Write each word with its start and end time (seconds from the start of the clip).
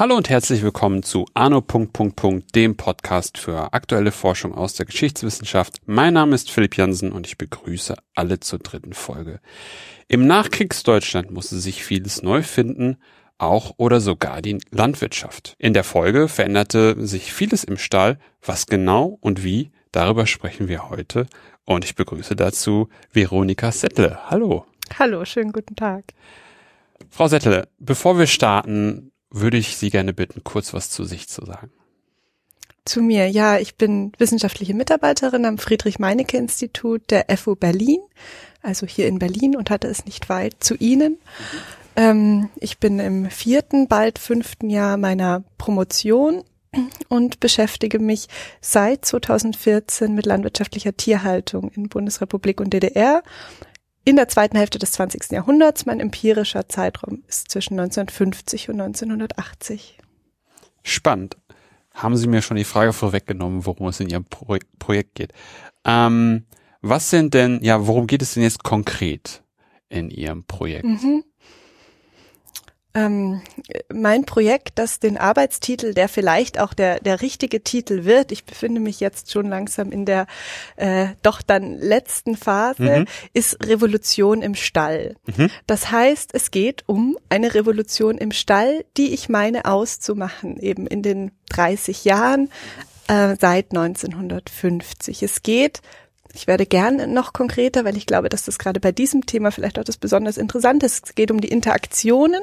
Hallo 0.00 0.16
und 0.16 0.30
herzlich 0.30 0.62
willkommen 0.62 1.02
zu 1.02 1.26
Arno. 1.34 1.62
dem 2.54 2.76
Podcast 2.76 3.36
für 3.36 3.74
aktuelle 3.74 4.12
Forschung 4.12 4.54
aus 4.54 4.72
der 4.72 4.86
Geschichtswissenschaft. 4.86 5.74
Mein 5.84 6.14
Name 6.14 6.34
ist 6.34 6.50
Philipp 6.50 6.78
Jansen 6.78 7.12
und 7.12 7.26
ich 7.26 7.36
begrüße 7.36 7.96
alle 8.14 8.40
zur 8.40 8.60
dritten 8.60 8.94
Folge. 8.94 9.40
Im 10.08 10.26
Nachkriegsdeutschland 10.26 11.30
musste 11.30 11.58
sich 11.58 11.84
vieles 11.84 12.22
neu 12.22 12.42
finden, 12.42 12.96
auch 13.40 13.74
oder 13.76 14.00
sogar 14.00 14.42
die 14.42 14.58
Landwirtschaft. 14.70 15.54
In 15.58 15.72
der 15.72 15.84
Folge 15.84 16.28
veränderte 16.28 17.06
sich 17.06 17.32
vieles 17.32 17.64
im 17.64 17.78
Stall. 17.78 18.18
Was 18.42 18.66
genau 18.66 19.18
und 19.20 19.44
wie, 19.44 19.70
darüber 19.92 20.26
sprechen 20.26 20.68
wir 20.68 20.90
heute. 20.90 21.26
Und 21.64 21.84
ich 21.84 21.94
begrüße 21.94 22.36
dazu 22.36 22.88
Veronika 23.12 23.72
Settle. 23.72 24.30
Hallo. 24.30 24.66
Hallo, 24.98 25.24
schönen 25.24 25.52
guten 25.52 25.76
Tag. 25.76 26.04
Frau 27.10 27.28
Settle, 27.28 27.68
bevor 27.78 28.18
wir 28.18 28.26
starten, 28.26 29.12
würde 29.30 29.56
ich 29.56 29.76
Sie 29.76 29.90
gerne 29.90 30.12
bitten, 30.12 30.42
kurz 30.44 30.74
was 30.74 30.90
zu 30.90 31.04
sich 31.04 31.28
zu 31.28 31.44
sagen. 31.44 31.70
Zu 32.84 33.02
mir, 33.02 33.28
ja, 33.28 33.58
ich 33.58 33.76
bin 33.76 34.12
wissenschaftliche 34.18 34.74
Mitarbeiterin 34.74 35.44
am 35.44 35.58
Friedrich-Meinecke-Institut 35.58 37.10
der 37.10 37.26
FU 37.36 37.54
Berlin, 37.54 38.00
also 38.62 38.86
hier 38.86 39.06
in 39.06 39.18
Berlin 39.18 39.54
und 39.54 39.70
hatte 39.70 39.86
es 39.86 40.06
nicht 40.06 40.28
weit 40.28 40.56
zu 40.60 40.74
Ihnen. 40.76 41.12
Mhm. 41.12 41.79
Ähm, 41.96 42.48
ich 42.56 42.78
bin 42.78 42.98
im 42.98 43.30
vierten, 43.30 43.88
bald 43.88 44.18
fünften 44.18 44.70
Jahr 44.70 44.96
meiner 44.96 45.44
Promotion 45.58 46.44
und 47.08 47.40
beschäftige 47.40 47.98
mich 47.98 48.28
seit 48.60 49.04
2014 49.04 50.14
mit 50.14 50.26
landwirtschaftlicher 50.26 50.96
Tierhaltung 50.96 51.70
in 51.70 51.88
Bundesrepublik 51.88 52.60
und 52.60 52.72
DDR 52.72 53.22
in 54.04 54.16
der 54.16 54.28
zweiten 54.28 54.56
Hälfte 54.56 54.78
des 54.78 54.92
20. 54.92 55.32
Jahrhunderts. 55.32 55.86
Mein 55.86 56.00
empirischer 56.00 56.68
Zeitraum 56.68 57.22
ist 57.28 57.50
zwischen 57.50 57.78
1950 57.78 58.70
und 58.70 58.80
1980. 58.80 59.98
Spannend. 60.82 61.36
Haben 61.92 62.16
Sie 62.16 62.28
mir 62.28 62.40
schon 62.40 62.56
die 62.56 62.64
Frage 62.64 62.92
vorweggenommen, 62.92 63.66
worum 63.66 63.88
es 63.88 64.00
in 64.00 64.08
Ihrem 64.08 64.24
Pro 64.24 64.56
Projekt 64.78 65.16
geht. 65.16 65.32
Ähm, 65.84 66.46
was 66.82 67.10
sind 67.10 67.34
denn, 67.34 67.62
ja, 67.62 67.86
worum 67.86 68.06
geht 68.06 68.22
es 68.22 68.34
denn 68.34 68.42
jetzt 68.42 68.62
konkret 68.62 69.42
in 69.88 70.10
Ihrem 70.10 70.44
Projekt? 70.44 70.84
Mhm. 70.84 71.24
Ähm, 72.92 73.40
mein 73.92 74.24
Projekt, 74.24 74.72
das 74.74 74.98
den 74.98 75.16
Arbeitstitel, 75.16 75.94
der 75.94 76.08
vielleicht 76.08 76.58
auch 76.58 76.74
der, 76.74 76.98
der 76.98 77.22
richtige 77.22 77.62
Titel 77.62 78.04
wird, 78.04 78.32
ich 78.32 78.44
befinde 78.44 78.80
mich 78.80 78.98
jetzt 78.98 79.30
schon 79.30 79.48
langsam 79.48 79.92
in 79.92 80.04
der 80.04 80.26
äh, 80.76 81.08
doch 81.22 81.40
dann 81.40 81.78
letzten 81.78 82.36
Phase, 82.36 83.00
mhm. 83.00 83.04
ist 83.32 83.64
Revolution 83.64 84.42
im 84.42 84.56
Stall. 84.56 85.14
Mhm. 85.26 85.50
Das 85.68 85.92
heißt, 85.92 86.30
es 86.34 86.50
geht 86.50 86.82
um 86.86 87.16
eine 87.28 87.54
Revolution 87.54 88.18
im 88.18 88.32
Stall, 88.32 88.84
die 88.96 89.14
ich 89.14 89.28
meine 89.28 89.66
auszumachen, 89.66 90.58
eben 90.58 90.88
in 90.88 91.02
den 91.02 91.30
30 91.50 92.04
Jahren 92.04 92.50
äh, 93.06 93.36
seit 93.40 93.70
1950. 93.70 95.22
Es 95.22 95.42
geht 95.42 95.80
ich 96.34 96.46
werde 96.46 96.66
gerne 96.66 97.06
noch 97.06 97.32
konkreter, 97.32 97.84
weil 97.84 97.96
ich 97.96 98.06
glaube, 98.06 98.28
dass 98.28 98.44
das 98.44 98.58
gerade 98.58 98.80
bei 98.80 98.92
diesem 98.92 99.26
Thema 99.26 99.50
vielleicht 99.50 99.78
auch 99.78 99.84
das 99.84 99.96
besonders 99.96 100.36
Interessante 100.36 100.86
ist. 100.86 101.06
Es 101.06 101.14
geht 101.14 101.30
um 101.30 101.40
die 101.40 101.48
Interaktionen 101.48 102.40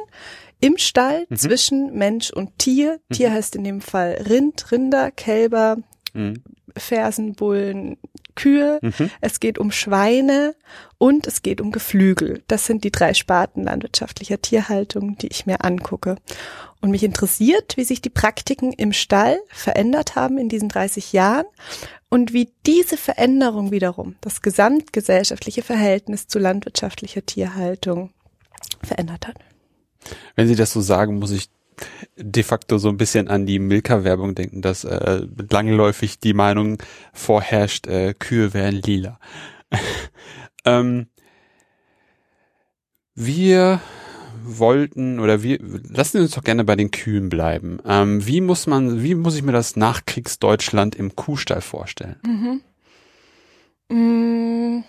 im 0.59 0.77
Stall 0.77 1.25
mhm. 1.29 1.35
zwischen 1.35 1.93
Mensch 1.97 2.31
und 2.31 2.57
Tier. 2.57 2.99
Mhm. 3.09 3.13
Tier 3.13 3.31
heißt 3.31 3.55
in 3.55 3.63
dem 3.63 3.81
Fall 3.81 4.23
Rind, 4.27 4.71
Rinder, 4.71 5.11
Kälber, 5.11 5.77
mhm. 6.13 6.43
Fersen, 6.75 7.33
Bullen, 7.33 7.97
Kühe. 8.37 8.79
Mhm. 8.81 9.11
Es 9.19 9.41
geht 9.41 9.57
um 9.57 9.71
Schweine 9.71 10.55
und 10.97 11.27
es 11.27 11.41
geht 11.41 11.59
um 11.59 11.71
Geflügel. 11.71 12.43
Das 12.47 12.65
sind 12.65 12.85
die 12.85 12.91
drei 12.91 13.13
Sparten 13.13 13.63
landwirtschaftlicher 13.63 14.41
Tierhaltung, 14.41 15.17
die 15.17 15.27
ich 15.27 15.45
mir 15.45 15.65
angucke. 15.65 16.15
Und 16.79 16.91
mich 16.91 17.03
interessiert, 17.03 17.75
wie 17.75 17.83
sich 17.83 18.01
die 18.01 18.09
Praktiken 18.09 18.71
im 18.71 18.93
Stall 18.93 19.39
verändert 19.49 20.15
haben 20.15 20.37
in 20.37 20.47
diesen 20.47 20.69
30 20.69 21.11
Jahren 21.11 21.47
und 22.09 22.31
wie 22.31 22.53
diese 22.65 22.97
Veränderung 22.97 23.71
wiederum 23.71 24.15
das 24.21 24.41
gesamtgesellschaftliche 24.41 25.63
Verhältnis 25.63 26.27
zu 26.27 26.39
landwirtschaftlicher 26.39 27.25
Tierhaltung 27.25 28.11
verändert 28.83 29.27
hat. 29.27 29.37
Wenn 30.35 30.47
Sie 30.47 30.55
das 30.55 30.71
so 30.71 30.81
sagen, 30.81 31.19
muss 31.19 31.31
ich 31.31 31.49
de 32.15 32.43
facto 32.43 32.77
so 32.77 32.89
ein 32.89 32.97
bisschen 32.97 33.27
an 33.27 33.45
die 33.45 33.59
Milka-Werbung 33.59 34.35
denken, 34.35 34.61
dass 34.61 34.83
äh, 34.83 35.25
langläufig 35.49 36.19
die 36.19 36.33
Meinung 36.33 36.81
vorherrscht, 37.13 37.87
äh, 37.87 38.13
Kühe 38.13 38.53
wären 38.53 38.75
lila. 38.75 39.19
ähm, 40.65 41.07
wir 43.15 43.81
wollten 44.43 45.19
oder 45.19 45.43
wir 45.43 45.59
lassen 45.59 46.17
Sie 46.17 46.23
uns 46.23 46.31
doch 46.31 46.43
gerne 46.43 46.63
bei 46.63 46.75
den 46.75 46.91
Kühen 46.91 47.29
bleiben. 47.29 47.79
Ähm, 47.85 48.25
wie 48.25 48.41
muss 48.41 48.67
man, 48.67 49.03
wie 49.03 49.15
muss 49.15 49.35
ich 49.35 49.43
mir 49.43 49.51
das 49.51 49.75
Nachkriegsdeutschland 49.75 50.95
im 50.95 51.15
Kuhstall 51.15 51.61
vorstellen? 51.61 52.17
Mhm. 52.25 52.61
Mm. 53.89 54.83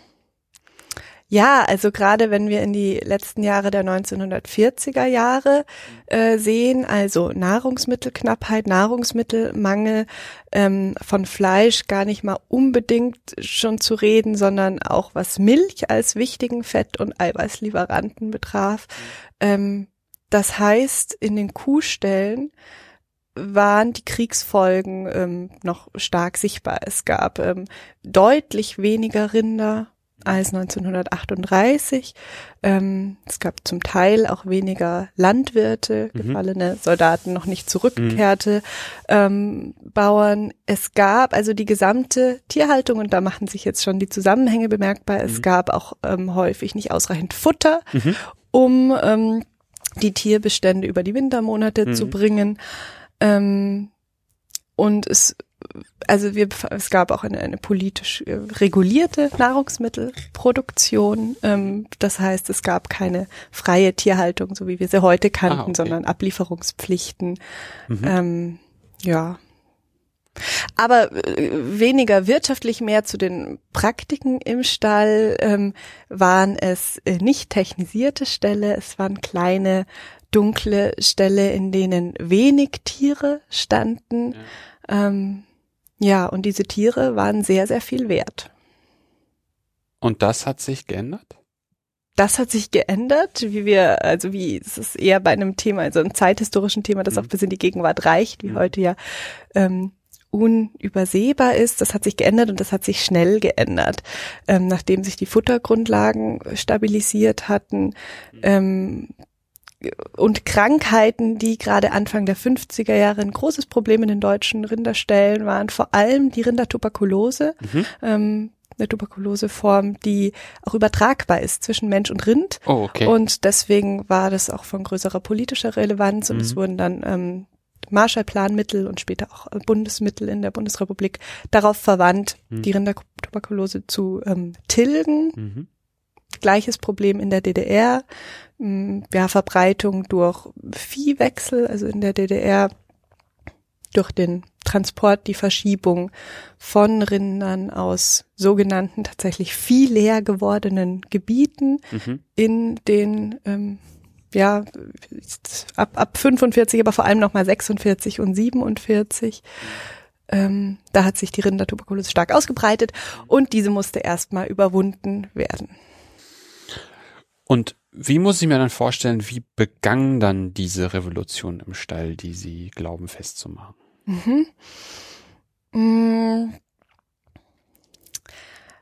Ja, 1.31 1.63
also 1.65 1.93
gerade 1.93 2.31
wenn 2.31 2.49
wir 2.49 2.63
in 2.63 2.73
die 2.73 2.95
letzten 3.05 3.43
Jahre 3.43 3.71
der 3.71 3.85
1940er 3.85 5.05
Jahre 5.05 5.67
äh, 6.07 6.39
sehen, 6.39 6.87
also 6.87 7.33
Nahrungsmittelknappheit, 7.33 8.67
Nahrungsmittelmangel, 8.67 10.07
ähm, 10.53 10.95
von 11.03 11.27
Fleisch 11.27 11.87
gar 11.87 12.07
nicht 12.07 12.25
mal 12.25 12.39
unbedingt 12.49 13.19
schon 13.41 13.79
zu 13.79 13.95
reden, 13.95 14.37
sondern 14.37 14.81
auch 14.81 15.11
was 15.15 15.39
Milch 15.39 15.91
als 15.91 16.17
wichtigen 16.17 16.65
Fett- 16.65 16.99
und 16.99 17.21
Eiweißlieferanten 17.21 18.31
betraf. 18.31 18.87
Ähm, 19.39 19.89
das 20.31 20.59
heißt, 20.59 21.13
in 21.13 21.37
den 21.37 21.53
Kuhstellen 21.53 22.53
waren 23.35 23.93
die 23.93 24.05
Kriegsfolgen 24.05 25.07
ähm, 25.13 25.51
noch 25.63 25.89
stark 25.97 26.39
sichtbar. 26.39 26.81
Es 26.87 27.05
gab 27.05 27.39
ähm, 27.39 27.67
deutlich 28.03 28.79
weniger 28.79 29.35
Rinder 29.35 29.89
als 30.25 30.53
1938. 30.53 32.15
Ähm, 32.63 33.17
es 33.27 33.39
gab 33.39 33.67
zum 33.67 33.83
Teil 33.83 34.27
auch 34.27 34.47
weniger 34.47 35.09
Landwirte, 35.17 36.11
mhm. 36.13 36.19
gefallene 36.19 36.77
Soldaten, 36.81 37.33
noch 37.33 37.47
nicht 37.47 37.71
zurückgekehrte 37.71 38.57
mhm. 38.57 38.63
ähm, 39.09 39.75
Bauern. 39.95 40.53
Es 40.67 40.93
gab 40.93 41.35
also 41.35 41.55
die 41.55 41.65
gesamte 41.65 42.41
Tierhaltung 42.49 42.99
und 42.99 43.13
da 43.13 43.21
machen 43.21 43.47
sich 43.47 43.65
jetzt 43.65 43.83
schon 43.83 43.99
die 43.99 44.09
Zusammenhänge 44.09 44.69
bemerkbar. 44.69 45.23
Es 45.23 45.39
mhm. 45.39 45.43
gab 45.43 45.71
auch 45.71 45.95
ähm, 46.05 46.35
häufig 46.35 46.75
nicht 46.75 46.91
ausreichend 46.91 47.35
Futter, 47.35 47.81
mhm. 47.93 48.15
um 48.51 48.97
ähm, 49.03 49.45
die 50.03 50.13
Tierbestände 50.13 50.87
über 50.87 51.03
die 51.03 51.15
Wintermonate 51.15 51.93
zu 51.93 52.07
mhm. 52.07 52.11
bringen. 52.11 52.59
Ähm, 53.21 53.91
und 54.77 55.07
es 55.09 55.37
also 56.07 56.35
wir, 56.35 56.49
es 56.71 56.91
gab 56.91 57.11
auch 57.11 57.25
eine, 57.25 57.41
eine 57.41 57.57
politisch 57.57 58.23
äh, 58.23 58.35
regulierte 58.35 59.31
Nahrungsmittelproduktion. 59.39 61.37
Ähm, 61.43 61.87
das 61.99 62.21
heißt, 62.21 62.49
es 62.51 62.63
gab 62.63 62.89
keine 62.89 63.27
freie 63.51 63.95
Tierhaltung, 63.95 64.55
so 64.55 64.67
wie 64.67 64.81
wir 64.81 64.89
sie 64.89 65.03
heute 65.03 65.31
kannten, 65.31 65.59
ah, 65.59 65.63
okay. 65.65 65.75
sondern 65.77 66.05
Ablieferungspflichten. 66.05 67.39
Mhm. 67.89 68.01
Ähm, 68.05 68.59
ja. 69.03 69.39
Aber 70.77 71.13
äh, 71.13 71.51
weniger 71.53 72.27
wirtschaftlich, 72.27 72.81
mehr 72.81 73.05
zu 73.05 73.19
den 73.19 73.59
Praktiken 73.73 74.41
im 74.41 74.63
Stall 74.63 75.37
ähm, 75.41 75.75
waren 76.09 76.57
es 76.57 77.03
äh, 77.05 77.19
nicht 77.19 77.51
technisierte 77.51 78.25
Ställe, 78.25 78.77
es 78.77 78.99
waren 78.99 79.21
kleine 79.21 79.85
dunkle 80.31 80.95
Ställe, 80.99 81.51
in 81.53 81.73
denen 81.73 82.15
wenig 82.19 82.71
Tiere 82.85 83.41
standen. 83.51 84.35
Ja. 84.89 85.09
Ähm, 85.09 85.45
ja, 85.99 86.27
und 86.27 86.43
diese 86.43 86.63
Tiere 86.63 87.17
waren 87.17 87.43
sehr, 87.43 87.67
sehr 87.67 87.81
viel 87.81 88.09
wert. 88.09 88.51
Und 90.01 90.23
das 90.23 90.47
hat 90.47 90.61
sich 90.61 90.87
geändert? 90.87 91.39
Das 92.15 92.39
hat 92.39 92.51
sich 92.51 92.71
geändert, 92.71 93.43
wie 93.43 93.65
wir, 93.65 94.05
also 94.05 94.33
wie, 94.33 94.59
es 94.59 94.77
ist 94.77 94.97
eher 94.97 95.21
bei 95.21 95.31
einem 95.31 95.57
Thema, 95.57 95.83
also 95.83 96.01
einem 96.01 96.15
zeithistorischen 96.15 96.83
Thema, 96.83 97.05
das 97.05 97.15
mhm. 97.15 97.21
auch 97.21 97.27
bis 97.27 97.43
in 97.43 97.51
die 97.51 97.59
Gegenwart 97.59 98.05
reicht, 98.05 98.43
wie 98.43 98.49
mhm. 98.49 98.59
heute 98.59 98.81
ja 98.81 98.97
ähm, 99.55 99.93
unübersehbar 100.31 101.55
ist. 101.55 101.81
Das 101.81 101.95
hat 101.95 102.05
sich 102.05 102.17
geändert 102.17 102.51
und 102.51 102.61
das 102.61 102.73
hat 102.73 102.85
sich 102.85 103.05
schnell 103.05 103.41
geändert. 103.41 104.03
Ähm, 104.47 104.67
nachdem 104.67 105.05
sich 105.05 105.17
die 105.17 105.27
Futtergrundlagen 105.27 106.41
stabilisiert 106.55 107.49
hatten, 107.49 107.87
mhm. 108.33 108.41
ähm, 108.43 109.09
und 110.17 110.45
Krankheiten, 110.45 111.39
die 111.39 111.57
gerade 111.57 111.93
Anfang 111.93 112.27
der 112.27 112.37
50er 112.37 112.95
Jahre 112.95 113.21
ein 113.21 113.31
großes 113.31 113.67
Problem 113.67 114.03
in 114.03 114.09
den 114.09 114.21
deutschen 114.21 114.65
Rinderställen 114.65 115.47
waren, 115.47 115.69
vor 115.69 115.95
allem 115.95 116.31
die 116.31 116.43
Rindertuberkulose. 116.43 117.55
Mhm. 117.73 117.87
Ähm, 118.03 118.51
eine 118.77 118.89
Tuberkuloseform, 118.89 119.99
die 120.01 120.33
auch 120.63 120.75
übertragbar 120.75 121.41
ist 121.41 121.65
zwischen 121.65 121.89
Mensch 121.89 122.11
und 122.11 122.27
Rind. 122.27 122.61
Oh, 122.65 122.85
okay. 122.85 123.07
Und 123.07 123.45
deswegen 123.45 124.09
war 124.09 124.31
das 124.31 124.51
auch 124.51 124.65
von 124.65 124.85
größerer 124.85 125.21
politischer 125.21 125.77
Relevanz 125.77 126.31
und 126.31 126.37
mhm. 126.37 126.43
es 126.43 126.55
wurden 126.55 126.77
dann 126.77 127.03
ähm, 127.05 127.47
Marshallplanmittel 127.91 128.87
und 128.87 129.01
später 129.01 129.29
auch 129.33 129.47
äh, 129.51 129.59
Bundesmittel 129.67 130.29
in 130.29 130.43
der 130.43 130.51
Bundesrepublik 130.51 131.19
darauf 131.51 131.77
verwandt, 131.77 132.37
mhm. 132.51 132.63
die 132.63 132.71
Rindertuberkulose 132.71 133.87
zu 133.87 134.21
ähm, 134.25 134.53
tilgen. 134.69 135.33
Gleiches 136.41 136.79
Problem 136.79 137.21
in 137.21 137.31
der 137.31 137.41
DDR, 137.41 138.05
hm, 138.59 139.05
ja, 139.13 139.29
Verbreitung 139.29 140.05
durch 140.05 140.49
Viehwechsel, 140.73 141.67
also 141.67 141.87
in 141.87 142.01
der 142.01 142.13
DDR 142.13 142.71
durch 143.95 144.13
den 144.13 144.45
Transport, 144.65 145.27
die 145.27 145.35
Verschiebung 145.35 146.11
von 146.59 147.03
Rindern 147.03 147.71
aus 147.71 148.27
sogenannten 148.37 149.05
tatsächlich 149.05 149.55
viel 149.55 149.93
leer 149.93 150.21
gewordenen 150.21 151.01
Gebieten 151.09 151.79
mhm. 151.91 152.21
in 152.37 152.81
den 152.87 153.41
ähm, 153.47 153.79
ja 154.35 154.65
ab 155.77 155.93
ab 155.95 156.19
45, 156.19 156.81
aber 156.81 156.93
vor 156.93 157.07
allem 157.07 157.19
noch 157.19 157.33
mal 157.33 157.47
46 157.47 158.21
und 158.21 158.35
47. 158.35 159.43
Ähm, 160.31 160.77
da 160.93 161.05
hat 161.05 161.17
sich 161.17 161.33
die 161.33 161.41
Rindertuberkulose 161.41 162.11
stark 162.11 162.33
ausgebreitet 162.33 162.93
und 163.27 163.55
diese 163.55 163.71
musste 163.71 164.01
erstmal 164.01 164.49
überwunden 164.49 165.29
werden. 165.33 165.71
Und 167.49 167.77
wie 167.91 168.19
muss 168.19 168.41
ich 168.43 168.47
mir 168.47 168.59
dann 168.59 168.71
vorstellen, 168.71 169.29
wie 169.31 169.43
begann 169.57 170.21
dann 170.21 170.53
diese 170.53 170.93
Revolution 170.93 171.61
im 171.67 171.75
Stall, 171.75 172.15
die 172.15 172.35
Sie 172.35 172.71
glauben 172.71 173.09
festzumachen? 173.09 173.75
Mhm. 174.05 174.47
Mm. 175.73 176.55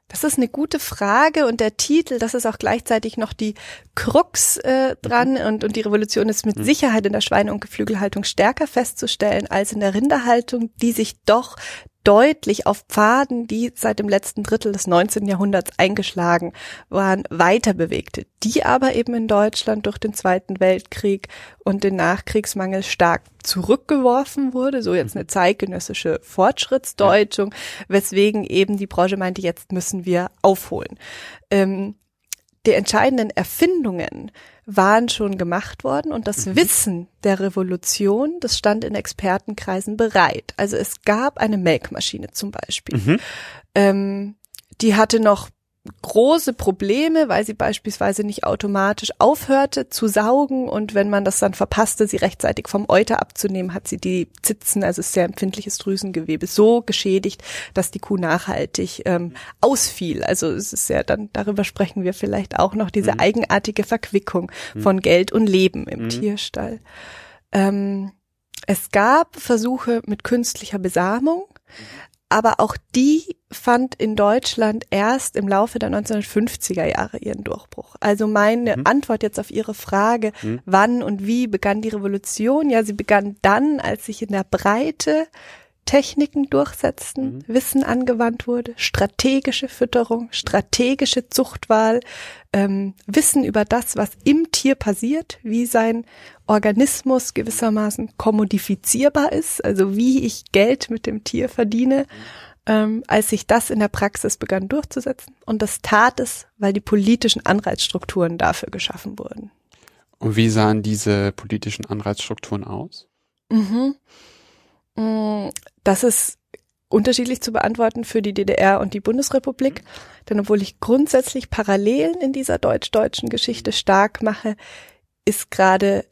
Das 0.08 0.24
ist 0.24 0.38
eine 0.38 0.48
gute 0.48 0.78
Frage 0.78 1.46
und 1.46 1.60
der 1.60 1.76
Titel, 1.76 2.18
das 2.18 2.34
ist 2.34 2.46
auch 2.46 2.58
gleichzeitig 2.58 3.16
noch 3.16 3.32
die 3.32 3.54
Krux 3.94 4.56
äh, 4.58 4.96
dran 5.02 5.32
mhm. 5.32 5.46
und, 5.46 5.64
und 5.64 5.76
die 5.76 5.80
Revolution 5.80 6.28
ist 6.28 6.46
mit 6.46 6.56
mhm. 6.56 6.64
Sicherheit 6.64 7.06
in 7.06 7.12
der 7.12 7.20
Schweine- 7.20 7.52
und 7.52 7.60
Geflügelhaltung 7.60 8.24
stärker 8.24 8.66
festzustellen 8.66 9.46
als 9.48 9.72
in 9.72 9.80
der 9.80 9.94
Rinderhaltung, 9.94 10.70
die 10.76 10.92
sich 10.92 11.22
doch 11.24 11.56
deutlich 12.06 12.66
auf 12.66 12.84
Pfaden, 12.88 13.48
die 13.48 13.72
seit 13.74 13.98
dem 13.98 14.08
letzten 14.08 14.44
Drittel 14.44 14.70
des 14.70 14.86
19. 14.86 15.26
Jahrhunderts 15.26 15.72
eingeschlagen 15.76 16.52
waren, 16.88 17.24
weiter 17.30 17.74
bewegte, 17.74 18.26
die 18.44 18.64
aber 18.64 18.94
eben 18.94 19.14
in 19.14 19.26
Deutschland 19.26 19.86
durch 19.86 19.98
den 19.98 20.14
Zweiten 20.14 20.60
Weltkrieg 20.60 21.28
und 21.64 21.82
den 21.82 21.96
Nachkriegsmangel 21.96 22.84
stark 22.84 23.22
zurückgeworfen 23.42 24.54
wurde, 24.54 24.82
so 24.82 24.94
jetzt 24.94 25.16
eine 25.16 25.26
zeitgenössische 25.26 26.20
Fortschrittsdeutung, 26.22 27.52
weswegen 27.88 28.44
eben 28.44 28.76
die 28.76 28.86
Branche 28.86 29.16
meinte, 29.16 29.42
jetzt 29.42 29.72
müssen 29.72 30.04
wir 30.04 30.30
aufholen. 30.42 30.98
Ähm, 31.50 31.96
die 32.66 32.72
entscheidenden 32.72 33.30
Erfindungen 33.30 34.30
waren 34.66 35.08
schon 35.08 35.38
gemacht 35.38 35.84
worden 35.84 36.12
und 36.12 36.26
das 36.26 36.44
mhm. 36.44 36.56
Wissen 36.56 37.08
der 37.22 37.38
Revolution, 37.38 38.36
das 38.40 38.58
stand 38.58 38.84
in 38.84 38.96
Expertenkreisen 38.96 39.96
bereit. 39.96 40.52
Also 40.56 40.76
es 40.76 41.02
gab 41.02 41.38
eine 41.38 41.56
Melkmaschine 41.56 42.32
zum 42.32 42.50
Beispiel. 42.50 42.98
Mhm. 42.98 43.20
Ähm, 43.76 44.34
die 44.80 44.96
hatte 44.96 45.20
noch 45.20 45.48
große 46.02 46.52
Probleme, 46.52 47.28
weil 47.28 47.44
sie 47.44 47.54
beispielsweise 47.54 48.24
nicht 48.24 48.44
automatisch 48.44 49.10
aufhörte 49.18 49.88
zu 49.88 50.08
saugen 50.08 50.68
und 50.68 50.94
wenn 50.94 51.10
man 51.10 51.24
das 51.24 51.38
dann 51.38 51.54
verpasste, 51.54 52.06
sie 52.06 52.16
rechtzeitig 52.16 52.68
vom 52.68 52.86
Euter 52.88 53.20
abzunehmen, 53.20 53.74
hat 53.74 53.88
sie 53.88 53.96
die 53.96 54.28
Zitzen, 54.42 54.84
also 54.84 55.02
sehr 55.02 55.24
empfindliches 55.24 55.78
Drüsengewebe, 55.78 56.46
so 56.46 56.82
geschädigt, 56.82 57.42
dass 57.74 57.90
die 57.90 57.98
Kuh 57.98 58.16
nachhaltig 58.16 59.02
ähm, 59.04 59.32
ausfiel. 59.60 60.22
Also 60.22 60.50
es 60.52 60.72
ist 60.72 60.88
ja 60.88 61.02
dann, 61.02 61.30
darüber 61.32 61.64
sprechen 61.64 62.04
wir 62.04 62.14
vielleicht 62.14 62.58
auch 62.58 62.74
noch, 62.74 62.90
diese 62.90 63.12
mhm. 63.12 63.20
eigenartige 63.20 63.84
Verquickung 63.84 64.50
mhm. 64.74 64.80
von 64.80 65.00
Geld 65.00 65.32
und 65.32 65.46
Leben 65.46 65.86
im 65.86 66.04
mhm. 66.04 66.08
Tierstall. 66.08 66.80
Ähm, 67.52 68.12
es 68.66 68.90
gab 68.90 69.36
Versuche 69.36 70.02
mit 70.06 70.24
künstlicher 70.24 70.78
Besamung, 70.78 71.46
aber 72.28 72.58
auch 72.58 72.76
die 72.94 73.36
fand 73.52 73.94
in 73.94 74.16
Deutschland 74.16 74.84
erst 74.90 75.36
im 75.36 75.46
Laufe 75.46 75.78
der 75.78 75.90
1950er 75.90 76.84
Jahre 76.84 77.18
ihren 77.18 77.44
Durchbruch. 77.44 77.94
Also 78.00 78.26
meine 78.26 78.76
mhm. 78.76 78.82
Antwort 78.84 79.22
jetzt 79.22 79.38
auf 79.38 79.50
Ihre 79.50 79.74
Frage, 79.74 80.32
mhm. 80.42 80.60
wann 80.64 81.02
und 81.02 81.26
wie 81.26 81.46
begann 81.46 81.82
die 81.82 81.90
Revolution? 81.90 82.68
Ja, 82.68 82.82
sie 82.82 82.94
begann 82.94 83.36
dann, 83.42 83.78
als 83.78 84.06
sich 84.06 84.22
in 84.22 84.32
der 84.32 84.44
Breite 84.44 85.26
Techniken 85.86 86.50
durchsetzten, 86.50 87.36
mhm. 87.36 87.44
Wissen 87.46 87.82
angewandt 87.82 88.46
wurde, 88.46 88.74
strategische 88.76 89.68
Fütterung, 89.68 90.28
strategische 90.32 91.30
Zuchtwahl, 91.30 92.00
ähm, 92.52 92.94
Wissen 93.06 93.44
über 93.44 93.64
das, 93.64 93.96
was 93.96 94.10
im 94.24 94.50
Tier 94.52 94.74
passiert, 94.74 95.38
wie 95.42 95.64
sein 95.64 96.04
Organismus 96.46 97.32
gewissermaßen 97.32 98.18
kommodifizierbar 98.18 99.32
ist, 99.32 99.64
also 99.64 99.96
wie 99.96 100.26
ich 100.26 100.52
Geld 100.52 100.90
mit 100.90 101.06
dem 101.06 101.24
Tier 101.24 101.48
verdiene, 101.48 102.06
ähm, 102.66 103.02
als 103.06 103.30
sich 103.30 103.46
das 103.46 103.70
in 103.70 103.78
der 103.78 103.88
Praxis 103.88 104.36
begann 104.36 104.68
durchzusetzen. 104.68 105.34
Und 105.46 105.62
das 105.62 105.80
tat 105.80 106.20
es, 106.20 106.46
weil 106.58 106.72
die 106.72 106.80
politischen 106.80 107.46
Anreizstrukturen 107.46 108.38
dafür 108.38 108.70
geschaffen 108.70 109.18
wurden. 109.18 109.50
Und 110.18 110.36
wie 110.36 110.50
sahen 110.50 110.82
diese 110.82 111.32
politischen 111.32 111.86
Anreizstrukturen 111.86 112.64
aus? 112.64 113.06
Mhm. 113.50 113.94
Das 115.84 116.02
ist 116.02 116.38
unterschiedlich 116.88 117.40
zu 117.40 117.52
beantworten 117.52 118.04
für 118.04 118.22
die 118.22 118.34
DDR 118.34 118.80
und 118.80 118.94
die 118.94 119.00
Bundesrepublik. 119.00 119.82
Denn 120.28 120.40
obwohl 120.40 120.62
ich 120.62 120.80
grundsätzlich 120.80 121.50
Parallelen 121.50 122.20
in 122.20 122.32
dieser 122.32 122.58
deutsch-deutschen 122.58 123.28
Geschichte 123.28 123.72
stark 123.72 124.22
mache, 124.22 124.56
ist 125.24 125.50
gerade 125.50 126.06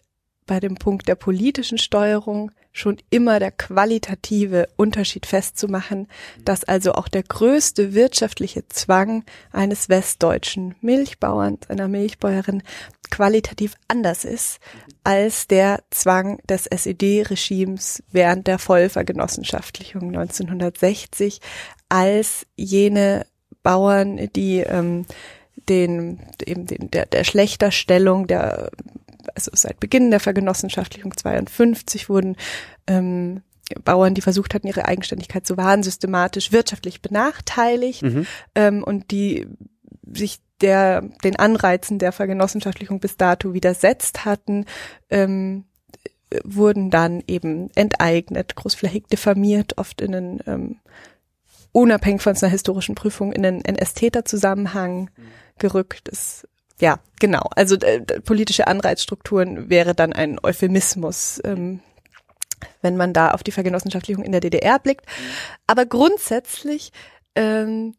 bei 0.46 0.60
dem 0.60 0.74
Punkt 0.74 1.08
der 1.08 1.14
politischen 1.14 1.78
Steuerung 1.78 2.50
schon 2.74 2.98
immer 3.08 3.38
der 3.38 3.52
qualitative 3.52 4.68
Unterschied 4.76 5.24
festzumachen, 5.24 6.08
dass 6.44 6.64
also 6.64 6.92
auch 6.92 7.08
der 7.08 7.22
größte 7.22 7.94
wirtschaftliche 7.94 8.68
Zwang 8.68 9.24
eines 9.52 9.88
westdeutschen 9.88 10.74
Milchbauerns, 10.80 11.70
einer 11.70 11.88
Milchbäuerin 11.88 12.62
qualitativ 13.10 13.74
anders 13.86 14.24
ist 14.24 14.58
als 15.04 15.46
der 15.46 15.84
Zwang 15.90 16.38
des 16.48 16.66
SED-Regimes 16.66 18.02
während 18.10 18.46
der 18.48 18.58
Vollvergenossenschaftlichung 18.58 20.08
1960, 20.08 21.40
als 21.88 22.46
jene 22.56 23.26
Bauern, 23.62 24.28
die 24.34 24.58
ähm, 24.60 25.06
den, 25.68 26.20
eben 26.44 26.66
den, 26.66 26.90
der, 26.90 27.06
der 27.06 27.24
Schlechterstellung 27.24 28.26
der 28.26 28.70
also 29.34 29.50
seit 29.54 29.80
Beginn 29.80 30.10
der 30.10 30.20
Vergenossenschaftlichung 30.20 31.16
52 31.16 32.08
wurden 32.08 32.36
ähm, 32.86 33.42
Bauern, 33.82 34.14
die 34.14 34.20
versucht 34.20 34.54
hatten, 34.54 34.66
ihre 34.66 34.86
Eigenständigkeit 34.86 35.46
zu 35.46 35.56
wahren, 35.56 35.82
systematisch 35.82 36.52
wirtschaftlich 36.52 37.00
benachteiligt 37.00 38.02
mhm. 38.02 38.26
ähm, 38.54 38.84
und 38.84 39.10
die 39.10 39.46
sich 40.12 40.40
der 40.60 41.02
den 41.24 41.36
Anreizen 41.36 41.98
der 41.98 42.12
Vergenossenschaftlichung 42.12 43.00
bis 43.00 43.16
dato 43.16 43.54
widersetzt 43.54 44.24
hatten, 44.24 44.66
ähm, 45.10 45.64
wurden 46.44 46.90
dann 46.90 47.22
eben 47.26 47.70
enteignet, 47.74 48.54
großflächig 48.56 49.06
diffamiert, 49.06 49.78
oft 49.78 50.00
in 50.00 50.14
einen 50.14 50.40
ähm, 50.46 50.76
unabhängig 51.72 52.22
von 52.22 52.36
einer 52.36 52.50
historischen 52.50 52.94
Prüfung 52.94 53.32
in 53.32 53.44
einen 53.44 53.64
NS-Täter-Zusammenhang 53.64 55.10
mhm. 55.16 55.22
gerückt. 55.58 56.08
Das 56.08 56.46
ja, 56.80 56.98
genau. 57.20 57.48
Also 57.54 57.76
äh, 57.76 58.00
politische 58.20 58.66
Anreizstrukturen 58.66 59.70
wäre 59.70 59.94
dann 59.94 60.12
ein 60.12 60.38
Euphemismus, 60.42 61.40
ähm, 61.44 61.80
wenn 62.82 62.96
man 62.96 63.12
da 63.12 63.30
auf 63.30 63.42
die 63.42 63.52
Vergenossenschaftlichung 63.52 64.24
in 64.24 64.32
der 64.32 64.40
DDR 64.40 64.78
blickt. 64.78 65.06
Aber 65.66 65.86
grundsätzlich 65.86 66.92
ähm, 67.36 67.94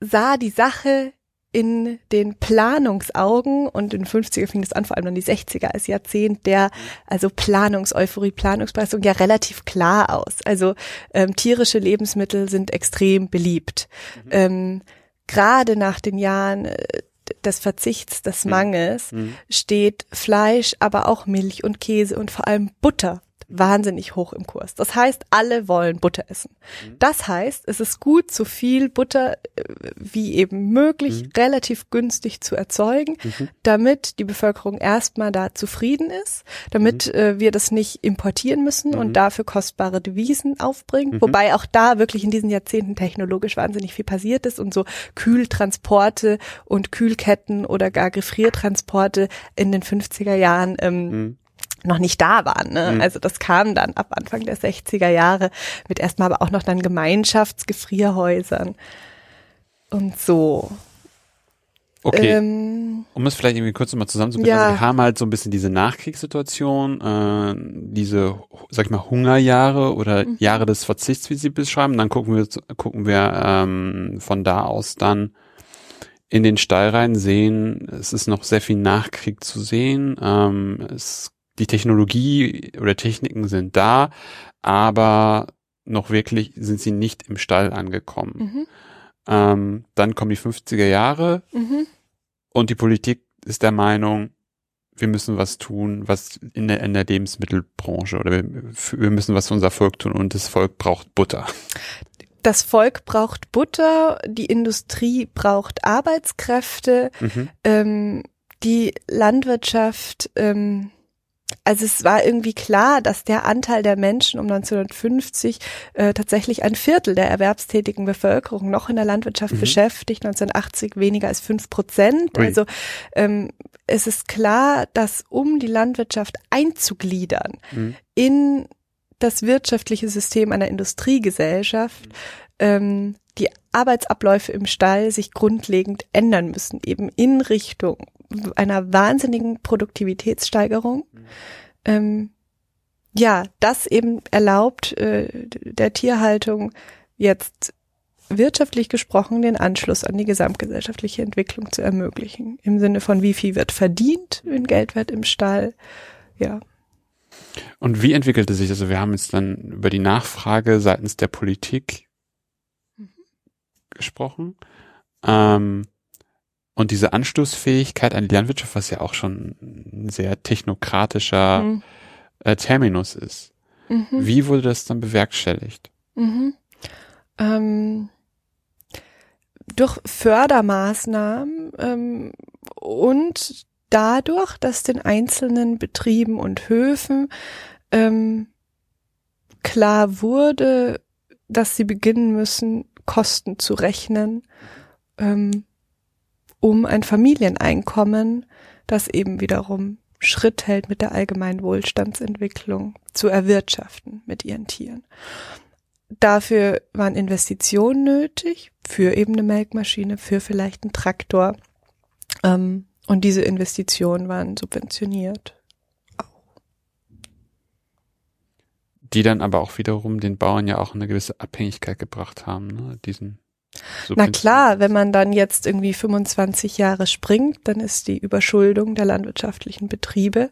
sah 0.00 0.36
die 0.36 0.50
Sache 0.50 1.12
in 1.54 2.00
den 2.10 2.34
Planungsaugen 2.34 3.68
und 3.68 3.94
in 3.94 4.02
den 4.02 4.08
50er 4.08 4.48
fing 4.48 4.60
das 4.60 4.72
an, 4.72 4.84
vor 4.84 4.96
allem 4.96 5.04
dann 5.06 5.14
die 5.14 5.22
60er 5.22 5.66
als 5.66 5.86
Jahrzehnt 5.86 6.46
der, 6.46 6.70
also 7.06 7.30
Planungseuphorie, 7.30 8.32
Planungsbegeisterung 8.32 9.04
ja 9.04 9.12
relativ 9.12 9.64
klar 9.64 10.10
aus. 10.18 10.38
Also 10.44 10.74
ähm, 11.14 11.36
tierische 11.36 11.78
Lebensmittel 11.78 12.48
sind 12.48 12.72
extrem 12.72 13.30
beliebt. 13.30 13.88
Mhm. 14.24 14.30
Ähm, 14.32 14.82
Gerade 15.26 15.76
nach 15.76 16.00
den 16.00 16.18
Jahren 16.18 16.66
äh, 16.66 17.02
des 17.44 17.58
Verzichts, 17.58 18.22
des 18.22 18.44
mhm. 18.44 18.50
Mangels 18.50 19.12
mhm. 19.12 19.34
steht 19.48 20.06
Fleisch, 20.12 20.74
aber 20.80 21.08
auch 21.08 21.26
Milch 21.26 21.64
und 21.64 21.80
Käse 21.80 22.18
und 22.18 22.30
vor 22.30 22.46
allem 22.46 22.70
Butter 22.80 23.22
wahnsinnig 23.58 24.16
hoch 24.16 24.32
im 24.32 24.46
Kurs. 24.46 24.74
Das 24.74 24.94
heißt, 24.94 25.24
alle 25.30 25.68
wollen 25.68 25.98
Butter 25.98 26.24
essen. 26.28 26.50
Mhm. 26.84 26.96
Das 26.98 27.28
heißt, 27.28 27.64
es 27.66 27.80
ist 27.80 28.00
gut, 28.00 28.30
so 28.30 28.44
viel 28.44 28.88
Butter 28.88 29.34
äh, 29.56 29.62
wie 29.96 30.34
eben 30.34 30.70
möglich 30.70 31.24
mhm. 31.24 31.30
relativ 31.36 31.90
günstig 31.90 32.40
zu 32.40 32.56
erzeugen, 32.56 33.16
mhm. 33.22 33.48
damit 33.62 34.18
die 34.18 34.24
Bevölkerung 34.24 34.78
erstmal 34.78 35.32
da 35.32 35.54
zufrieden 35.54 36.10
ist, 36.10 36.44
damit 36.70 37.06
mhm. 37.06 37.18
äh, 37.18 37.40
wir 37.40 37.50
das 37.50 37.70
nicht 37.70 38.04
importieren 38.04 38.64
müssen 38.64 38.94
und 38.94 39.08
mhm. 39.08 39.12
dafür 39.12 39.44
kostbare 39.44 40.00
Devisen 40.00 40.58
aufbringen. 40.60 41.20
Wobei 41.20 41.54
auch 41.54 41.66
da 41.66 41.98
wirklich 41.98 42.24
in 42.24 42.30
diesen 42.30 42.50
Jahrzehnten 42.50 42.96
technologisch 42.96 43.56
wahnsinnig 43.56 43.94
viel 43.94 44.04
passiert 44.04 44.46
ist 44.46 44.58
und 44.58 44.74
so 44.74 44.84
Kühltransporte 45.14 46.38
und 46.64 46.92
Kühlketten 46.92 47.66
oder 47.66 47.90
gar 47.90 48.10
Gefriertransporte 48.10 49.28
in 49.56 49.72
den 49.72 49.82
50er 49.82 50.34
Jahren 50.34 50.76
ähm, 50.80 51.38
noch 51.84 51.98
nicht 51.98 52.20
da 52.20 52.44
waren. 52.44 52.72
Ne? 52.72 52.92
Mhm. 52.92 53.00
Also 53.00 53.18
das 53.18 53.38
kam 53.38 53.74
dann 53.74 53.92
ab 53.94 54.08
Anfang 54.10 54.40
der 54.40 54.56
60er 54.56 55.08
Jahre 55.08 55.50
mit 55.88 55.98
erstmal 56.00 56.32
aber 56.32 56.42
auch 56.42 56.50
noch 56.50 56.62
dann 56.62 56.80
Gemeinschaftsgefrierhäusern 56.80 58.74
und 59.90 60.18
so. 60.18 60.70
Okay. 62.06 62.32
Ähm, 62.32 63.06
um 63.14 63.26
es 63.26 63.34
vielleicht 63.34 63.56
irgendwie 63.56 63.72
kurz 63.72 63.92
nochmal 63.92 64.08
zusammenzubringen, 64.08 64.50
ja. 64.54 64.64
also 64.66 64.74
wir 64.74 64.80
haben 64.80 65.00
halt 65.00 65.16
so 65.16 65.24
ein 65.24 65.30
bisschen 65.30 65.50
diese 65.50 65.70
Nachkriegssituation, 65.70 67.00
äh, 67.00 67.54
diese, 67.94 68.40
sag 68.70 68.84
ich 68.84 68.90
mal, 68.90 69.08
Hungerjahre 69.08 69.94
oder 69.94 70.26
mhm. 70.26 70.36
Jahre 70.38 70.66
des 70.66 70.84
Verzichts, 70.84 71.30
wie 71.30 71.34
sie 71.34 71.48
beschreiben. 71.48 71.96
Dann 71.96 72.10
gucken 72.10 72.36
wir, 72.36 72.46
gucken 72.76 73.06
wir 73.06 73.42
ähm, 73.42 74.18
von 74.20 74.44
da 74.44 74.64
aus 74.64 74.96
dann 74.96 75.34
in 76.28 76.42
den 76.42 76.58
Stall 76.58 76.90
rein, 76.90 77.14
sehen, 77.14 77.88
es 77.90 78.12
ist 78.12 78.26
noch 78.26 78.44
sehr 78.44 78.60
viel 78.60 78.76
Nachkrieg 78.76 79.42
zu 79.42 79.60
sehen. 79.60 80.16
Ähm, 80.20 80.86
es, 80.94 81.30
die 81.58 81.66
Technologie 81.66 82.72
oder 82.80 82.96
Techniken 82.96 83.48
sind 83.48 83.76
da, 83.76 84.10
aber 84.62 85.48
noch 85.84 86.10
wirklich 86.10 86.52
sind 86.56 86.80
sie 86.80 86.92
nicht 86.92 87.28
im 87.28 87.36
Stall 87.36 87.72
angekommen. 87.72 88.34
Mhm. 88.36 88.66
Ähm, 89.26 89.84
dann 89.94 90.14
kommen 90.14 90.30
die 90.30 90.36
50er 90.36 90.86
Jahre 90.86 91.42
mhm. 91.52 91.86
und 92.50 92.70
die 92.70 92.74
Politik 92.74 93.22
ist 93.44 93.62
der 93.62 93.72
Meinung, 93.72 94.30
wir 94.96 95.08
müssen 95.08 95.36
was 95.36 95.58
tun, 95.58 96.06
was 96.06 96.38
in 96.52 96.68
der, 96.68 96.80
in 96.82 96.94
der 96.94 97.04
Lebensmittelbranche 97.04 98.18
oder 98.18 98.30
wir, 98.30 98.44
wir 98.44 99.10
müssen 99.10 99.34
was 99.34 99.48
für 99.48 99.54
unser 99.54 99.70
Volk 99.70 99.98
tun 99.98 100.12
und 100.12 100.34
das 100.34 100.48
Volk 100.48 100.78
braucht 100.78 101.14
Butter. 101.14 101.46
Das 102.42 102.62
Volk 102.62 103.06
braucht 103.06 103.50
Butter, 103.52 104.20
die 104.26 104.46
Industrie 104.46 105.26
braucht 105.26 105.84
Arbeitskräfte, 105.84 107.10
mhm. 107.20 107.48
ähm, 107.64 108.22
die 108.62 108.94
Landwirtschaft 109.08 110.30
ähm, 110.36 110.90
also 111.64 111.86
es 111.86 112.04
war 112.04 112.24
irgendwie 112.24 112.52
klar, 112.52 113.00
dass 113.00 113.24
der 113.24 113.46
Anteil 113.46 113.82
der 113.82 113.96
Menschen 113.96 114.38
um 114.38 114.46
1950 114.46 115.58
äh, 115.94 116.12
tatsächlich 116.12 116.62
ein 116.62 116.74
Viertel 116.74 117.14
der 117.14 117.30
erwerbstätigen 117.30 118.04
Bevölkerung 118.04 118.70
noch 118.70 118.90
in 118.90 118.96
der 118.96 119.06
Landwirtschaft 119.06 119.54
mhm. 119.54 119.60
beschäftigt, 119.60 120.24
1980 120.26 120.96
weniger 120.96 121.28
als 121.28 121.40
fünf 121.40 121.70
Prozent. 121.70 122.36
Ui. 122.38 122.44
Also 122.44 122.66
ähm, 123.16 123.50
es 123.86 124.06
ist 124.06 124.28
klar, 124.28 124.86
dass 124.92 125.24
um 125.30 125.58
die 125.58 125.66
Landwirtschaft 125.66 126.36
einzugliedern 126.50 127.52
mhm. 127.72 127.96
in 128.14 128.68
das 129.18 129.42
wirtschaftliche 129.42 130.08
System 130.08 130.52
einer 130.52 130.68
Industriegesellschaft, 130.68 132.08
ähm, 132.58 133.16
die 133.38 133.48
Arbeitsabläufe 133.72 134.52
im 134.52 134.66
Stall 134.66 135.10
sich 135.10 135.32
grundlegend 135.32 136.04
ändern 136.12 136.50
müssen, 136.50 136.80
eben 136.84 137.08
in 137.16 137.40
Richtung 137.40 137.96
einer 138.56 138.92
wahnsinnigen 138.92 139.60
Produktivitätssteigerung. 139.62 141.04
Mhm. 141.12 141.24
Ähm, 141.84 142.30
ja, 143.16 143.44
das 143.60 143.86
eben 143.86 144.20
erlaubt 144.30 144.96
äh, 144.98 145.48
der 145.48 145.92
Tierhaltung 145.92 146.72
jetzt 147.16 147.72
wirtschaftlich 148.28 148.88
gesprochen 148.88 149.42
den 149.42 149.56
Anschluss 149.56 150.02
an 150.02 150.16
die 150.16 150.24
gesamtgesellschaftliche 150.24 151.22
Entwicklung 151.22 151.70
zu 151.72 151.82
ermöglichen. 151.82 152.58
Im 152.62 152.78
Sinne 152.78 153.00
von 153.00 153.22
wie 153.22 153.34
viel 153.34 153.54
wird 153.54 153.70
verdient 153.70 154.42
in 154.44 154.66
Geldwert 154.66 155.10
im 155.10 155.24
Stall. 155.24 155.74
Ja. 156.38 156.60
Und 157.78 158.02
wie 158.02 158.12
entwickelte 158.12 158.54
sich, 158.54 158.70
also 158.70 158.88
wir 158.88 158.98
haben 158.98 159.12
jetzt 159.12 159.32
dann 159.34 159.56
über 159.56 159.90
die 159.90 159.98
Nachfrage 159.98 160.80
seitens 160.80 161.16
der 161.16 161.28
Politik 161.28 162.08
mhm. 162.96 163.10
gesprochen. 163.90 164.56
Ähm, 165.24 165.86
und 166.74 166.90
diese 166.90 167.12
Anschlussfähigkeit 167.12 168.14
an 168.14 168.28
die 168.28 168.34
Landwirtschaft, 168.34 168.74
was 168.74 168.90
ja 168.90 169.00
auch 169.00 169.14
schon 169.14 169.56
ein 169.62 170.08
sehr 170.10 170.42
technokratischer 170.42 171.60
mhm. 171.60 171.82
äh, 172.40 172.56
Terminus 172.56 173.14
ist. 173.14 173.52
Mhm. 173.88 174.06
Wie 174.10 174.46
wurde 174.46 174.62
das 174.62 174.84
dann 174.84 175.00
bewerkstelligt? 175.00 175.90
Mhm. 176.14 176.54
Ähm, 177.38 178.08
durch 179.76 179.98
Fördermaßnahmen 180.04 181.72
ähm, 181.78 182.32
und 182.76 183.66
dadurch, 183.90 184.58
dass 184.58 184.82
den 184.82 185.00
einzelnen 185.00 185.78
Betrieben 185.78 186.38
und 186.38 186.68
Höfen 186.68 187.28
ähm, 187.90 188.48
klar 189.62 190.20
wurde, 190.20 191.00
dass 191.48 191.76
sie 191.76 191.84
beginnen 191.84 192.32
müssen, 192.32 192.86
Kosten 193.06 193.58
zu 193.58 193.74
rechnen, 193.74 194.42
ähm, 195.18 195.64
um 196.64 196.86
ein 196.86 197.02
Familieneinkommen, 197.02 198.46
das 198.86 199.08
eben 199.08 199.42
wiederum 199.42 199.98
Schritt 200.18 200.66
hält 200.66 200.88
mit 200.88 201.02
der 201.02 201.12
allgemeinen 201.12 201.60
Wohlstandsentwicklung 201.62 202.94
zu 203.12 203.28
erwirtschaften 203.28 204.22
mit 204.24 204.46
ihren 204.46 204.66
Tieren. 204.66 205.04
Dafür 206.20 206.80
waren 206.94 207.16
Investitionen 207.16 208.04
nötig, 208.04 208.72
für 208.88 209.14
eben 209.14 209.34
eine 209.34 209.42
Melkmaschine, 209.42 210.16
für 210.16 210.40
vielleicht 210.40 210.84
einen 210.84 210.94
Traktor. 210.94 211.54
Ähm, 212.42 212.86
und 213.08 213.26
diese 213.26 213.42
Investitionen 213.42 214.28
waren 214.28 214.56
subventioniert. 214.56 215.54
Die 219.12 219.22
dann 219.22 219.42
aber 219.42 219.60
auch 219.60 219.76
wiederum 219.76 220.18
den 220.18 220.38
Bauern 220.38 220.66
ja 220.66 220.78
auch 220.78 220.94
eine 220.94 221.06
gewisse 221.08 221.38
Abhängigkeit 221.40 221.98
gebracht 221.98 222.46
haben, 222.46 222.68
ne? 222.68 222.98
diesen 223.04 223.38
so 224.06 224.14
Na 224.16 224.28
klar, 224.28 224.78
wenn 224.78 224.92
man 224.92 225.12
dann 225.12 225.32
jetzt 225.32 225.66
irgendwie 225.66 225.94
25 225.94 226.78
Jahre 226.78 227.06
springt, 227.06 227.58
dann 227.64 227.80
ist 227.80 228.08
die 228.08 228.18
Überschuldung 228.18 228.94
der 228.94 229.04
landwirtschaftlichen 229.04 229.88
Betriebe 229.88 230.50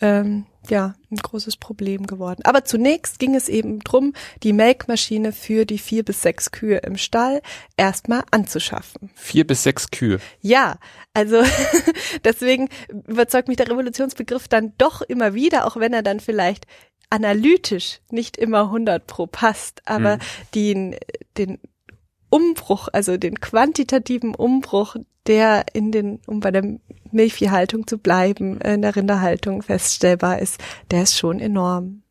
ähm, 0.00 0.46
ja 0.68 0.94
ein 1.10 1.16
großes 1.16 1.56
Problem 1.56 2.06
geworden. 2.06 2.42
Aber 2.44 2.64
zunächst 2.64 3.18
ging 3.18 3.34
es 3.34 3.48
eben 3.48 3.80
drum, 3.80 4.12
die 4.42 4.52
Melkmaschine 4.52 5.32
für 5.32 5.64
die 5.64 5.78
vier 5.78 6.02
bis 6.04 6.22
sechs 6.22 6.50
Kühe 6.50 6.78
im 6.78 6.96
Stall 6.96 7.42
erstmal 7.76 8.22
anzuschaffen. 8.30 9.10
Vier 9.14 9.46
bis 9.46 9.62
sechs 9.62 9.90
Kühe. 9.90 10.18
Ja, 10.40 10.78
also 11.12 11.42
deswegen 12.24 12.68
überzeugt 12.88 13.48
mich 13.48 13.56
der 13.56 13.70
Revolutionsbegriff 13.70 14.48
dann 14.48 14.72
doch 14.78 15.02
immer 15.02 15.34
wieder, 15.34 15.66
auch 15.66 15.76
wenn 15.76 15.92
er 15.92 16.02
dann 16.02 16.20
vielleicht 16.20 16.66
analytisch 17.10 18.00
nicht 18.10 18.36
immer 18.36 18.62
100 18.64 19.06
pro 19.06 19.26
passt, 19.26 19.82
aber 19.84 20.16
mhm. 20.16 20.20
den, 20.54 20.96
den 21.36 21.58
Umbruch, 22.34 22.88
also 22.92 23.16
den 23.16 23.38
quantitativen 23.38 24.34
Umbruch, 24.34 24.96
der 25.28 25.66
in 25.72 25.92
den, 25.92 26.18
um 26.26 26.40
bei 26.40 26.50
der 26.50 26.80
Milchviehhaltung 27.12 27.86
zu 27.86 27.96
bleiben, 27.96 28.60
in 28.60 28.82
der 28.82 28.96
Rinderhaltung 28.96 29.62
feststellbar 29.62 30.40
ist, 30.40 30.60
der 30.90 31.04
ist 31.04 31.16
schon 31.16 31.38
enorm. 31.38 32.02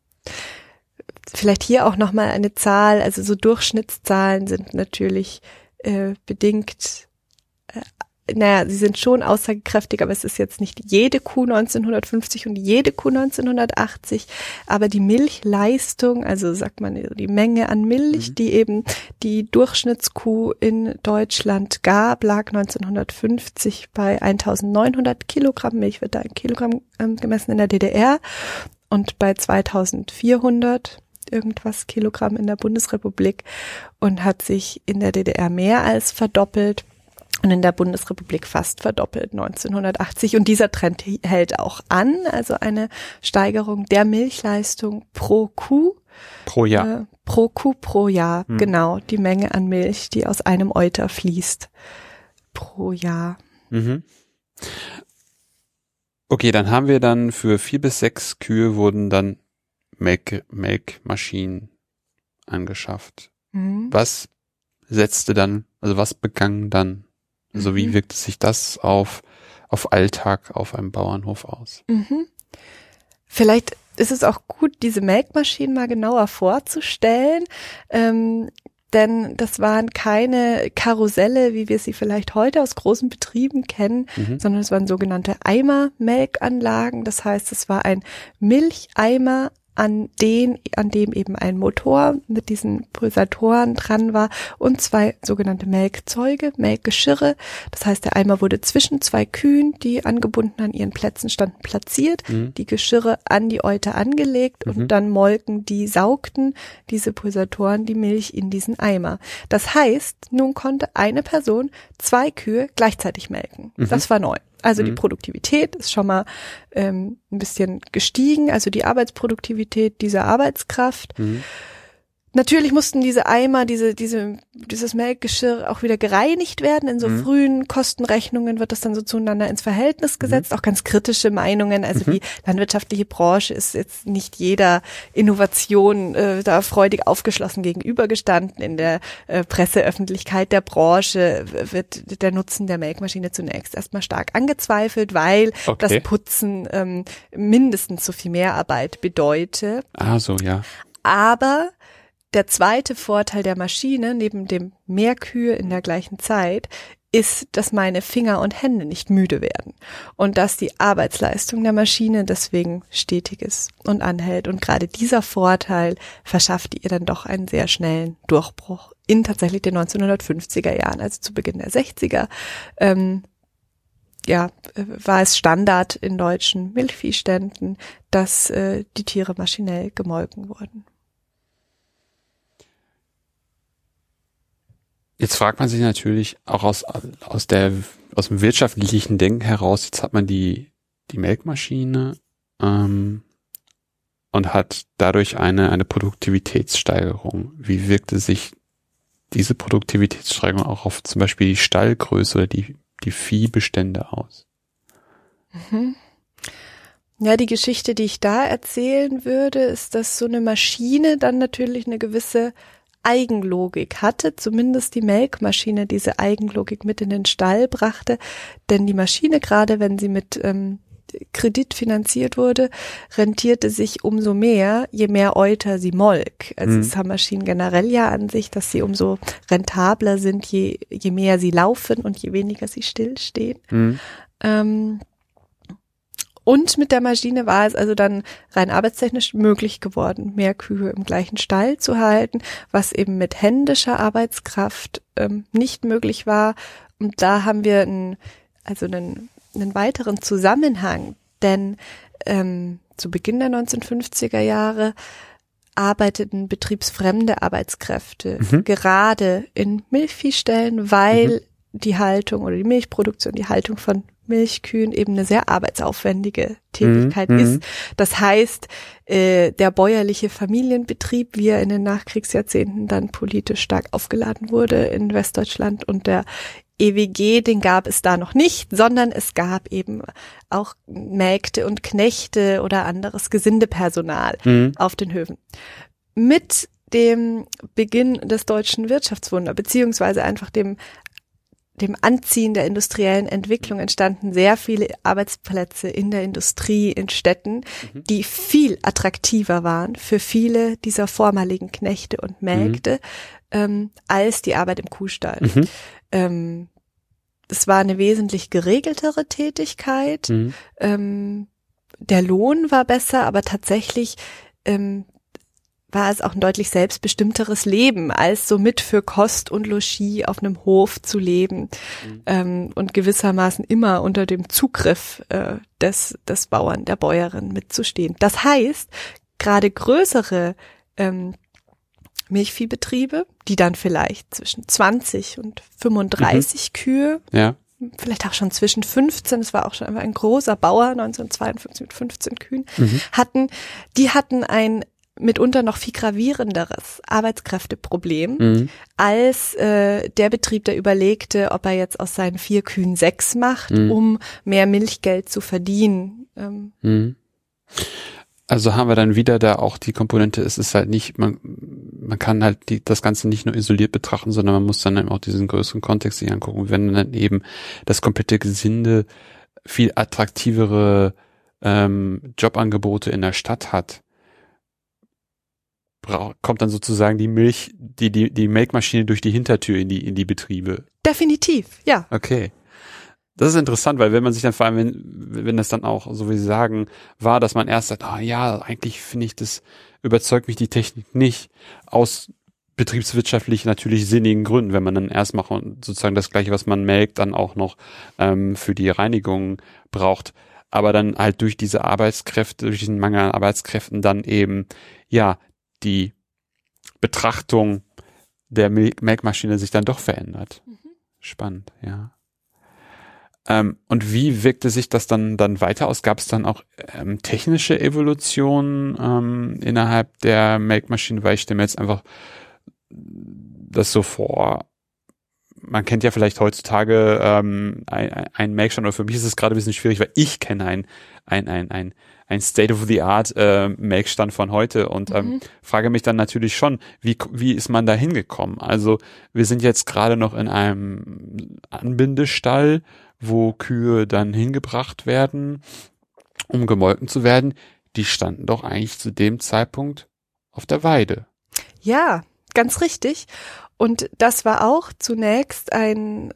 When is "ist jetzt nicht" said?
10.23-10.81, 133.53-134.37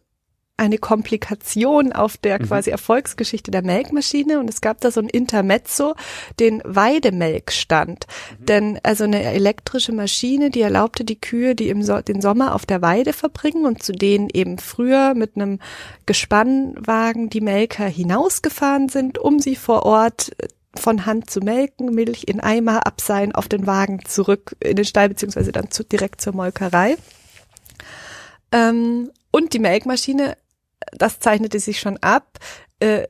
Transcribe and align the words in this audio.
eine 0.58 0.80
Komplikation 0.80 1.94
auf 1.94 2.18
der 2.18 2.42
mhm. 2.42 2.48
quasi 2.48 2.72
Erfolgsgeschichte 2.72 3.52
der 3.52 3.62
Melkmaschine 3.62 4.40
und 4.40 4.50
es 4.50 4.60
gab 4.60 4.82
da 4.82 4.90
so 4.90 5.00
ein 5.00 5.08
Intermezzo, 5.10 5.96
den 6.40 6.62
Weidemelkstand. 6.66 8.08
Mhm. 8.40 8.46
Denn 8.46 8.80
also 8.82 9.04
eine 9.04 9.24
elektrische 9.24 9.92
Maschine, 9.92 10.50
die 10.50 10.62
erlaubte 10.62 11.06
die 11.06 11.22
Kühe, 11.22 11.54
die 11.54 11.70
im 11.70 11.84
so 11.84 12.02
den 12.02 12.22
Sommer 12.22 12.56
auf 12.56 12.66
der 12.66 12.82
Weide 12.82 13.14
verbringen 13.14 13.66
und 13.66 13.84
zu 13.84 13.94
denen 13.94 14.30
eben 14.34 14.58
früher 14.58 15.14
mit 15.14 15.36
einem 15.36 15.60
Gespannwagen 16.08 17.30
die 17.30 17.42
Melker 17.42 17.86
hinausgefahren 17.86 18.90
sind, 18.90 19.20
um 19.20 19.40
sie 19.40 19.56
vor 19.56 19.86
Ort 19.86 20.32
äh, 20.40 20.48
von 20.76 21.06
Hand 21.06 21.30
zu 21.30 21.40
melken, 21.40 21.94
Milch 21.94 22.26
in 22.28 22.40
Eimer 22.40 22.86
abseilen, 22.86 23.34
auf 23.34 23.48
den 23.48 23.66
Wagen 23.66 24.06
zurück 24.06 24.56
in 24.60 24.76
den 24.76 24.86
Stall 24.86 25.10
beziehungsweise 25.10 25.52
dann 25.52 25.72
zu, 25.72 25.84
direkt 25.84 26.22
zur 26.22 26.36
Molkerei. 26.36 26.98
Ähm, 28.52 29.12
und 29.32 29.54
die 29.54 29.60
Melkmaschine 29.60 30.38
das 30.92 31.20
zeichnete 31.20 31.60
sich 31.60 31.80
schon 31.80 31.98
ab, 31.98 32.40
äh, 32.80 33.08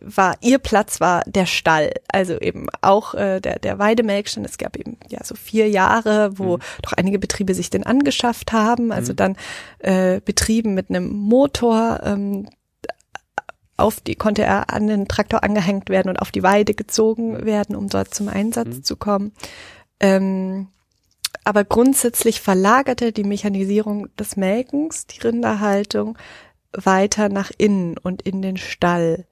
war 0.00 0.36
ihr 0.40 0.58
Platz 0.58 1.00
war 1.00 1.22
der 1.26 1.44
Stall, 1.44 1.92
also 2.08 2.38
eben 2.38 2.68
auch 2.80 3.14
äh, 3.14 3.40
der 3.40 3.58
der 3.58 3.78
Weidemelkstand. 3.78 4.46
Es 4.46 4.56
gab 4.56 4.76
eben 4.76 4.96
ja 5.08 5.22
so 5.22 5.34
vier 5.34 5.68
Jahre, 5.68 6.38
wo 6.38 6.56
mhm. 6.56 6.62
doch 6.82 6.92
einige 6.94 7.18
Betriebe 7.18 7.54
sich 7.54 7.68
den 7.68 7.84
angeschafft 7.84 8.52
haben, 8.52 8.90
also 8.90 9.12
mhm. 9.12 9.16
dann 9.16 9.36
äh, 9.80 10.20
Betrieben 10.24 10.74
mit 10.74 10.88
einem 10.88 11.10
Motor. 11.10 12.00
Ähm, 12.04 12.48
auf 13.76 14.00
die 14.00 14.16
konnte 14.16 14.42
er 14.42 14.70
an 14.72 14.88
den 14.88 15.06
Traktor 15.06 15.44
angehängt 15.44 15.88
werden 15.88 16.08
und 16.08 16.16
auf 16.16 16.32
die 16.32 16.42
Weide 16.42 16.74
gezogen 16.74 17.44
werden, 17.44 17.76
um 17.76 17.88
dort 17.88 18.12
zum 18.12 18.28
Einsatz 18.28 18.78
mhm. 18.78 18.84
zu 18.84 18.96
kommen. 18.96 19.32
Ähm, 20.00 20.68
aber 21.44 21.64
grundsätzlich 21.64 22.40
verlagerte 22.40 23.12
die 23.12 23.24
Mechanisierung 23.24 24.14
des 24.16 24.36
Melkens, 24.36 25.06
die 25.06 25.20
Rinderhaltung, 25.20 26.18
weiter 26.72 27.28
nach 27.28 27.50
innen 27.56 27.96
und 27.98 28.22
in 28.22 28.42
den 28.42 28.56
Stall. 28.56 29.26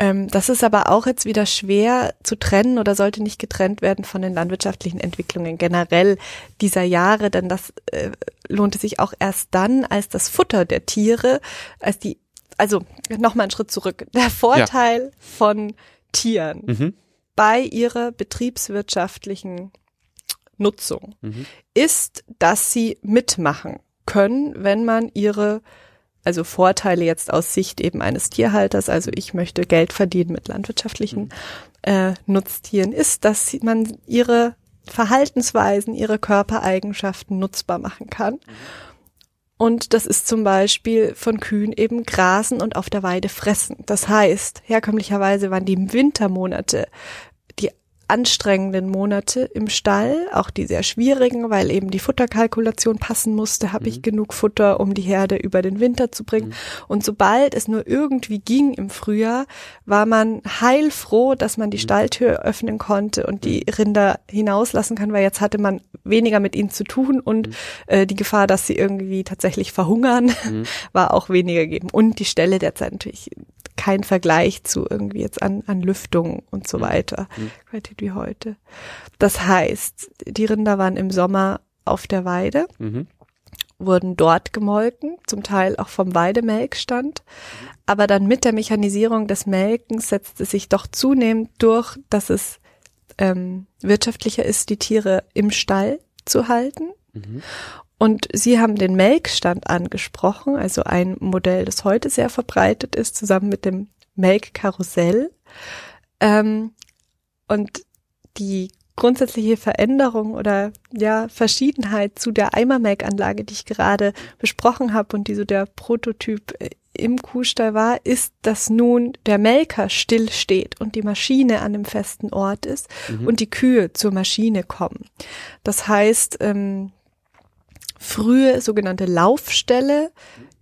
Ähm, 0.00 0.28
das 0.28 0.48
ist 0.48 0.64
aber 0.64 0.88
auch 0.88 1.06
jetzt 1.06 1.26
wieder 1.26 1.44
schwer 1.44 2.14
zu 2.22 2.36
trennen 2.36 2.78
oder 2.78 2.94
sollte 2.94 3.22
nicht 3.22 3.38
getrennt 3.38 3.82
werden 3.82 4.04
von 4.04 4.22
den 4.22 4.32
landwirtschaftlichen 4.32 4.98
Entwicklungen 4.98 5.58
generell 5.58 6.16
dieser 6.62 6.82
Jahre, 6.82 7.30
denn 7.30 7.48
das 7.50 7.74
äh, 7.92 8.10
lohnte 8.48 8.78
sich 8.78 8.98
auch 8.98 9.12
erst 9.18 9.48
dann, 9.50 9.84
als 9.84 10.08
das 10.08 10.30
Futter 10.30 10.64
der 10.64 10.86
Tiere, 10.86 11.40
als 11.80 11.98
die, 11.98 12.18
also 12.56 12.82
nochmal 13.18 13.44
einen 13.44 13.50
Schritt 13.50 13.70
zurück, 13.70 14.06
der 14.14 14.30
Vorteil 14.30 15.02
ja. 15.02 15.10
von 15.18 15.74
Tieren 16.12 16.62
mhm. 16.66 16.94
bei 17.36 17.60
ihrer 17.60 18.10
betriebswirtschaftlichen 18.10 19.70
Nutzung 20.56 21.14
mhm. 21.20 21.44
ist, 21.74 22.24
dass 22.38 22.72
sie 22.72 22.98
mitmachen 23.02 23.80
können, 24.06 24.54
wenn 24.56 24.86
man 24.86 25.10
ihre 25.12 25.60
also 26.24 26.44
Vorteile 26.44 27.04
jetzt 27.04 27.32
aus 27.32 27.54
Sicht 27.54 27.80
eben 27.80 28.02
eines 28.02 28.30
Tierhalters, 28.30 28.88
also 28.88 29.10
ich 29.14 29.34
möchte 29.34 29.62
Geld 29.62 29.92
verdienen 29.92 30.32
mit 30.32 30.48
landwirtschaftlichen 30.48 31.24
mhm. 31.24 31.30
äh, 31.82 32.14
Nutztieren, 32.26 32.92
ist, 32.92 33.24
dass 33.24 33.56
man 33.62 33.96
ihre 34.06 34.54
Verhaltensweisen, 34.86 35.94
ihre 35.94 36.18
Körpereigenschaften 36.18 37.38
nutzbar 37.38 37.78
machen 37.78 38.08
kann. 38.10 38.34
Mhm. 38.34 38.40
Und 39.60 39.92
das 39.92 40.06
ist 40.06 40.26
zum 40.26 40.42
Beispiel 40.42 41.14
von 41.14 41.38
Kühen 41.38 41.74
eben 41.74 42.04
grasen 42.04 42.62
und 42.62 42.76
auf 42.76 42.88
der 42.88 43.02
Weide 43.02 43.28
fressen. 43.28 43.76
Das 43.84 44.08
heißt, 44.08 44.62
herkömmlicherweise 44.64 45.50
waren 45.50 45.66
die 45.66 45.92
Wintermonate 45.92 46.88
anstrengenden 48.10 48.90
Monate 48.90 49.40
im 49.40 49.68
Stall, 49.68 50.26
auch 50.32 50.50
die 50.50 50.66
sehr 50.66 50.82
schwierigen, 50.82 51.48
weil 51.48 51.70
eben 51.70 51.90
die 51.90 51.98
Futterkalkulation 51.98 52.98
passen 52.98 53.34
musste, 53.34 53.72
habe 53.72 53.84
mhm. 53.84 53.90
ich 53.90 54.02
genug 54.02 54.34
Futter, 54.34 54.80
um 54.80 54.94
die 54.94 55.02
Herde 55.02 55.36
über 55.36 55.62
den 55.62 55.80
Winter 55.80 56.12
zu 56.12 56.24
bringen. 56.24 56.48
Mhm. 56.48 56.54
Und 56.88 57.04
sobald 57.04 57.54
es 57.54 57.68
nur 57.68 57.86
irgendwie 57.86 58.40
ging 58.40 58.74
im 58.74 58.90
Frühjahr, 58.90 59.46
war 59.86 60.06
man 60.06 60.42
heilfroh, 60.60 61.34
dass 61.34 61.56
man 61.56 61.70
die 61.70 61.78
mhm. 61.78 61.82
Stalltür 61.82 62.40
öffnen 62.42 62.78
konnte 62.78 63.26
und 63.26 63.44
die 63.44 63.64
mhm. 63.66 63.74
Rinder 63.74 64.20
hinauslassen 64.28 64.96
kann, 64.96 65.12
weil 65.12 65.22
jetzt 65.22 65.40
hatte 65.40 65.58
man 65.58 65.80
weniger 66.04 66.40
mit 66.40 66.56
ihnen 66.56 66.70
zu 66.70 66.84
tun 66.84 67.20
und 67.20 67.48
mhm. 67.48 67.54
äh, 67.86 68.06
die 68.06 68.16
Gefahr, 68.16 68.46
dass 68.46 68.66
sie 68.66 68.76
irgendwie 68.76 69.24
tatsächlich 69.24 69.72
verhungern, 69.72 70.26
mhm. 70.50 70.64
war 70.92 71.14
auch 71.14 71.30
weniger 71.30 71.60
gegeben. 71.60 71.88
Und 71.92 72.18
die 72.18 72.24
Stelle 72.24 72.58
derzeit 72.58 72.92
natürlich 72.92 73.30
kein 73.80 74.04
Vergleich 74.04 74.62
zu 74.64 74.86
irgendwie 74.90 75.22
jetzt 75.22 75.42
an, 75.42 75.64
an 75.66 75.80
Lüftung 75.80 76.42
und 76.50 76.68
so 76.68 76.76
mhm. 76.76 76.82
weiter, 76.82 77.28
mhm. 77.38 77.50
Qualität 77.70 78.02
wie 78.02 78.12
heute. 78.12 78.56
Das 79.18 79.46
heißt, 79.46 80.10
die 80.26 80.44
Rinder 80.44 80.76
waren 80.76 80.98
im 80.98 81.10
Sommer 81.10 81.62
auf 81.86 82.06
der 82.06 82.26
Weide, 82.26 82.68
mhm. 82.78 83.06
wurden 83.78 84.18
dort 84.18 84.52
gemolken, 84.52 85.16
zum 85.26 85.42
Teil 85.42 85.76
auch 85.78 85.88
vom 85.88 86.14
Weidemelkstand. 86.14 87.22
Aber 87.86 88.06
dann 88.06 88.26
mit 88.26 88.44
der 88.44 88.52
Mechanisierung 88.52 89.26
des 89.26 89.46
Melkens 89.46 90.10
setzt 90.10 90.42
es 90.42 90.50
sich 90.50 90.68
doch 90.68 90.86
zunehmend 90.86 91.48
durch, 91.56 91.98
dass 92.10 92.28
es 92.28 92.60
ähm, 93.16 93.66
wirtschaftlicher 93.80 94.44
ist, 94.44 94.68
die 94.68 94.76
Tiere 94.76 95.24
im 95.32 95.50
Stall 95.50 96.00
zu 96.26 96.48
halten. 96.48 96.90
Mhm. 97.14 97.42
Und 98.00 98.28
Sie 98.32 98.58
haben 98.58 98.76
den 98.76 98.94
Melkstand 98.94 99.68
angesprochen, 99.68 100.56
also 100.56 100.84
ein 100.84 101.18
Modell, 101.20 101.66
das 101.66 101.84
heute 101.84 102.08
sehr 102.08 102.30
verbreitet 102.30 102.96
ist, 102.96 103.14
zusammen 103.14 103.50
mit 103.50 103.66
dem 103.66 103.88
Melkkarussell. 104.14 105.30
Ähm, 106.18 106.72
und 107.46 107.82
die 108.38 108.70
grundsätzliche 108.96 109.58
Veränderung 109.58 110.32
oder 110.32 110.72
ja 110.90 111.28
Verschiedenheit 111.28 112.18
zu 112.18 112.30
der 112.30 112.54
Eimermelkanlage, 112.54 113.44
die 113.44 113.52
ich 113.52 113.66
gerade 113.66 114.14
besprochen 114.38 114.94
habe 114.94 115.14
und 115.14 115.28
die 115.28 115.34
so 115.34 115.44
der 115.44 115.66
Prototyp 115.66 116.54
äh, 116.58 116.70
im 116.94 117.20
Kuhstall 117.20 117.74
war, 117.74 117.98
ist, 118.04 118.32
dass 118.40 118.70
nun 118.70 119.12
der 119.26 119.36
Melker 119.36 119.90
still 119.90 120.30
steht 120.30 120.80
und 120.80 120.94
die 120.94 121.02
Maschine 121.02 121.60
an 121.60 121.74
dem 121.74 121.84
festen 121.84 122.32
Ort 122.32 122.64
ist 122.64 122.88
mhm. 123.10 123.26
und 123.26 123.40
die 123.40 123.50
Kühe 123.50 123.92
zur 123.92 124.10
Maschine 124.10 124.62
kommen. 124.62 125.04
Das 125.64 125.86
heißt, 125.86 126.38
ähm, 126.40 126.92
frühe 128.00 128.62
sogenannte 128.62 129.04
Laufstelle 129.04 130.10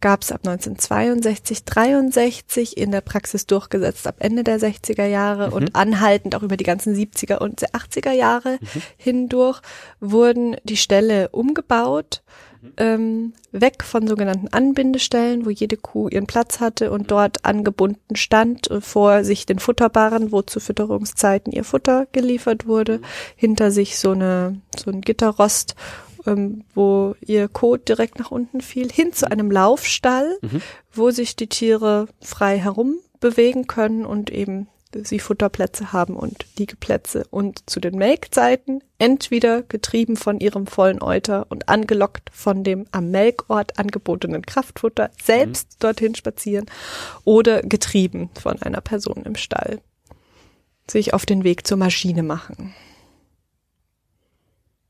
gab 0.00 0.22
es 0.22 0.32
ab 0.32 0.40
1962, 0.44 1.64
63 1.64 2.76
in 2.76 2.90
der 2.90 3.00
Praxis 3.00 3.46
durchgesetzt 3.46 4.06
ab 4.06 4.16
Ende 4.18 4.44
der 4.44 4.60
60er 4.60 5.06
Jahre 5.06 5.48
mhm. 5.48 5.52
und 5.52 5.76
anhaltend 5.76 6.34
auch 6.34 6.42
über 6.42 6.56
die 6.56 6.64
ganzen 6.64 6.94
70er 6.94 7.38
und 7.38 7.64
80er 7.64 8.12
Jahre 8.12 8.58
mhm. 8.60 8.82
hindurch 8.96 9.60
wurden 10.00 10.56
die 10.64 10.76
Ställe 10.76 11.28
umgebaut, 11.30 12.22
mhm. 12.60 12.72
ähm, 12.76 13.32
weg 13.52 13.84
von 13.84 14.06
sogenannten 14.08 14.48
Anbindestellen, 14.48 15.46
wo 15.46 15.50
jede 15.50 15.76
Kuh 15.76 16.08
ihren 16.08 16.26
Platz 16.26 16.58
hatte 16.58 16.90
und 16.90 17.10
dort 17.12 17.44
angebunden 17.44 18.16
stand 18.16 18.70
äh, 18.70 18.80
vor 18.80 19.22
sich 19.22 19.46
den 19.46 19.60
Futterbaren, 19.60 20.32
wo 20.32 20.42
zu 20.42 20.58
Fütterungszeiten 20.58 21.52
ihr 21.52 21.64
Futter 21.64 22.06
geliefert 22.10 22.66
wurde, 22.66 22.98
mhm. 22.98 23.04
hinter 23.36 23.70
sich 23.70 23.98
so 23.98 24.10
eine 24.10 24.60
so 24.76 24.90
ein 24.90 25.00
Gitterrost 25.00 25.76
ähm, 26.28 26.64
wo 26.74 27.14
ihr 27.20 27.48
Kot 27.48 27.88
direkt 27.88 28.18
nach 28.18 28.30
unten 28.30 28.60
fiel, 28.60 28.90
hin 28.90 29.12
zu 29.12 29.30
einem 29.30 29.50
Laufstall, 29.50 30.38
mhm. 30.42 30.62
wo 30.92 31.10
sich 31.10 31.36
die 31.36 31.48
Tiere 31.48 32.08
frei 32.20 32.58
herum 32.58 32.96
bewegen 33.20 33.66
können 33.66 34.04
und 34.04 34.30
eben 34.30 34.68
sie 34.94 35.18
Futterplätze 35.18 35.92
haben 35.92 36.16
und 36.16 36.46
Liegeplätze 36.56 37.26
und 37.30 37.68
zu 37.68 37.78
den 37.78 37.96
Melkzeiten 37.96 38.82
entweder 38.98 39.62
getrieben 39.62 40.16
von 40.16 40.40
ihrem 40.40 40.66
vollen 40.66 41.02
Euter 41.02 41.46
und 41.50 41.68
angelockt 41.68 42.30
von 42.32 42.64
dem 42.64 42.86
am 42.90 43.10
Melkort 43.10 43.78
angebotenen 43.78 44.46
Kraftfutter 44.46 45.10
selbst 45.22 45.72
mhm. 45.72 45.76
dorthin 45.80 46.14
spazieren 46.14 46.66
oder 47.24 47.60
getrieben 47.60 48.30
von 48.40 48.62
einer 48.62 48.80
Person 48.80 49.24
im 49.24 49.36
Stall 49.36 49.80
sich 50.90 51.14
auf 51.14 51.26
den 51.26 51.44
Weg 51.44 51.66
zur 51.66 51.76
Maschine 51.76 52.22
machen. 52.22 52.74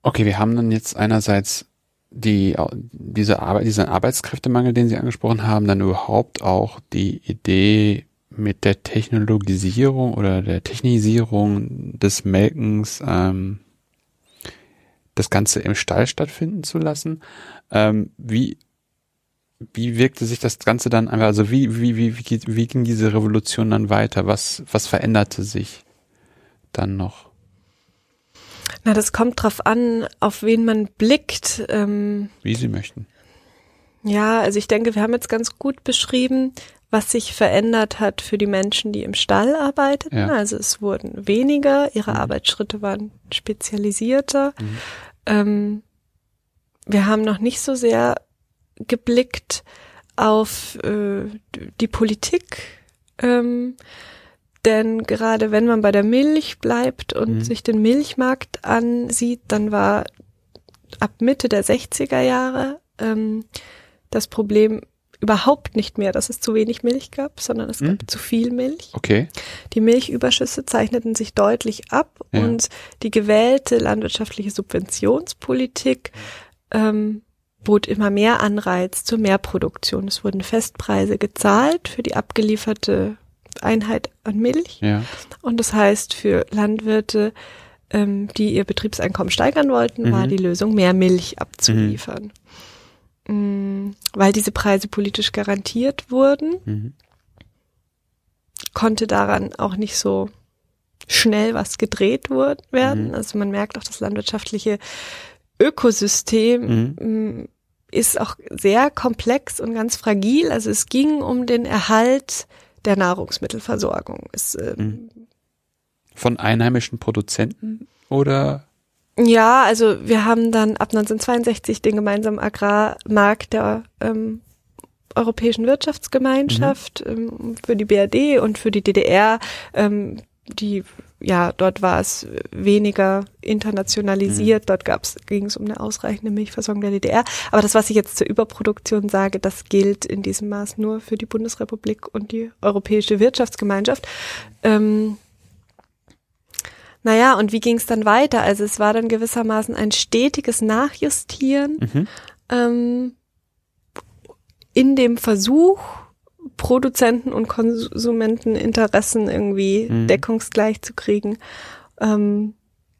Okay, 0.08 0.24
wir 0.24 0.38
haben 0.38 0.56
dann 0.56 0.72
jetzt 0.72 0.96
einerseits 0.96 1.66
die, 2.08 2.56
diese 2.72 3.42
Arbeit, 3.42 3.66
diesen 3.66 3.84
Arbeitskräftemangel, 3.84 4.72
den 4.72 4.88
Sie 4.88 4.96
angesprochen 4.96 5.46
haben, 5.46 5.66
dann 5.66 5.82
überhaupt 5.82 6.40
auch 6.40 6.80
die 6.94 7.18
Idee 7.30 8.06
mit 8.30 8.64
der 8.64 8.82
Technologisierung 8.82 10.14
oder 10.14 10.40
der 10.40 10.64
Technisierung 10.64 11.98
des 11.98 12.24
Melkens, 12.24 13.02
ähm, 13.06 13.60
das 15.14 15.28
Ganze 15.28 15.60
im 15.60 15.74
Stall 15.74 16.06
stattfinden 16.06 16.62
zu 16.62 16.78
lassen. 16.78 17.20
Ähm, 17.70 18.08
wie, 18.16 18.56
wie 19.74 19.98
wirkte 19.98 20.24
sich 20.24 20.38
das 20.38 20.58
Ganze 20.58 20.88
dann 20.88 21.08
einfach, 21.08 21.26
also 21.26 21.50
wie, 21.50 21.82
wie, 21.82 21.96
wie, 21.98 22.16
wie, 22.16 22.40
wie 22.46 22.66
ging 22.66 22.84
diese 22.84 23.12
Revolution 23.12 23.68
dann 23.68 23.90
weiter? 23.90 24.26
Was, 24.26 24.62
was 24.72 24.86
veränderte 24.86 25.42
sich 25.42 25.84
dann 26.72 26.96
noch? 26.96 27.27
Na, 28.84 28.94
das 28.94 29.12
kommt 29.12 29.42
drauf 29.42 29.66
an, 29.66 30.06
auf 30.20 30.42
wen 30.42 30.64
man 30.64 30.86
blickt. 30.98 31.64
Ähm, 31.68 32.30
Wie 32.42 32.54
Sie 32.54 32.68
möchten. 32.68 33.06
Ja, 34.02 34.40
also 34.40 34.58
ich 34.58 34.68
denke, 34.68 34.94
wir 34.94 35.02
haben 35.02 35.12
jetzt 35.12 35.28
ganz 35.28 35.58
gut 35.58 35.84
beschrieben, 35.84 36.52
was 36.90 37.10
sich 37.12 37.34
verändert 37.34 38.00
hat 38.00 38.20
für 38.22 38.38
die 38.38 38.46
Menschen, 38.46 38.92
die 38.92 39.02
im 39.02 39.14
Stall 39.14 39.54
arbeiteten. 39.54 40.16
Ja. 40.16 40.28
Also 40.28 40.56
es 40.56 40.80
wurden 40.80 41.26
weniger, 41.26 41.94
ihre 41.94 42.12
mhm. 42.12 42.16
Arbeitsschritte 42.16 42.80
waren 42.80 43.10
spezialisierter. 43.32 44.54
Mhm. 44.58 44.78
Ähm, 45.26 45.82
wir 46.86 47.06
haben 47.06 47.22
noch 47.22 47.38
nicht 47.38 47.60
so 47.60 47.74
sehr 47.74 48.14
geblickt 48.76 49.64
auf 50.16 50.76
äh, 50.82 51.24
die 51.80 51.88
Politik. 51.88 52.62
Ähm, 53.18 53.76
denn 54.68 55.04
gerade 55.04 55.50
wenn 55.50 55.64
man 55.66 55.80
bei 55.80 55.92
der 55.92 56.04
Milch 56.04 56.58
bleibt 56.58 57.14
und 57.14 57.36
mhm. 57.36 57.40
sich 57.40 57.62
den 57.62 57.80
Milchmarkt 57.80 58.66
ansieht, 58.66 59.40
dann 59.48 59.72
war 59.72 60.04
ab 61.00 61.12
Mitte 61.20 61.48
der 61.48 61.64
60er 61.64 62.20
Jahre 62.20 62.78
ähm, 62.98 63.44
das 64.10 64.26
Problem 64.26 64.82
überhaupt 65.20 65.74
nicht 65.74 65.96
mehr, 65.96 66.12
dass 66.12 66.28
es 66.28 66.40
zu 66.40 66.54
wenig 66.54 66.82
Milch 66.82 67.10
gab, 67.10 67.40
sondern 67.40 67.70
es 67.70 67.80
mhm. 67.80 67.96
gab 67.98 68.10
zu 68.10 68.18
viel 68.18 68.50
Milch. 68.50 68.90
Okay. 68.92 69.28
Die 69.72 69.80
Milchüberschüsse 69.80 70.66
zeichneten 70.66 71.14
sich 71.14 71.32
deutlich 71.32 71.90
ab 71.90 72.20
ja. 72.32 72.40
und 72.40 72.68
die 73.02 73.10
gewählte 73.10 73.78
landwirtschaftliche 73.78 74.50
Subventionspolitik 74.50 76.12
ähm, 76.72 77.22
bot 77.64 77.88
immer 77.88 78.10
mehr 78.10 78.40
Anreiz 78.40 79.02
zur 79.04 79.16
Mehrproduktion. 79.18 80.08
Es 80.08 80.24
wurden 80.24 80.42
Festpreise 80.42 81.16
gezahlt 81.16 81.88
für 81.88 82.02
die 82.02 82.14
abgelieferte 82.14 83.16
Einheit 83.62 84.10
an 84.24 84.38
Milch. 84.38 84.80
Ja. 84.80 85.02
Und 85.42 85.58
das 85.58 85.72
heißt 85.72 86.14
für 86.14 86.46
Landwirte, 86.50 87.32
ähm, 87.90 88.28
die 88.36 88.54
ihr 88.54 88.64
Betriebseinkommen 88.64 89.30
steigern 89.30 89.70
wollten, 89.70 90.08
mhm. 90.08 90.12
war 90.12 90.26
die 90.26 90.36
Lösung, 90.36 90.74
mehr 90.74 90.94
Milch 90.94 91.38
abzuliefern. 91.38 92.32
Mhm. 93.26 93.88
Mm, 93.88 93.94
weil 94.14 94.32
diese 94.32 94.52
Preise 94.52 94.88
politisch 94.88 95.32
garantiert 95.32 96.10
wurden, 96.10 96.56
mhm. 96.64 96.92
konnte 98.72 99.06
daran 99.06 99.54
auch 99.54 99.76
nicht 99.76 99.98
so 99.98 100.30
schnell 101.06 101.54
was 101.54 101.78
gedreht 101.78 102.30
werden. 102.30 103.08
Mhm. 103.08 103.14
Also 103.14 103.38
man 103.38 103.50
merkt 103.50 103.78
auch, 103.78 103.84
das 103.84 104.00
landwirtschaftliche 104.00 104.78
Ökosystem 105.60 106.94
mhm. 106.98 107.40
mm, 107.40 107.48
ist 107.90 108.20
auch 108.20 108.36
sehr 108.50 108.90
komplex 108.90 109.60
und 109.60 109.74
ganz 109.74 109.96
fragil. 109.96 110.50
Also 110.50 110.70
es 110.70 110.86
ging 110.86 111.22
um 111.22 111.46
den 111.46 111.64
Erhalt 111.64 112.46
der 112.84 112.96
Nahrungsmittelversorgung. 112.96 114.26
Ist, 114.32 114.56
ähm, 114.60 115.08
Von 116.14 116.36
einheimischen 116.36 116.98
Produzenten 116.98 117.86
oder? 118.08 118.64
Ja, 119.18 119.64
also 119.64 120.06
wir 120.06 120.24
haben 120.24 120.52
dann 120.52 120.76
ab 120.76 120.90
1962 120.90 121.82
den 121.82 121.96
gemeinsamen 121.96 122.38
Agrarmarkt 122.38 123.52
der 123.52 123.82
ähm, 124.00 124.40
Europäischen 125.14 125.66
Wirtschaftsgemeinschaft 125.66 127.04
mhm. 127.04 127.12
ähm, 127.12 127.54
für 127.64 127.74
die 127.74 127.84
BRD 127.84 128.40
und 128.40 128.58
für 128.58 128.70
die 128.70 128.82
DDR, 128.82 129.40
ähm, 129.74 130.18
die 130.50 130.84
ja, 131.20 131.52
dort 131.52 131.82
war 131.82 131.98
es 132.00 132.26
weniger 132.52 133.24
internationalisiert, 133.40 134.64
mhm. 134.64 134.66
dort 134.66 134.84
gab's, 134.84 135.16
ging 135.26 135.46
es 135.46 135.56
um 135.56 135.64
eine 135.64 135.80
ausreichende 135.80 136.30
Milchversorgung 136.30 136.80
der 136.80 136.92
DDR. 136.92 137.24
Aber 137.50 137.60
das, 137.60 137.74
was 137.74 137.90
ich 137.90 137.96
jetzt 137.96 138.18
zur 138.18 138.28
Überproduktion 138.28 139.08
sage, 139.08 139.40
das 139.40 139.64
gilt 139.64 140.04
in 140.04 140.22
diesem 140.22 140.48
Maß 140.48 140.78
nur 140.78 141.00
für 141.00 141.16
die 141.16 141.26
Bundesrepublik 141.26 142.14
und 142.14 142.30
die 142.30 142.52
Europäische 142.62 143.18
Wirtschaftsgemeinschaft. 143.18 144.06
Ähm, 144.62 145.18
naja, 147.02 147.34
und 147.34 147.52
wie 147.52 147.60
ging 147.60 147.76
es 147.76 147.86
dann 147.86 148.04
weiter? 148.04 148.42
Also 148.42 148.62
es 148.64 148.78
war 148.78 148.92
dann 148.92 149.08
gewissermaßen 149.08 149.74
ein 149.74 149.90
stetiges 149.90 150.60
Nachjustieren 150.60 151.78
mhm. 151.80 152.08
ähm, 152.48 153.12
in 154.72 154.94
dem 154.94 155.16
Versuch, 155.16 155.80
Produzenten- 156.58 157.32
und 157.32 157.48
Konsumenteninteressen 157.48 159.30
irgendwie 159.30 159.88
mhm. 159.88 160.06
deckungsgleich 160.08 160.82
zu 160.82 160.92
kriegen. 160.92 161.38
Ähm, 161.98 162.52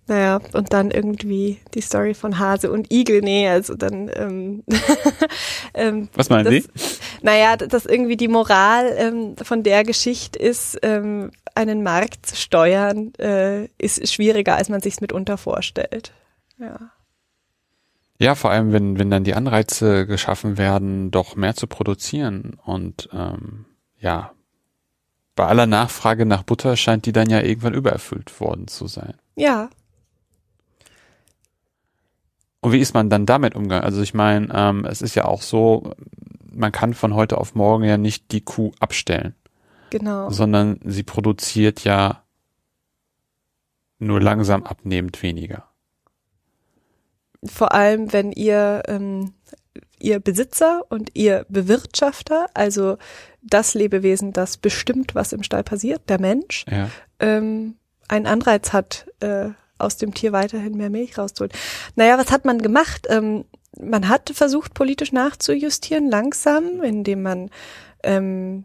naja, 0.06 0.40
und 0.54 0.72
dann 0.72 0.90
irgendwie 0.90 1.58
die 1.74 1.82
Story 1.82 2.14
von 2.14 2.38
Hase 2.38 2.72
und 2.72 2.90
Igel, 2.90 3.20
nee, 3.20 3.46
also 3.46 3.74
dann 3.74 4.10
ähm, 4.14 4.64
ähm, 5.74 6.08
Was 6.14 6.30
meinen 6.30 6.44
das, 6.46 6.54
Sie? 6.54 6.96
Naja, 7.20 7.56
dass 7.56 7.84
irgendwie 7.84 8.16
die 8.16 8.28
Moral 8.28 8.94
ähm, 8.96 9.36
von 9.36 9.62
der 9.62 9.84
Geschichte 9.84 10.38
ist, 10.38 10.78
ähm, 10.82 11.30
einen 11.54 11.82
Markt 11.82 12.24
zu 12.24 12.36
steuern, 12.36 13.12
äh, 13.18 13.66
ist 13.76 14.10
schwieriger, 14.10 14.56
als 14.56 14.70
man 14.70 14.80
sich 14.80 14.98
mitunter 15.02 15.36
vorstellt. 15.36 16.12
Ja. 16.58 16.90
Ja, 18.18 18.34
vor 18.34 18.50
allem, 18.50 18.72
wenn, 18.72 18.98
wenn 18.98 19.10
dann 19.10 19.22
die 19.22 19.34
Anreize 19.34 20.06
geschaffen 20.06 20.58
werden, 20.58 21.12
doch 21.12 21.36
mehr 21.36 21.54
zu 21.54 21.68
produzieren. 21.68 22.58
Und 22.64 23.08
ähm, 23.12 23.66
ja, 24.00 24.32
bei 25.36 25.46
aller 25.46 25.66
Nachfrage 25.66 26.26
nach 26.26 26.42
Butter 26.42 26.76
scheint 26.76 27.06
die 27.06 27.12
dann 27.12 27.30
ja 27.30 27.40
irgendwann 27.40 27.74
übererfüllt 27.74 28.40
worden 28.40 28.66
zu 28.66 28.88
sein. 28.88 29.14
Ja. 29.36 29.70
Und 32.60 32.72
wie 32.72 32.80
ist 32.80 32.92
man 32.92 33.08
dann 33.08 33.24
damit 33.24 33.54
umgegangen? 33.54 33.84
Also 33.84 34.02
ich 34.02 34.14
meine, 34.14 34.48
ähm, 34.52 34.84
es 34.84 35.00
ist 35.00 35.14
ja 35.14 35.24
auch 35.24 35.42
so, 35.42 35.94
man 36.52 36.72
kann 36.72 36.94
von 36.94 37.14
heute 37.14 37.38
auf 37.38 37.54
morgen 37.54 37.84
ja 37.84 37.98
nicht 37.98 38.32
die 38.32 38.40
Kuh 38.40 38.72
abstellen. 38.80 39.36
Genau. 39.90 40.28
Sondern 40.30 40.80
sie 40.84 41.04
produziert 41.04 41.84
ja 41.84 42.24
nur 44.00 44.20
langsam 44.20 44.64
abnehmend 44.64 45.22
weniger 45.22 45.67
vor 47.44 47.72
allem 47.72 48.12
wenn 48.12 48.32
ihr 48.32 48.82
ähm, 48.88 49.32
ihr 50.00 50.20
Besitzer 50.20 50.82
und 50.88 51.10
ihr 51.14 51.44
Bewirtschafter, 51.48 52.46
also 52.54 52.98
das 53.42 53.74
Lebewesen, 53.74 54.32
das 54.32 54.56
bestimmt, 54.56 55.14
was 55.14 55.32
im 55.32 55.42
Stall 55.42 55.64
passiert, 55.64 56.02
der 56.08 56.20
Mensch, 56.20 56.64
ja. 56.70 56.90
ähm, 57.20 57.76
einen 58.08 58.26
Anreiz 58.26 58.72
hat, 58.72 59.06
äh, 59.20 59.50
aus 59.78 59.96
dem 59.96 60.14
Tier 60.14 60.32
weiterhin 60.32 60.76
mehr 60.76 60.90
Milch 60.90 61.18
rauszuholen. 61.18 61.52
Naja, 61.94 62.18
was 62.18 62.32
hat 62.32 62.44
man 62.44 62.58
gemacht? 62.58 63.06
Ähm, 63.08 63.44
man 63.80 64.08
hat 64.08 64.30
versucht, 64.34 64.74
politisch 64.74 65.12
nachzujustieren, 65.12 66.10
langsam, 66.10 66.82
indem 66.82 67.22
man 67.22 67.50
ähm, 68.02 68.64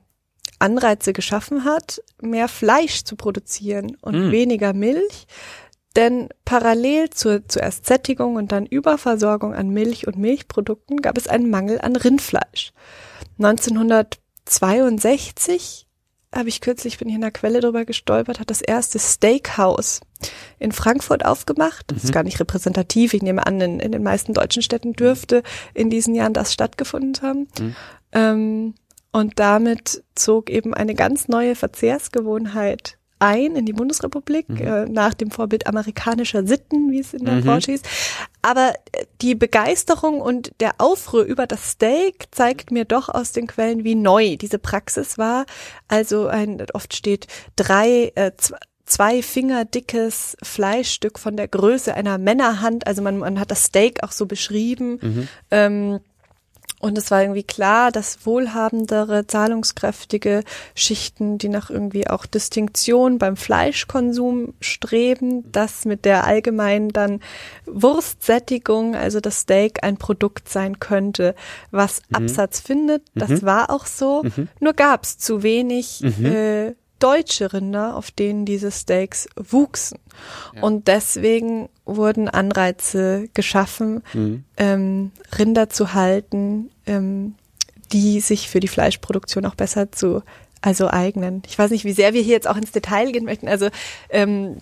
Anreize 0.60 1.14
geschaffen 1.14 1.66
hat, 1.66 2.02
mehr 2.22 2.48
Fleisch 2.48 3.04
zu 3.04 3.16
produzieren 3.16 3.98
und 4.02 4.30
mm. 4.30 4.32
weniger 4.32 4.74
Milch. 4.74 5.28
Denn 5.96 6.30
parallel 6.44 7.12
zur 7.12 7.48
zuerst 7.48 7.86
Sättigung 7.86 8.36
und 8.36 8.52
dann 8.52 8.66
Überversorgung 8.66 9.54
an 9.54 9.70
Milch 9.70 10.08
und 10.08 10.18
Milchprodukten 10.18 11.02
gab 11.02 11.18
es 11.18 11.28
einen 11.28 11.52
Mangel 11.52 11.80
an 11.82 11.96
Rindfleisch. 11.96 12.74
1962 13.38 15.88
habe 16.34 16.50
ich 16.50 16.62
kürzlich, 16.62 16.98
bin 16.98 17.10
ich 17.10 17.16
in 17.16 17.22
der 17.22 17.32
Quelle 17.32 17.60
drüber 17.60 17.86
gestolpert, 17.86 18.40
hat 18.40 18.50
das 18.50 18.62
erste 18.62 18.98
Steakhouse 18.98 20.02
in 20.58 20.72
Frankfurt 20.72 21.24
aufgemacht. 21.26 21.86
Das 21.88 22.04
ist 22.04 22.10
mhm. 22.10 22.14
gar 22.14 22.24
nicht 22.24 22.40
repräsentativ. 22.40 23.14
Ich 23.14 23.22
nehme 23.22 23.46
an, 23.46 23.62
in, 23.62 23.80
in, 23.80 23.92
den 23.92 24.02
meisten 24.04 24.34
deutschen 24.34 24.64
Städten 24.64 24.94
dürfte 24.94 25.44
in 25.74 25.92
diesen 25.92 26.16
Jahren 26.16 26.34
das 26.34 26.54
stattgefunden 26.54 27.22
haben. 27.22 27.48
Mhm. 27.60 27.76
Ähm, 28.14 28.74
und 29.12 29.40
damit 29.40 30.04
zog 30.16 30.50
eben 30.50 30.74
eine 30.74 30.96
ganz 30.96 31.28
neue 31.28 31.56
Verzehrsgewohnheit 31.56 32.98
ein 33.24 33.56
in 33.56 33.66
die 33.66 33.74
Bundesrepublik, 33.74 34.50
mhm. 34.50 34.58
äh, 34.58 34.86
nach 34.86 35.14
dem 35.14 35.32
Vorbild 35.32 35.66
amerikanischer 35.66 36.46
Sitten, 36.46 36.92
wie 36.92 37.00
es 37.00 37.14
in 37.14 37.26
der 37.26 37.36
mhm. 37.36 37.44
Branche 37.44 37.72
hieß. 37.72 37.82
Aber 38.42 38.74
äh, 38.92 39.06
die 39.22 39.34
Begeisterung 39.34 40.22
und 40.22 40.52
der 40.60 40.76
Aufruhr 40.80 41.24
über 41.24 41.48
das 41.48 41.72
Steak 41.72 42.26
zeigt 42.32 42.72
mir 42.72 42.86
doch 42.86 43.10
aus 43.10 43.32
den 43.32 43.48
Quellen, 43.48 43.84
wie 43.84 43.96
neu 43.96 44.36
diese 44.36 44.60
Praxis 44.60 45.18
war. 45.18 45.46
Also 45.88 46.28
ein, 46.28 46.66
oft 46.74 46.94
steht 46.94 47.28
drei, 47.56 48.12
äh, 48.16 48.32
zwei 48.86 49.24
Finger 49.24 49.64
dickes 49.64 50.36
Fleischstück 50.44 51.18
von 51.18 51.38
der 51.38 51.48
Größe 51.48 51.94
einer 51.94 52.18
Männerhand. 52.18 52.86
Also 52.86 53.02
man, 53.02 53.18
man 53.18 53.40
hat 53.40 53.52
das 53.52 53.64
Steak 53.64 54.04
auch 54.04 54.12
so 54.12 54.26
beschrieben. 54.26 55.00
Mhm. 55.02 55.28
Ähm, 55.50 56.00
und 56.84 56.98
es 56.98 57.12
war 57.12 57.22
irgendwie 57.22 57.44
klar, 57.44 57.94
dass 57.94 58.26
wohlhabendere, 58.26 59.26
zahlungskräftige 59.26 60.44
Schichten, 60.76 61.38
die 61.38 61.48
nach 61.48 61.70
irgendwie 61.70 62.10
auch 62.10 62.26
Distinktion 62.26 63.20
beim 63.20 63.38
Fleischkonsum 63.38 64.54
streben, 64.60 65.50
dass 65.50 65.86
mit 65.86 66.04
der 66.04 66.28
allgemeinen 66.28 66.90
dann 66.90 67.22
Wurstsättigung, 67.66 68.98
also 68.98 69.22
das 69.22 69.40
Steak, 69.40 69.82
ein 69.82 69.96
Produkt 69.96 70.50
sein 70.50 70.82
könnte, 70.82 71.36
was 71.72 72.02
mhm. 72.10 72.18
Absatz 72.18 72.60
findet. 72.60 73.04
Das 73.16 73.30
mhm. 73.30 73.44
war 73.44 73.70
auch 73.70 73.86
so. 73.86 74.24
Mhm. 74.24 74.50
Nur 74.60 74.74
gab 74.74 75.06
es 75.06 75.18
zu 75.18 75.42
wenig 75.42 76.02
mhm. 76.02 76.26
äh, 76.26 76.76
deutsche 77.00 77.52
Rinder, 77.52 77.96
auf 77.96 78.12
denen 78.12 78.46
diese 78.46 78.72
Steaks 78.72 79.28
wuchsen. 79.36 80.00
Ja. 80.56 80.64
Und 80.64 80.88
deswegen 80.88 81.70
wurden 81.86 82.30
Anreize 82.30 83.28
geschaffen, 83.34 84.04
mhm. 84.14 84.44
ähm, 84.58 85.12
Rinder 85.38 85.70
zu 85.70 85.94
halten, 85.94 86.70
ähm, 86.86 87.36
die 87.92 88.20
sich 88.20 88.50
für 88.50 88.60
die 88.60 88.68
Fleischproduktion 88.68 89.46
auch 89.46 89.56
besser 89.56 89.92
zu 89.92 90.24
also 90.62 90.90
eignen. 90.90 91.44
Ich 91.48 91.60
weiß 91.60 91.72
nicht, 91.72 91.84
wie 91.84 91.92
sehr 91.92 92.14
wir 92.14 92.22
hier 92.22 92.34
jetzt 92.34 92.48
auch 92.48 92.56
ins 92.56 92.72
Detail 92.72 93.12
gehen 93.12 93.26
möchten. 93.26 93.50
Also 93.50 93.68
ähm, 94.10 94.58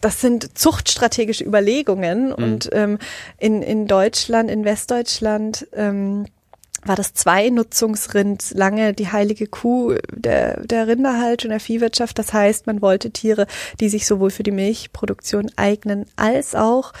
das 0.00 0.20
sind 0.20 0.56
zuchtstrategische 0.56 1.44
Überlegungen 1.44 2.28
mhm. 2.28 2.32
und 2.32 2.70
ähm, 2.72 2.98
in, 3.38 3.62
in 3.62 3.86
Deutschland, 3.86 4.50
in 4.50 4.64
Westdeutschland 4.64 5.66
ähm, 5.74 6.26
war 6.84 6.96
das 6.96 7.14
Zweinutzungsrind 7.14 8.52
lange 8.54 8.92
die 8.92 9.10
heilige 9.10 9.46
Kuh 9.46 9.94
der, 10.10 10.60
der 10.66 10.86
Rinderhaltung, 10.86 11.50
der 11.50 11.60
Viehwirtschaft. 11.60 12.18
Das 12.18 12.32
heißt, 12.32 12.66
man 12.66 12.82
wollte 12.82 13.10
Tiere, 13.10 13.46
die 13.80 13.88
sich 13.88 14.06
sowohl 14.06 14.30
für 14.30 14.42
die 14.42 14.50
Milchproduktion 14.50 15.50
eignen, 15.56 16.06
als 16.16 16.54
auch 16.54 16.92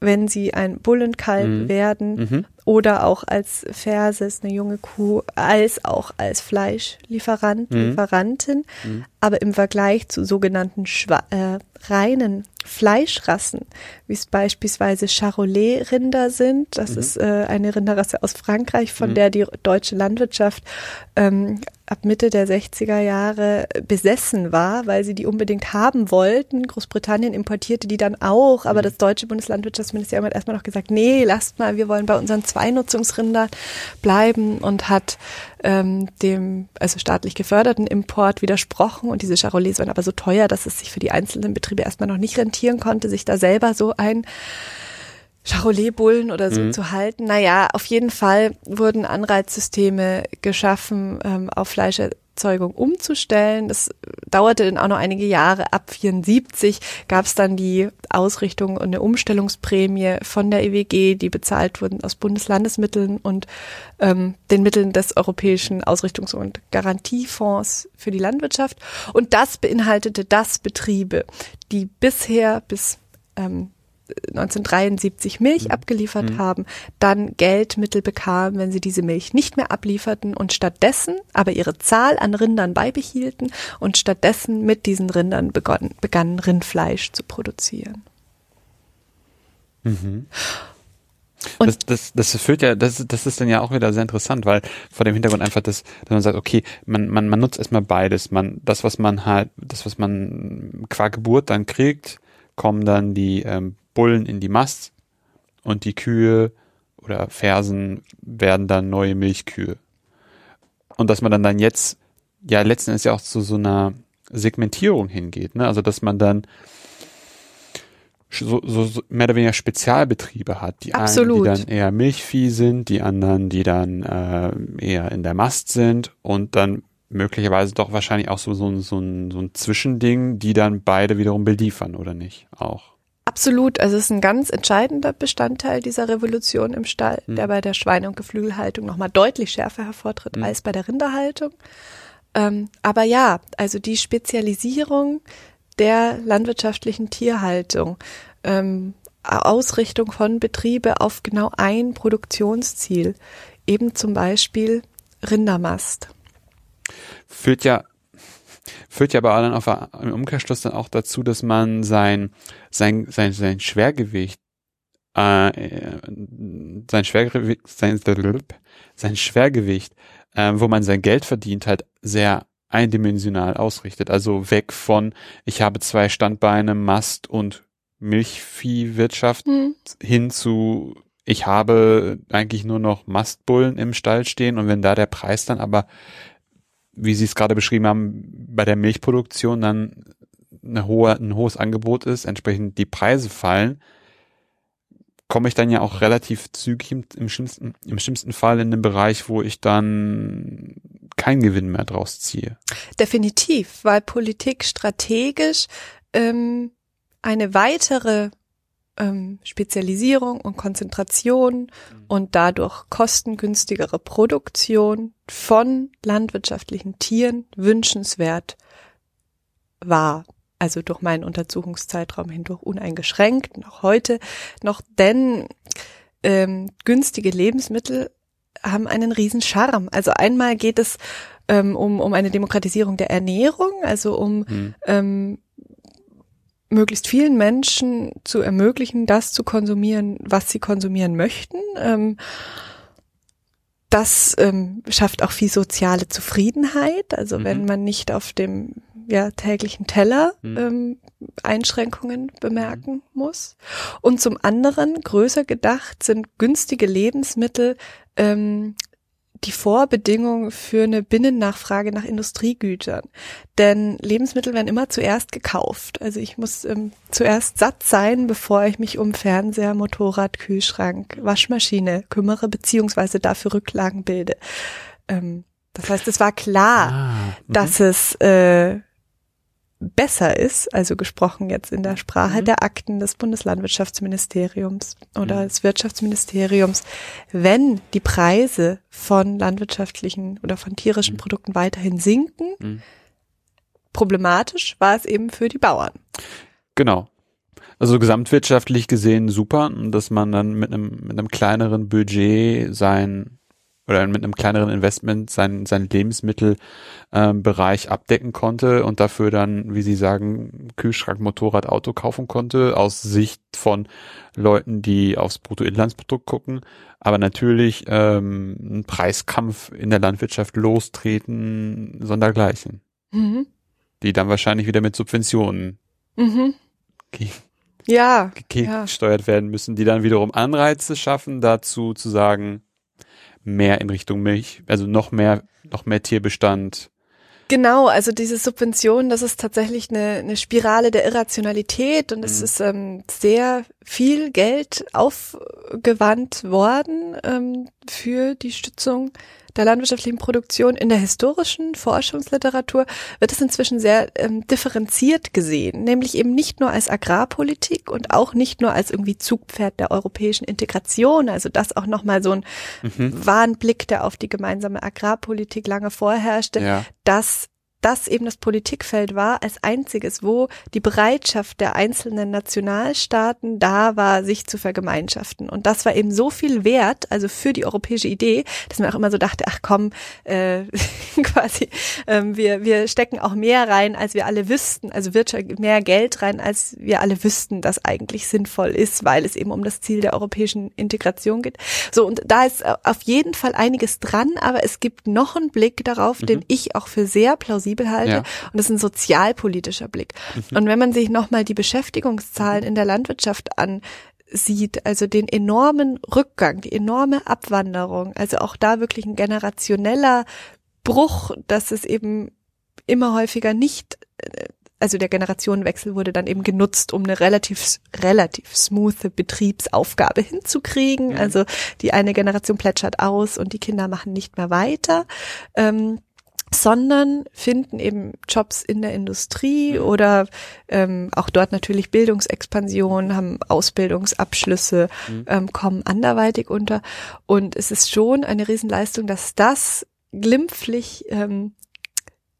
wenn 0.00 0.28
sie 0.28 0.54
ein 0.54 0.78
Bullenkalb 0.78 1.48
mhm. 1.48 1.68
werden 1.68 2.14
mhm. 2.14 2.46
Oder 2.70 3.04
auch 3.04 3.24
als 3.26 3.66
Verses, 3.72 4.42
eine 4.44 4.52
junge 4.52 4.78
Kuh, 4.78 5.22
als 5.34 5.84
auch 5.84 6.12
als 6.18 6.40
Fleischlieferant, 6.40 7.68
mhm. 7.68 7.88
Lieferantin. 7.88 8.64
Mhm. 8.84 9.04
Aber 9.18 9.42
im 9.42 9.54
Vergleich 9.54 10.08
zu 10.08 10.24
sogenannten 10.24 10.86
Schwa 10.86 11.24
äh, 11.30 11.58
reinen 11.88 12.44
Fleischrassen, 12.64 13.62
wie 14.06 14.12
es 14.12 14.26
beispielsweise 14.26 15.08
Charolais-Rinder 15.08 16.30
sind. 16.30 16.78
Das 16.78 16.92
mhm. 16.92 16.98
ist 16.98 17.16
äh, 17.16 17.46
eine 17.48 17.74
Rinderrasse 17.74 18.22
aus 18.22 18.34
Frankreich, 18.34 18.92
von 18.92 19.10
mhm. 19.10 19.14
der 19.14 19.30
die 19.30 19.46
deutsche 19.62 19.96
Landwirtschaft 19.96 20.62
ähm, 21.16 21.60
ab 21.86 22.04
Mitte 22.04 22.30
der 22.30 22.46
60er 22.46 23.00
Jahre 23.00 23.66
besessen 23.88 24.52
war, 24.52 24.86
weil 24.86 25.04
sie 25.04 25.14
die 25.14 25.26
unbedingt 25.26 25.72
haben 25.72 26.10
wollten. 26.10 26.62
Großbritannien 26.62 27.34
importierte 27.34 27.88
die 27.88 27.96
dann 27.96 28.14
auch, 28.20 28.64
aber 28.64 28.80
mhm. 28.80 28.84
das 28.84 28.98
deutsche 28.98 29.26
Bundeslandwirtschaftsministerium 29.26 30.26
hat 30.26 30.34
erstmal 30.34 30.56
noch 30.56 30.62
gesagt, 30.62 30.90
nee, 30.90 31.24
lasst 31.24 31.58
mal, 31.58 31.76
wir 31.76 31.88
wollen 31.88 32.06
bei 32.06 32.16
unseren 32.16 32.44
Zweinutzungsrindern 32.60 33.48
bleiben 34.02 34.58
und 34.58 34.88
hat 34.88 35.18
ähm, 35.64 36.08
dem 36.22 36.68
also 36.78 36.98
staatlich 36.98 37.34
geförderten 37.34 37.86
Import 37.86 38.42
widersprochen 38.42 39.10
und 39.10 39.22
diese 39.22 39.36
Charolais 39.36 39.78
waren 39.78 39.88
aber 39.88 40.02
so 40.02 40.12
teuer, 40.12 40.48
dass 40.48 40.66
es 40.66 40.78
sich 40.78 40.90
für 40.90 41.00
die 41.00 41.10
einzelnen 41.10 41.54
Betriebe 41.54 41.82
erstmal 41.82 42.08
noch 42.08 42.16
nicht 42.18 42.38
rentieren 42.38 42.78
konnte, 42.78 43.08
sich 43.08 43.24
da 43.24 43.38
selber 43.38 43.74
so 43.74 43.94
ein 43.96 44.26
Charolais-Bullen 45.44 46.30
oder 46.30 46.52
so 46.52 46.60
mhm. 46.60 46.72
zu 46.72 46.90
halten. 46.90 47.24
Naja, 47.24 47.68
auf 47.72 47.86
jeden 47.86 48.10
Fall 48.10 48.52
wurden 48.64 49.06
Anreizsysteme 49.06 50.24
geschaffen, 50.42 51.18
ähm, 51.24 51.48
auf 51.50 51.76
Fleischerzeugung 52.40 52.72
umzustellen. 52.72 53.68
Das 53.68 53.90
dauerte 54.28 54.64
dann 54.64 54.78
auch 54.78 54.88
noch 54.88 54.96
einige 54.96 55.26
Jahre. 55.26 55.72
Ab 55.72 55.90
74 55.90 56.80
gab 57.08 57.26
es 57.26 57.34
dann 57.34 57.56
die 57.56 57.88
Ausrichtung 58.08 58.76
und 58.76 58.82
eine 58.82 59.02
Umstellungsprämie 59.02 60.18
von 60.22 60.50
der 60.50 60.64
EWG, 60.64 61.16
die 61.16 61.30
bezahlt 61.30 61.82
wurden 61.82 62.02
aus 62.02 62.14
Bundeslandesmitteln 62.14 63.18
und 63.18 63.46
ähm, 63.98 64.34
den 64.50 64.62
Mitteln 64.62 64.92
des 64.92 65.16
Europäischen 65.16 65.82
Ausrichtungs- 65.82 66.34
und 66.34 66.60
Garantiefonds 66.70 67.88
für 67.96 68.10
die 68.10 68.18
Landwirtschaft. 68.18 68.78
Und 69.12 69.34
das 69.34 69.58
beinhaltete, 69.58 70.24
dass 70.24 70.58
Betriebe, 70.58 71.24
die 71.70 71.86
bisher 71.86 72.62
bis 72.66 72.98
ähm, 73.36 73.70
1973 74.28 75.40
Milch 75.40 75.64
mhm. 75.64 75.70
abgeliefert 75.70 76.30
mhm. 76.30 76.38
haben, 76.38 76.66
dann 76.98 77.36
Geldmittel 77.36 78.02
bekamen, 78.02 78.58
wenn 78.58 78.72
sie 78.72 78.80
diese 78.80 79.02
Milch 79.02 79.34
nicht 79.34 79.56
mehr 79.56 79.70
ablieferten 79.70 80.36
und 80.36 80.52
stattdessen 80.52 81.16
aber 81.32 81.52
ihre 81.52 81.78
Zahl 81.78 82.18
an 82.18 82.34
Rindern 82.34 82.74
beibehielten 82.74 83.52
und 83.78 83.96
stattdessen 83.96 84.64
mit 84.64 84.86
diesen 84.86 85.10
Rindern 85.10 85.52
begonnen, 85.52 85.94
begannen 86.00 86.38
Rindfleisch 86.38 87.12
zu 87.12 87.22
produzieren. 87.22 88.02
Mhm. 89.82 90.26
Und 91.58 91.68
das, 91.68 91.78
das, 91.78 92.12
das 92.12 92.42
führt 92.42 92.62
ja, 92.62 92.74
das, 92.74 93.04
das 93.06 93.26
ist 93.26 93.40
dann 93.40 93.48
ja 93.48 93.60
auch 93.60 93.70
wieder 93.72 93.92
sehr 93.92 94.02
interessant, 94.02 94.44
weil 94.44 94.60
vor 94.90 95.04
dem 95.04 95.14
Hintergrund 95.14 95.42
einfach, 95.42 95.62
das, 95.62 95.82
dass 96.04 96.10
man 96.10 96.20
sagt, 96.20 96.36
okay, 96.36 96.62
man, 96.84 97.08
man, 97.08 97.28
man 97.28 97.40
nutzt 97.40 97.58
erstmal 97.58 97.82
beides. 97.82 98.30
Man, 98.30 98.60
das, 98.64 98.84
was 98.84 98.98
man 98.98 99.24
halt, 99.24 99.48
das, 99.56 99.86
was 99.86 99.96
man 99.98 100.84
qua 100.88 101.08
Geburt 101.08 101.48
dann 101.48 101.66
kriegt, 101.66 102.20
kommen 102.56 102.84
dann 102.84 103.14
die 103.14 103.42
ähm, 103.42 103.76
Bullen 103.94 104.26
in 104.26 104.40
die 104.40 104.48
Mast 104.48 104.92
und 105.62 105.84
die 105.84 105.94
Kühe 105.94 106.52
oder 106.96 107.28
Fersen 107.30 108.02
werden 108.22 108.66
dann 108.66 108.90
neue 108.90 109.14
Milchkühe. 109.14 109.76
Und 110.96 111.10
dass 111.10 111.22
man 111.22 111.32
dann 111.32 111.42
dann 111.42 111.58
jetzt 111.58 111.98
ja 112.48 112.62
letzten 112.62 112.90
Endes 112.90 113.04
ja 113.04 113.12
auch 113.12 113.20
zu 113.20 113.40
so 113.40 113.56
einer 113.56 113.94
Segmentierung 114.30 115.08
hingeht, 115.08 115.54
ne? 115.54 115.66
Also 115.66 115.82
dass 115.82 116.02
man 116.02 116.18
dann 116.18 116.46
so, 118.30 118.60
so, 118.64 118.84
so 118.84 119.02
mehr 119.08 119.24
oder 119.24 119.34
weniger 119.34 119.52
Spezialbetriebe 119.52 120.60
hat. 120.60 120.84
Die 120.84 120.94
Absolut. 120.94 121.46
einen, 121.46 121.56
die 121.56 121.64
dann 121.64 121.74
eher 121.74 121.90
Milchvieh 121.90 122.50
sind, 122.50 122.88
die 122.88 123.02
anderen, 123.02 123.48
die 123.48 123.64
dann 123.64 124.02
äh, 124.02 124.52
eher 124.78 125.10
in 125.10 125.22
der 125.22 125.34
Mast 125.34 125.68
sind 125.68 126.14
und 126.22 126.54
dann 126.54 126.84
möglicherweise 127.08 127.74
doch 127.74 127.92
wahrscheinlich 127.92 128.28
auch 128.28 128.38
so, 128.38 128.54
so, 128.54 128.78
so, 128.78 129.00
ein, 129.00 129.32
so 129.32 129.40
ein 129.40 129.50
Zwischending, 129.52 130.38
die 130.38 130.52
dann 130.52 130.82
beide 130.82 131.18
wiederum 131.18 131.44
beliefern, 131.44 131.96
oder 131.96 132.14
nicht? 132.14 132.46
Auch. 132.56 132.92
Absolut, 133.30 133.78
also 133.78 133.96
es 133.96 134.06
ist 134.06 134.10
ein 134.10 134.20
ganz 134.20 134.50
entscheidender 134.50 135.12
Bestandteil 135.12 135.78
dieser 135.78 136.08
Revolution 136.08 136.72
im 136.72 136.84
Stall, 136.84 137.22
mhm. 137.28 137.36
der 137.36 137.46
bei 137.46 137.60
der 137.60 137.74
Schweine- 137.74 138.08
und 138.08 138.16
Geflügelhaltung 138.16 138.84
nochmal 138.84 139.08
deutlich 139.08 139.52
schärfer 139.52 139.84
hervortritt 139.84 140.34
mhm. 140.34 140.42
als 140.42 140.62
bei 140.62 140.72
der 140.72 140.88
Rinderhaltung. 140.88 141.52
Ähm, 142.34 142.70
aber 142.82 143.04
ja, 143.04 143.38
also 143.56 143.78
die 143.78 143.96
Spezialisierung 143.96 145.20
der 145.78 146.18
landwirtschaftlichen 146.24 147.10
Tierhaltung, 147.10 147.98
ähm, 148.42 148.94
Ausrichtung 149.22 150.10
von 150.10 150.40
Betriebe 150.40 151.00
auf 151.00 151.22
genau 151.22 151.52
ein 151.56 151.94
Produktionsziel, 151.94 153.14
eben 153.64 153.94
zum 153.94 154.12
Beispiel 154.12 154.82
Rindermast. 155.22 156.08
Führt 157.28 157.62
ja 157.62 157.84
führt 158.88 159.12
ja 159.12 159.20
aber 159.20 159.40
dann 159.42 159.54
auf, 159.54 159.66
im 160.00 160.12
Umkehrschluss 160.12 160.62
dann 160.62 160.72
auch 160.72 160.88
dazu, 160.88 161.22
dass 161.22 161.42
man 161.42 161.82
sein, 161.82 162.32
sein, 162.70 163.06
sein, 163.08 163.32
sein 163.32 163.60
Schwergewicht, 163.60 164.40
äh, 165.14 165.50
sein 166.90 167.04
Schwergewicht, 167.04 167.60
sein, 167.66 168.00
sein 168.94 169.16
Schwergewicht, 169.16 169.94
äh, 170.34 170.52
wo 170.54 170.68
man 170.68 170.82
sein 170.82 171.02
Geld 171.02 171.24
verdient, 171.24 171.66
halt 171.66 171.84
sehr 172.02 172.46
eindimensional 172.68 173.54
ausrichtet. 173.54 174.10
Also 174.10 174.50
weg 174.50 174.72
von, 174.72 175.12
ich 175.44 175.60
habe 175.60 175.80
zwei 175.80 176.08
Standbeine, 176.08 176.74
Mast 176.74 177.28
und 177.28 177.64
Milchviehwirtschaft 177.98 179.46
mhm. 179.46 179.74
hin 180.00 180.30
zu, 180.30 180.94
ich 181.24 181.46
habe 181.46 182.18
eigentlich 182.30 182.64
nur 182.64 182.78
noch 182.78 183.06
Mastbullen 183.06 183.76
im 183.76 183.92
Stall 183.92 184.24
stehen 184.24 184.58
und 184.58 184.68
wenn 184.68 184.82
da 184.82 184.94
der 184.94 185.06
Preis 185.06 185.44
dann 185.44 185.60
aber 185.60 185.86
wie 187.02 187.14
Sie 187.14 187.24
es 187.24 187.34
gerade 187.34 187.54
beschrieben 187.54 187.86
haben, 187.86 188.24
bei 188.48 188.64
der 188.64 188.76
Milchproduktion 188.76 189.60
dann 189.60 190.04
eine 190.62 190.86
hohe, 190.86 191.12
ein 191.16 191.34
hohes 191.34 191.56
Angebot 191.56 192.04
ist, 192.04 192.24
entsprechend 192.24 192.78
die 192.78 192.86
Preise 192.86 193.30
fallen, 193.30 193.80
komme 195.28 195.48
ich 195.48 195.54
dann 195.54 195.70
ja 195.70 195.80
auch 195.80 196.00
relativ 196.00 196.52
zügig 196.52 196.92
im, 196.92 197.04
im, 197.16 197.28
schlimmsten, 197.28 197.74
im 197.86 197.98
schlimmsten 197.98 198.32
Fall 198.32 198.60
in 198.60 198.70
den 198.70 198.82
Bereich, 198.82 199.28
wo 199.28 199.42
ich 199.42 199.60
dann 199.60 200.74
keinen 201.16 201.42
Gewinn 201.42 201.70
mehr 201.70 201.84
draus 201.84 202.20
ziehe. 202.20 202.58
Definitiv, 202.98 203.80
weil 203.82 204.00
Politik 204.00 204.64
strategisch 204.64 205.66
ähm, 206.12 206.72
eine 207.22 207.54
weitere 207.54 208.30
ähm, 209.00 209.38
Spezialisierung 209.42 210.40
und 210.40 210.56
Konzentration 210.56 211.62
mhm. 211.62 212.04
und 212.06 212.34
dadurch 212.34 212.84
kostengünstigere 212.90 213.98
Produktion 213.98 215.14
von 215.26 215.90
landwirtschaftlichen 216.04 216.98
Tieren 216.98 217.46
wünschenswert 217.56 218.56
war. 219.80 220.24
Also 220.58 220.82
durch 220.82 221.00
meinen 221.00 221.24
Untersuchungszeitraum 221.24 222.28
hindurch 222.28 222.62
uneingeschränkt, 222.62 223.56
noch 223.56 223.82
heute 223.82 224.20
noch, 224.62 224.82
denn 224.98 225.48
ähm, 226.22 226.70
günstige 226.84 227.30
Lebensmittel 227.30 228.10
haben 228.62 228.86
einen 228.86 229.12
riesen 229.12 229.40
Charme. 229.40 229.88
Also 229.90 230.10
einmal 230.10 230.56
geht 230.56 230.78
es 230.78 230.98
ähm, 231.48 231.76
um, 231.76 232.00
um 232.00 232.12
eine 232.12 232.30
Demokratisierung 232.30 232.98
der 232.98 233.10
Ernährung, 233.10 233.72
also 233.82 234.18
um 234.18 234.46
hm. 234.46 234.74
ähm, 234.86 235.38
möglichst 236.70 237.06
vielen 237.06 237.36
Menschen 237.36 238.12
zu 238.24 238.40
ermöglichen, 238.40 239.06
das 239.06 239.32
zu 239.32 239.44
konsumieren, 239.44 240.16
was 240.20 240.50
sie 240.50 240.60
konsumieren 240.60 241.16
möchten. 241.16 241.58
Ähm, 241.76 242.16
das 243.90 244.36
ähm, 244.38 244.84
schafft 244.88 245.22
auch 245.22 245.32
viel 245.32 245.50
soziale 245.50 246.08
Zufriedenheit. 246.08 247.12
Also 247.18 247.38
mhm. 247.38 247.44
wenn 247.44 247.64
man 247.64 247.84
nicht 247.84 248.12
auf 248.12 248.32
dem 248.32 248.76
ja, 249.08 249.32
täglichen 249.32 249.86
Teller 249.88 250.34
mhm. 250.42 250.56
ähm, 250.56 250.98
Einschränkungen 251.42 252.30
bemerken 252.40 252.92
mhm. 252.92 253.02
muss. 253.14 253.56
Und 254.00 254.20
zum 254.20 254.38
anderen, 254.40 255.00
größer 255.00 255.44
gedacht, 255.44 256.02
sind 256.04 256.38
günstige 256.38 256.86
Lebensmittel 256.86 257.76
ähm, 258.16 258.76
die 259.44 259.52
Vorbedingung 259.52 260.50
für 260.50 260.84
eine 260.84 261.02
Binnennachfrage 261.02 261.92
nach 261.92 262.04
Industriegütern. 262.04 263.02
Denn 263.58 263.96
Lebensmittel 263.98 264.52
werden 264.52 264.68
immer 264.68 264.88
zuerst 264.88 265.32
gekauft. 265.32 266.02
Also 266.02 266.20
ich 266.20 266.36
muss 266.36 266.64
ähm, 266.64 266.92
zuerst 267.10 267.58
satt 267.58 267.82
sein, 267.82 268.26
bevor 268.26 268.64
ich 268.64 268.78
mich 268.78 268.98
um 268.98 269.14
Fernseher, 269.14 269.74
Motorrad, 269.74 270.38
Kühlschrank, 270.38 271.18
Waschmaschine 271.20 272.04
kümmere, 272.10 272.48
beziehungsweise 272.48 273.20
dafür 273.20 273.54
Rücklagen 273.54 274.04
bilde. 274.04 274.36
Ähm, 275.08 275.44
das 275.72 275.88
heißt, 275.88 276.08
es 276.08 276.20
war 276.20 276.32
klar, 276.32 276.92
ah, 276.92 277.36
dass 277.48 277.78
mhm. 277.78 277.86
es 277.86 278.14
äh, 278.16 278.80
besser 279.80 280.38
ist, 280.38 280.72
also 280.74 280.94
gesprochen 280.94 281.48
jetzt 281.48 281.72
in 281.72 281.82
der 281.82 281.96
Sprache 281.96 282.42
mhm. 282.42 282.44
der 282.44 282.62
Akten 282.62 283.00
des 283.00 283.14
Bundeslandwirtschaftsministeriums 283.14 284.96
oder 285.18 285.40
mhm. 285.40 285.48
des 285.48 285.64
Wirtschaftsministeriums, 285.64 286.84
wenn 287.32 287.80
die 287.94 288.00
Preise 288.00 288.78
von 288.90 289.38
landwirtschaftlichen 289.38 290.38
oder 290.42 290.56
von 290.56 290.76
tierischen 290.76 291.14
mhm. 291.14 291.18
Produkten 291.18 291.54
weiterhin 291.54 291.98
sinken, 291.98 292.54
mhm. 292.58 292.82
problematisch 293.92 294.76
war 294.78 294.94
es 294.94 295.06
eben 295.06 295.30
für 295.30 295.48
die 295.48 295.58
Bauern. 295.58 295.92
Genau. 296.74 297.08
Also 297.78 297.98
gesamtwirtschaftlich 297.98 298.86
gesehen 298.86 299.30
super, 299.30 299.70
dass 299.70 300.10
man 300.10 300.30
dann 300.30 300.52
mit 300.52 300.70
einem, 300.72 300.98
mit 301.02 301.18
einem 301.18 301.28
kleineren 301.28 301.88
Budget 301.88 302.74
sein 302.76 303.39
oder 303.86 304.06
mit 304.06 304.22
einem 304.22 304.34
kleineren 304.34 304.70
Investment 304.70 305.30
seinen 305.30 305.66
sein 305.66 305.88
Lebensmittelbereich 305.88 307.84
ähm, 307.84 307.90
abdecken 307.90 308.32
konnte 308.32 308.84
und 308.84 309.00
dafür 309.00 309.30
dann, 309.30 309.74
wie 309.74 309.82
Sie 309.82 309.96
sagen, 309.96 310.68
Kühlschrank, 310.76 311.20
Motorrad, 311.20 311.66
Auto 311.66 311.92
kaufen 311.92 312.28
konnte, 312.28 312.76
aus 312.76 313.02
Sicht 313.02 313.42
von 313.54 313.88
Leuten, 314.36 314.80
die 314.80 315.18
aufs 315.18 315.38
Bruttoinlandsprodukt 315.38 316.26
gucken, 316.26 316.60
aber 317.00 317.18
natürlich 317.18 317.84
ähm, 317.88 318.56
ein 318.60 318.84
Preiskampf 318.84 319.72
in 319.72 319.90
der 319.90 319.98
Landwirtschaft 319.98 320.56
lostreten, 320.56 321.98
sondergleichen. 322.00 322.82
Mhm. 323.10 323.46
Die 324.02 324.12
dann 324.12 324.28
wahrscheinlich 324.28 324.66
wieder 324.66 324.80
mit 324.80 324.94
Subventionen 324.96 325.78
mhm. 326.16 326.54
ja, 327.86 328.30
gesteuert 328.82 329.22
ja. 329.22 329.26
werden 329.26 329.50
müssen, 329.50 329.74
die 329.74 329.84
dann 329.84 330.02
wiederum 330.02 330.32
Anreize 330.32 330.94
schaffen, 330.94 331.40
dazu 331.40 331.92
zu 331.92 332.08
sagen, 332.08 332.62
mehr 333.44 333.80
in 333.80 333.90
Richtung 333.90 334.20
Milch, 334.20 334.62
also 334.66 334.86
noch 334.86 335.12
mehr, 335.12 335.44
noch 335.64 335.86
mehr 335.86 336.02
Tierbestand. 336.02 336.90
Genau, 337.48 337.88
also 337.88 338.12
diese 338.12 338.38
Subvention, 338.38 339.08
das 339.08 339.22
ist 339.22 339.40
tatsächlich 339.40 339.90
eine, 339.90 340.20
eine 340.20 340.36
Spirale 340.36 340.92
der 340.92 341.04
Irrationalität 341.04 342.12
und 342.12 342.24
es 342.24 342.38
mhm. 342.38 342.44
ist 342.44 342.60
ähm, 342.60 343.02
sehr 343.10 343.64
viel 343.84 344.30
Geld 344.30 344.84
aufgewandt 344.92 346.44
worden 346.44 347.16
ähm, 347.24 347.68
für 347.88 348.36
die 348.36 348.52
Stützung 348.52 349.10
der 349.56 349.64
landwirtschaftlichen 349.64 350.18
Produktion 350.18 350.76
in 350.76 350.88
der 350.88 350.98
historischen 350.98 351.74
Forschungsliteratur 351.74 352.86
wird 353.18 353.32
es 353.32 353.40
inzwischen 353.40 353.80
sehr 353.80 354.08
ähm, 354.16 354.46
differenziert 354.46 355.32
gesehen, 355.32 355.84
nämlich 355.84 356.16
eben 356.16 356.34
nicht 356.34 356.60
nur 356.60 356.70
als 356.70 356.88
Agrarpolitik 356.88 357.90
und 357.90 358.12
auch 358.12 358.34
nicht 358.34 358.60
nur 358.60 358.72
als 358.72 358.90
irgendwie 358.90 359.16
Zugpferd 359.18 359.78
der 359.80 359.90
europäischen 359.90 360.44
Integration, 360.44 361.28
also 361.28 361.48
das 361.48 361.76
auch 361.76 361.86
nochmal 361.86 362.22
so 362.22 362.32
ein 362.32 362.44
mhm. 362.82 363.26
Warnblick, 363.26 363.88
der 363.88 364.04
auf 364.04 364.16
die 364.16 364.28
gemeinsame 364.28 364.82
Agrarpolitik 364.82 365.66
lange 365.66 365.90
vorherrschte, 365.90 366.60
ja. 366.60 366.84
dass 367.04 367.48
das 367.80 368.08
eben 368.08 368.24
das 368.24 368.36
Politikfeld 368.36 369.14
war 369.14 369.42
als 369.42 369.62
einziges, 369.62 370.22
wo 370.22 370.48
die 370.74 370.80
Bereitschaft 370.80 371.60
der 371.60 371.76
einzelnen 371.76 372.30
Nationalstaaten 372.30 373.58
da 373.58 373.96
war, 373.96 374.24
sich 374.24 374.46
zu 374.46 374.58
vergemeinschaften. 374.58 375.48
Und 375.48 375.66
das 375.66 375.84
war 375.84 375.94
eben 375.94 376.12
so 376.12 376.30
viel 376.30 376.64
wert, 376.64 377.10
also 377.10 377.28
für 377.28 377.52
die 377.52 377.64
europäische 377.64 378.08
Idee, 378.08 378.44
dass 378.68 378.78
man 378.78 378.90
auch 378.90 378.94
immer 378.94 379.10
so 379.10 379.18
dachte, 379.18 379.44
ach 379.48 379.60
komm, 379.62 379.90
äh, 380.24 380.64
quasi, 381.22 381.68
ähm, 382.06 382.36
wir, 382.36 382.64
wir 382.64 382.88
stecken 382.88 383.18
auch 383.18 383.34
mehr 383.34 383.68
rein, 383.68 383.96
als 383.96 384.14
wir 384.14 384.26
alle 384.26 384.48
wüssten, 384.48 384.92
also 384.92 385.14
Wirtschaft, 385.14 385.58
mehr 385.58 385.80
Geld 385.82 386.22
rein, 386.22 386.40
als 386.40 386.76
wir 386.78 387.00
alle 387.00 387.22
wüssten, 387.22 387.60
das 387.60 387.84
eigentlich 387.84 388.28
sinnvoll 388.28 388.70
ist, 388.70 389.04
weil 389.04 389.24
es 389.24 389.36
eben 389.36 389.50
um 389.50 389.64
das 389.64 389.80
Ziel 389.80 390.00
der 390.00 390.12
europäischen 390.12 390.70
Integration 390.76 391.42
geht. 391.42 391.56
So, 391.92 392.06
und 392.06 392.22
da 392.26 392.44
ist 392.44 392.64
auf 392.84 393.02
jeden 393.02 393.34
Fall 393.34 393.54
einiges 393.54 394.00
dran, 394.00 394.30
aber 394.40 394.64
es 394.64 394.80
gibt 394.80 395.06
noch 395.06 395.36
einen 395.36 395.50
Blick 395.50 395.84
darauf, 395.84 396.20
mhm. 396.20 396.26
den 396.26 396.44
ich 396.48 396.74
auch 396.74 396.88
für 396.88 397.06
sehr 397.06 397.36
plausibel 397.36 397.69
plausibel 397.70 397.90
halte. 397.90 398.10
Ja. 398.10 398.18
Und 398.18 398.54
das 398.54 398.66
ist 398.66 398.70
ein 398.70 398.78
sozialpolitischer 398.78 399.88
Blick. 399.88 400.14
Mhm. 400.34 400.56
Und 400.56 400.66
wenn 400.66 400.78
man 400.78 400.92
sich 400.92 401.08
nochmal 401.08 401.44
die 401.44 401.54
Beschäftigungszahlen 401.54 402.64
in 402.64 402.74
der 402.74 402.84
Landwirtschaft 402.84 403.50
ansieht, 403.58 404.86
also 404.86 405.06
den 405.06 405.28
enormen 405.28 405.98
Rückgang, 406.14 406.60
die 406.60 406.72
enorme 406.72 407.26
Abwanderung, 407.26 408.14
also 408.16 408.38
auch 408.38 408.56
da 408.56 408.80
wirklich 408.80 409.06
ein 409.06 409.16
generationeller 409.16 410.24
Bruch, 410.84 411.30
dass 411.46 411.70
es 411.70 411.84
eben 411.84 412.30
immer 412.86 413.14
häufiger 413.14 413.54
nicht 413.54 413.98
also 414.80 414.96
der 414.96 415.10
Generationenwechsel 415.10 415.94
wurde 415.94 416.12
dann 416.12 416.26
eben 416.26 416.42
genutzt, 416.42 416.94
um 416.94 417.04
eine 417.04 417.20
relativ, 417.20 417.76
relativ 418.02 418.56
smooth 418.56 419.14
Betriebsaufgabe 419.14 420.22
hinzukriegen. 420.22 421.12
Ja. 421.12 421.18
Also 421.18 421.44
die 421.82 421.92
eine 421.92 422.14
Generation 422.14 422.56
plätschert 422.56 422.98
aus 422.98 423.36
und 423.36 423.52
die 423.52 423.58
Kinder 423.58 423.88
machen 423.88 424.14
nicht 424.14 424.38
mehr 424.38 424.48
weiter. 424.48 425.06
Ähm, 425.54 426.00
sondern 426.52 427.24
finden 427.32 427.78
eben 427.78 428.12
Jobs 428.28 428.62
in 428.62 428.82
der 428.82 428.92
Industrie 428.92 429.78
mhm. 429.78 429.84
oder 429.84 430.26
ähm, 430.68 431.10
auch 431.14 431.30
dort 431.30 431.52
natürlich 431.52 431.90
Bildungsexpansion, 431.90 433.14
haben 433.14 433.38
Ausbildungsabschlüsse, 433.48 434.88
mhm. 435.08 435.24
ähm, 435.28 435.52
kommen 435.52 435.82
anderweitig 435.86 436.50
unter. 436.50 436.82
Und 437.26 437.56
es 437.56 437.70
ist 437.70 437.90
schon 437.90 438.24
eine 438.24 438.48
Riesenleistung, 438.48 439.06
dass 439.06 439.34
das 439.34 439.86
glimpflich 440.12 441.04
ähm, 441.08 441.52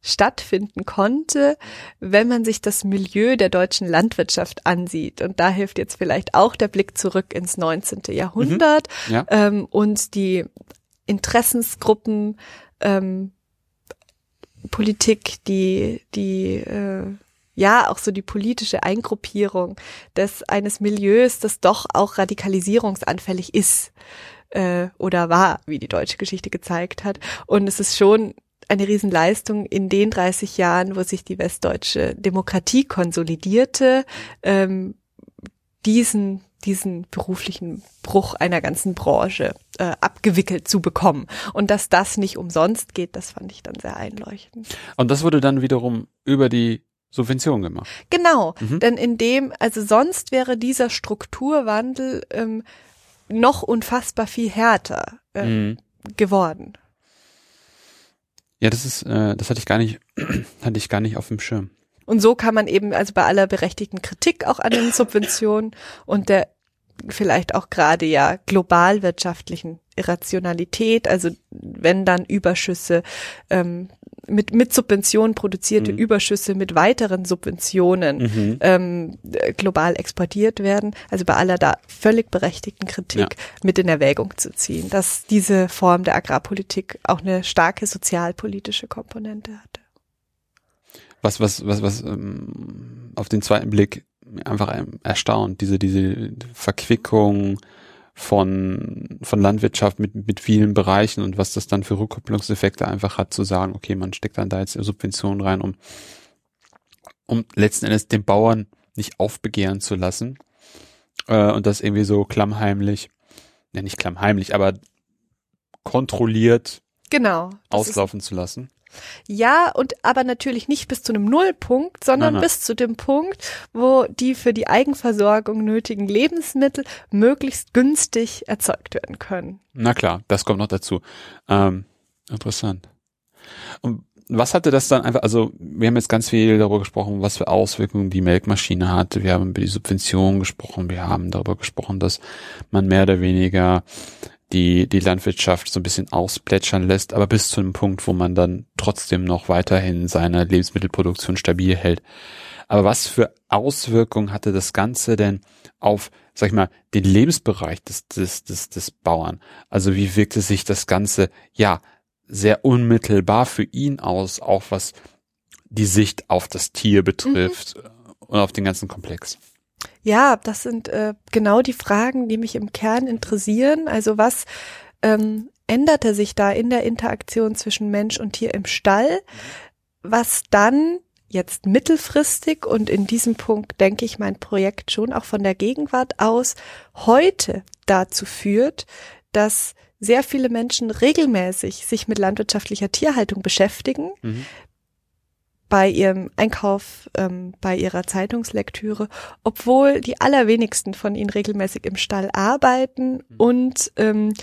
stattfinden 0.03 0.87
konnte, 0.87 1.59
wenn 2.01 2.27
man 2.27 2.45
sich 2.45 2.63
das 2.63 2.85
Milieu 2.85 3.37
der 3.37 3.51
deutschen 3.51 3.87
Landwirtschaft 3.87 4.67
ansieht. 4.67 5.21
Und 5.21 5.39
da 5.39 5.51
hilft 5.51 5.79
jetzt 5.79 5.97
vielleicht 5.97 6.35
auch 6.35 6.57
der 6.57 6.69
Blick 6.69 6.97
zurück 6.97 7.35
ins 7.35 7.59
19. 7.59 8.03
Jahrhundert 8.09 8.89
mhm. 9.07 9.13
ja. 9.13 9.27
ähm, 9.29 9.67
und 9.67 10.15
die 10.15 10.47
Interessensgruppen 11.07 12.39
ähm, 12.81 13.33
Politik, 14.71 15.45
die, 15.47 16.03
die 16.15 16.57
äh, 16.57 17.05
ja 17.55 17.89
auch 17.89 17.99
so 17.99 18.11
die 18.11 18.23
politische 18.23 18.83
Eingruppierung 18.83 19.77
des 20.17 20.43
eines 20.45 20.81
Milieus, 20.81 21.39
das 21.39 21.61
doch 21.61 21.87
auch 21.93 22.19
radikalisierungsanfällig 22.19 23.55
ist 23.55 23.93
äh, 24.51 24.89
oder 24.99 25.29
war, 25.29 25.61
wie 25.67 25.79
die 25.79 25.89
deutsche 25.89 26.17
Geschichte 26.17 26.51
gezeigt 26.51 27.05
hat. 27.05 27.21
Und 27.47 27.67
es 27.69 27.81
ist 27.81 27.97
schon 27.97 28.35
eine 28.69 28.87
Riesenleistung 28.87 29.67
in 29.67 29.89
den 29.89 30.11
30 30.11 30.57
Jahren, 30.57 30.97
wo 30.97 31.03
sich 31.03 31.25
die 31.25 31.39
westdeutsche 31.39 32.15
Demokratie 32.15 32.85
konsolidierte, 32.85 34.05
ähm, 34.43 34.95
diesen 35.85 36.45
diesen 36.65 37.07
beruflichen 37.11 37.83
Bruch 38.03 38.35
einer 38.35 38.61
ganzen 38.61 38.95
Branche 38.95 39.55
äh, 39.79 39.93
abgewickelt 40.01 40.69
zu 40.69 40.81
bekommen. 40.81 41.27
Und 41.53 41.71
dass 41.71 41.89
das 41.89 42.17
nicht 42.17 42.37
umsonst 42.37 42.95
geht, 42.95 43.17
das 43.17 43.33
fand 43.33 43.53
ich 43.53 43.63
dann 43.63 43.75
sehr 43.81 43.97
einleuchtend. 43.97 44.69
Und 44.97 45.11
das 45.11 45.23
wurde 45.23 45.41
dann 45.41 45.63
wiederum 45.63 46.07
über 46.25 46.49
die 46.49 46.85
Subventionen 47.11 47.63
gemacht. 47.63 47.89
Genau, 48.11 48.55
mhm. 48.61 48.79
denn 48.81 48.97
in 48.97 49.19
dem, 49.19 49.53
also 49.59 49.85
sonst 49.85 50.33
wäre 50.33 50.57
dieser 50.57 50.91
Strukturwandel 50.91 52.25
ähm, 52.31 52.63
noch 53.29 53.63
unfassbar 53.63 54.27
viel 54.27 54.49
härter 54.49 55.19
äh, 55.35 55.45
mhm. 55.45 55.79
geworden. 56.17 56.75
Ja, 58.61 58.71
das 58.71 58.85
ist, 58.85 59.03
äh, 59.03 59.37
das 59.37 59.51
hatte 59.51 59.59
ich 59.59 59.67
gar 59.67 59.79
nicht, 59.79 60.01
hatte 60.63 60.79
ich 60.79 60.89
gar 60.89 61.01
nicht 61.01 61.17
auf 61.17 61.29
dem 61.29 61.41
Schirm. 61.41 61.71
Und 62.11 62.19
so 62.19 62.35
kann 62.35 62.57
man 62.57 62.67
eben, 62.67 62.93
also 62.93 63.13
bei 63.13 63.23
aller 63.23 63.47
berechtigten 63.47 64.03
Kritik 64.03 64.45
auch 64.45 64.59
an 64.59 64.73
den 64.73 64.91
Subventionen 64.91 65.77
und 66.07 66.29
der 66.29 66.49
vielleicht 67.09 67.55
auch 67.55 67.71
gerade 67.71 68.05
ja 68.05 68.37
globalwirtschaftlichen 68.47 69.79
Irrationalität, 69.95 71.07
also 71.07 71.31
wenn 71.53 72.05
dann 72.05 72.25
Überschüsse 72.25 73.05
ähm, 73.49 73.91
mit, 74.27 74.53
mit 74.53 74.75
Subventionen 74.75 75.37
produzierte 75.37 75.93
mhm. 75.93 75.99
Überschüsse 75.99 76.57
mit 76.57 76.75
weiteren 76.75 77.25
Subventionen 77.25 78.19
mhm. 78.19 78.57
ähm, 78.61 79.19
global 79.57 79.95
exportiert 79.97 80.59
werden, 80.59 80.97
also 81.11 81.25
bei 81.25 81.35
aller 81.35 81.59
da 81.59 81.79
völlig 81.87 82.33
berechtigten 82.33 82.89
Kritik 82.89 83.21
ja. 83.21 83.45
mit 83.63 83.79
in 83.79 83.87
Erwägung 83.87 84.37
zu 84.37 84.53
ziehen, 84.53 84.91
dass 84.91 85.27
diese 85.27 85.69
Form 85.69 86.03
der 86.03 86.17
Agrarpolitik 86.17 86.99
auch 87.05 87.21
eine 87.21 87.45
starke 87.45 87.87
sozialpolitische 87.87 88.89
Komponente 88.89 89.53
hatte. 89.53 89.81
Was, 91.23 91.41
was, 91.41 91.67
was, 91.67 91.83
was 91.83 92.03
ähm, 92.03 93.13
auf 93.15 93.29
den 93.29 93.43
zweiten 93.43 93.71
Blick 93.71 94.07
einfach 94.45 94.85
erstaunt, 95.03 95.61
diese, 95.61 95.79
diese 95.79 96.33
Verquickung, 96.55 97.59
von, 98.21 99.19
von 99.23 99.41
Landwirtschaft 99.41 99.99
mit, 99.99 100.15
mit 100.15 100.41
vielen 100.41 100.75
Bereichen 100.75 101.25
und 101.25 101.39
was 101.39 101.55
das 101.55 101.67
dann 101.67 101.83
für 101.83 101.99
Rückkopplungseffekte 101.99 102.87
einfach 102.87 103.17
hat, 103.17 103.33
zu 103.33 103.45
sagen, 103.45 103.75
okay, 103.75 103.97
man 103.97 104.13
steckt 104.13 104.37
dann 104.37 104.51
da 104.51 104.61
jetzt 104.61 104.75
Subventionen 104.75 105.41
rein, 105.41 105.63
um, 105.63 105.75
um 107.27 107.47
letzten 107.55 107.87
Endes 107.87 108.09
den 108.09 108.23
Bauern 108.23 108.67
nicht 108.95 109.19
aufbegehren 109.19 109.81
zu 109.81 109.95
lassen 109.95 110.39
äh, 111.29 111.51
und 111.51 111.65
das 111.65 111.81
irgendwie 111.81 112.05
so 112.05 112.27
klammheimlich, 112.27 113.09
ja 113.73 113.81
nicht 113.81 113.97
klammheimlich, 113.97 114.55
aber 114.55 114.75
kontrolliert 115.83 116.83
genau, 117.09 117.51
auslaufen 117.71 118.21
zu 118.21 118.35
lassen. 118.35 118.69
Ja, 119.27 119.71
und 119.73 119.95
aber 120.05 120.25
natürlich 120.25 120.69
nicht 120.69 120.89
bis 120.89 121.03
zu 121.03 121.13
einem 121.13 121.25
Nullpunkt, 121.25 122.05
sondern 122.05 122.35
nein. 122.35 122.43
bis 122.43 122.61
zu 122.61 122.75
dem 122.75 122.97
Punkt, 122.97 123.45
wo 123.73 124.07
die 124.09 124.35
für 124.35 124.53
die 124.53 124.69
Eigenversorgung 124.69 125.65
nötigen 125.65 126.09
Lebensmittel 126.09 126.85
möglichst 127.11 127.75
günstig 127.75 128.49
erzeugt 128.49 128.95
werden 128.95 129.19
können. 129.19 129.61
Na 129.73 129.95
klar, 129.95 130.23
das 130.29 130.45
kommt 130.45 130.59
noch 130.59 130.69
dazu. 130.69 131.01
Ähm, 131.49 131.85
interessant. 132.31 132.89
Und 133.81 134.05
was 134.33 134.55
hatte 134.55 134.71
das 134.71 134.87
dann 134.87 135.03
einfach, 135.03 135.23
also 135.23 135.53
wir 135.59 135.89
haben 135.89 135.97
jetzt 135.97 136.09
ganz 136.09 136.29
viel 136.29 136.57
darüber 136.57 136.79
gesprochen, 136.79 137.21
was 137.21 137.37
für 137.37 137.49
Auswirkungen 137.49 138.11
die 138.11 138.21
Melkmaschine 138.21 138.93
hatte. 138.93 139.25
Wir 139.25 139.33
haben 139.35 139.51
über 139.51 139.61
die 139.61 139.67
Subventionen 139.67 140.39
gesprochen. 140.39 140.89
Wir 140.89 141.09
haben 141.09 141.33
darüber 141.33 141.57
gesprochen, 141.57 141.99
dass 141.99 142.21
man 142.71 142.87
mehr 142.87 143.03
oder 143.03 143.21
weniger 143.21 143.83
die, 144.53 144.89
die 144.89 145.01
Landwirtschaft 145.01 145.73
so 145.73 145.81
ein 145.81 145.83
bisschen 145.83 146.11
ausplätschern 146.13 146.87
lässt, 146.87 147.13
aber 147.13 147.27
bis 147.27 147.49
zu 147.49 147.61
einem 147.61 147.73
Punkt, 147.73 148.07
wo 148.07 148.13
man 148.13 148.35
dann 148.35 148.67
trotzdem 148.77 149.25
noch 149.25 149.49
weiterhin 149.49 150.09
seine 150.09 150.45
Lebensmittelproduktion 150.45 151.37
stabil 151.37 151.77
hält. 151.77 152.03
Aber 152.69 152.85
was 152.85 153.07
für 153.07 153.35
Auswirkungen 153.49 154.33
hatte 154.33 154.53
das 154.53 154.73
Ganze 154.73 155.17
denn 155.17 155.41
auf, 155.79 156.11
sag 156.35 156.49
ich 156.49 156.53
mal, 156.53 156.71
den 156.95 157.05
Lebensbereich 157.05 157.83
des, 157.83 158.07
des, 158.09 158.45
des, 158.45 158.69
des 158.69 158.91
Bauern? 158.91 159.41
Also 159.69 159.95
wie 159.95 160.15
wirkte 160.17 160.41
sich 160.41 160.65
das 160.65 160.87
Ganze, 160.87 161.31
ja, 161.53 161.81
sehr 162.27 162.65
unmittelbar 162.65 163.47
für 163.47 163.65
ihn 163.65 163.99
aus, 163.99 164.41
auch 164.41 164.65
was 164.71 164.93
die 165.69 165.87
Sicht 165.87 166.31
auf 166.31 166.47
das 166.47 166.71
Tier 166.73 167.03
betrifft 167.03 167.77
mhm. 167.77 168.13
und 168.21 168.39
auf 168.39 168.53
den 168.53 168.65
ganzen 168.65 168.89
Komplex? 168.89 169.39
Ja, 170.03 170.37
das 170.37 170.63
sind 170.63 170.89
äh, 170.89 171.15
genau 171.31 171.63
die 171.63 171.73
Fragen, 171.73 172.29
die 172.29 172.39
mich 172.39 172.55
im 172.55 172.73
Kern 172.73 173.07
interessieren. 173.07 173.89
Also 173.89 174.19
was 174.19 174.45
ähm, 175.03 175.51
änderte 175.67 176.15
sich 176.15 176.35
da 176.35 176.51
in 176.51 176.71
der 176.71 176.85
Interaktion 176.85 177.55
zwischen 177.55 177.91
Mensch 177.91 178.19
und 178.19 178.33
Tier 178.33 178.55
im 178.55 178.65
Stall, 178.65 179.21
was 180.03 180.43
dann 180.51 180.99
jetzt 181.29 181.67
mittelfristig 181.67 182.67
und 182.67 182.91
in 182.91 183.07
diesem 183.07 183.37
Punkt 183.37 183.81
denke 183.81 184.05
ich 184.05 184.19
mein 184.19 184.39
Projekt 184.41 184.91
schon 184.91 185.13
auch 185.13 185.25
von 185.25 185.43
der 185.43 185.55
Gegenwart 185.55 186.19
aus 186.19 186.57
heute 186.97 187.63
dazu 187.87 188.27
führt, 188.27 188.87
dass 189.31 189.75
sehr 190.01 190.25
viele 190.25 190.49
Menschen 190.49 190.91
regelmäßig 190.91 191.87
sich 191.87 192.09
mit 192.09 192.19
landwirtschaftlicher 192.19 192.91
Tierhaltung 192.91 193.43
beschäftigen, 193.43 194.11
mhm 194.23 194.45
bei 195.71 195.89
ihrem 195.89 196.31
Einkauf, 196.37 197.09
ähm, 197.17 197.55
bei 197.63 197.77
ihrer 197.77 198.03
Zeitungslektüre, 198.03 199.09
obwohl 199.43 200.03
die 200.03 200.21
allerwenigsten 200.21 200.93
von 200.93 201.15
ihnen 201.15 201.31
regelmäßig 201.31 201.87
im 201.87 201.97
Stall 201.97 202.29
arbeiten 202.35 203.23
mhm. 203.29 203.37
und 203.39 203.93
ähm, 203.97 204.35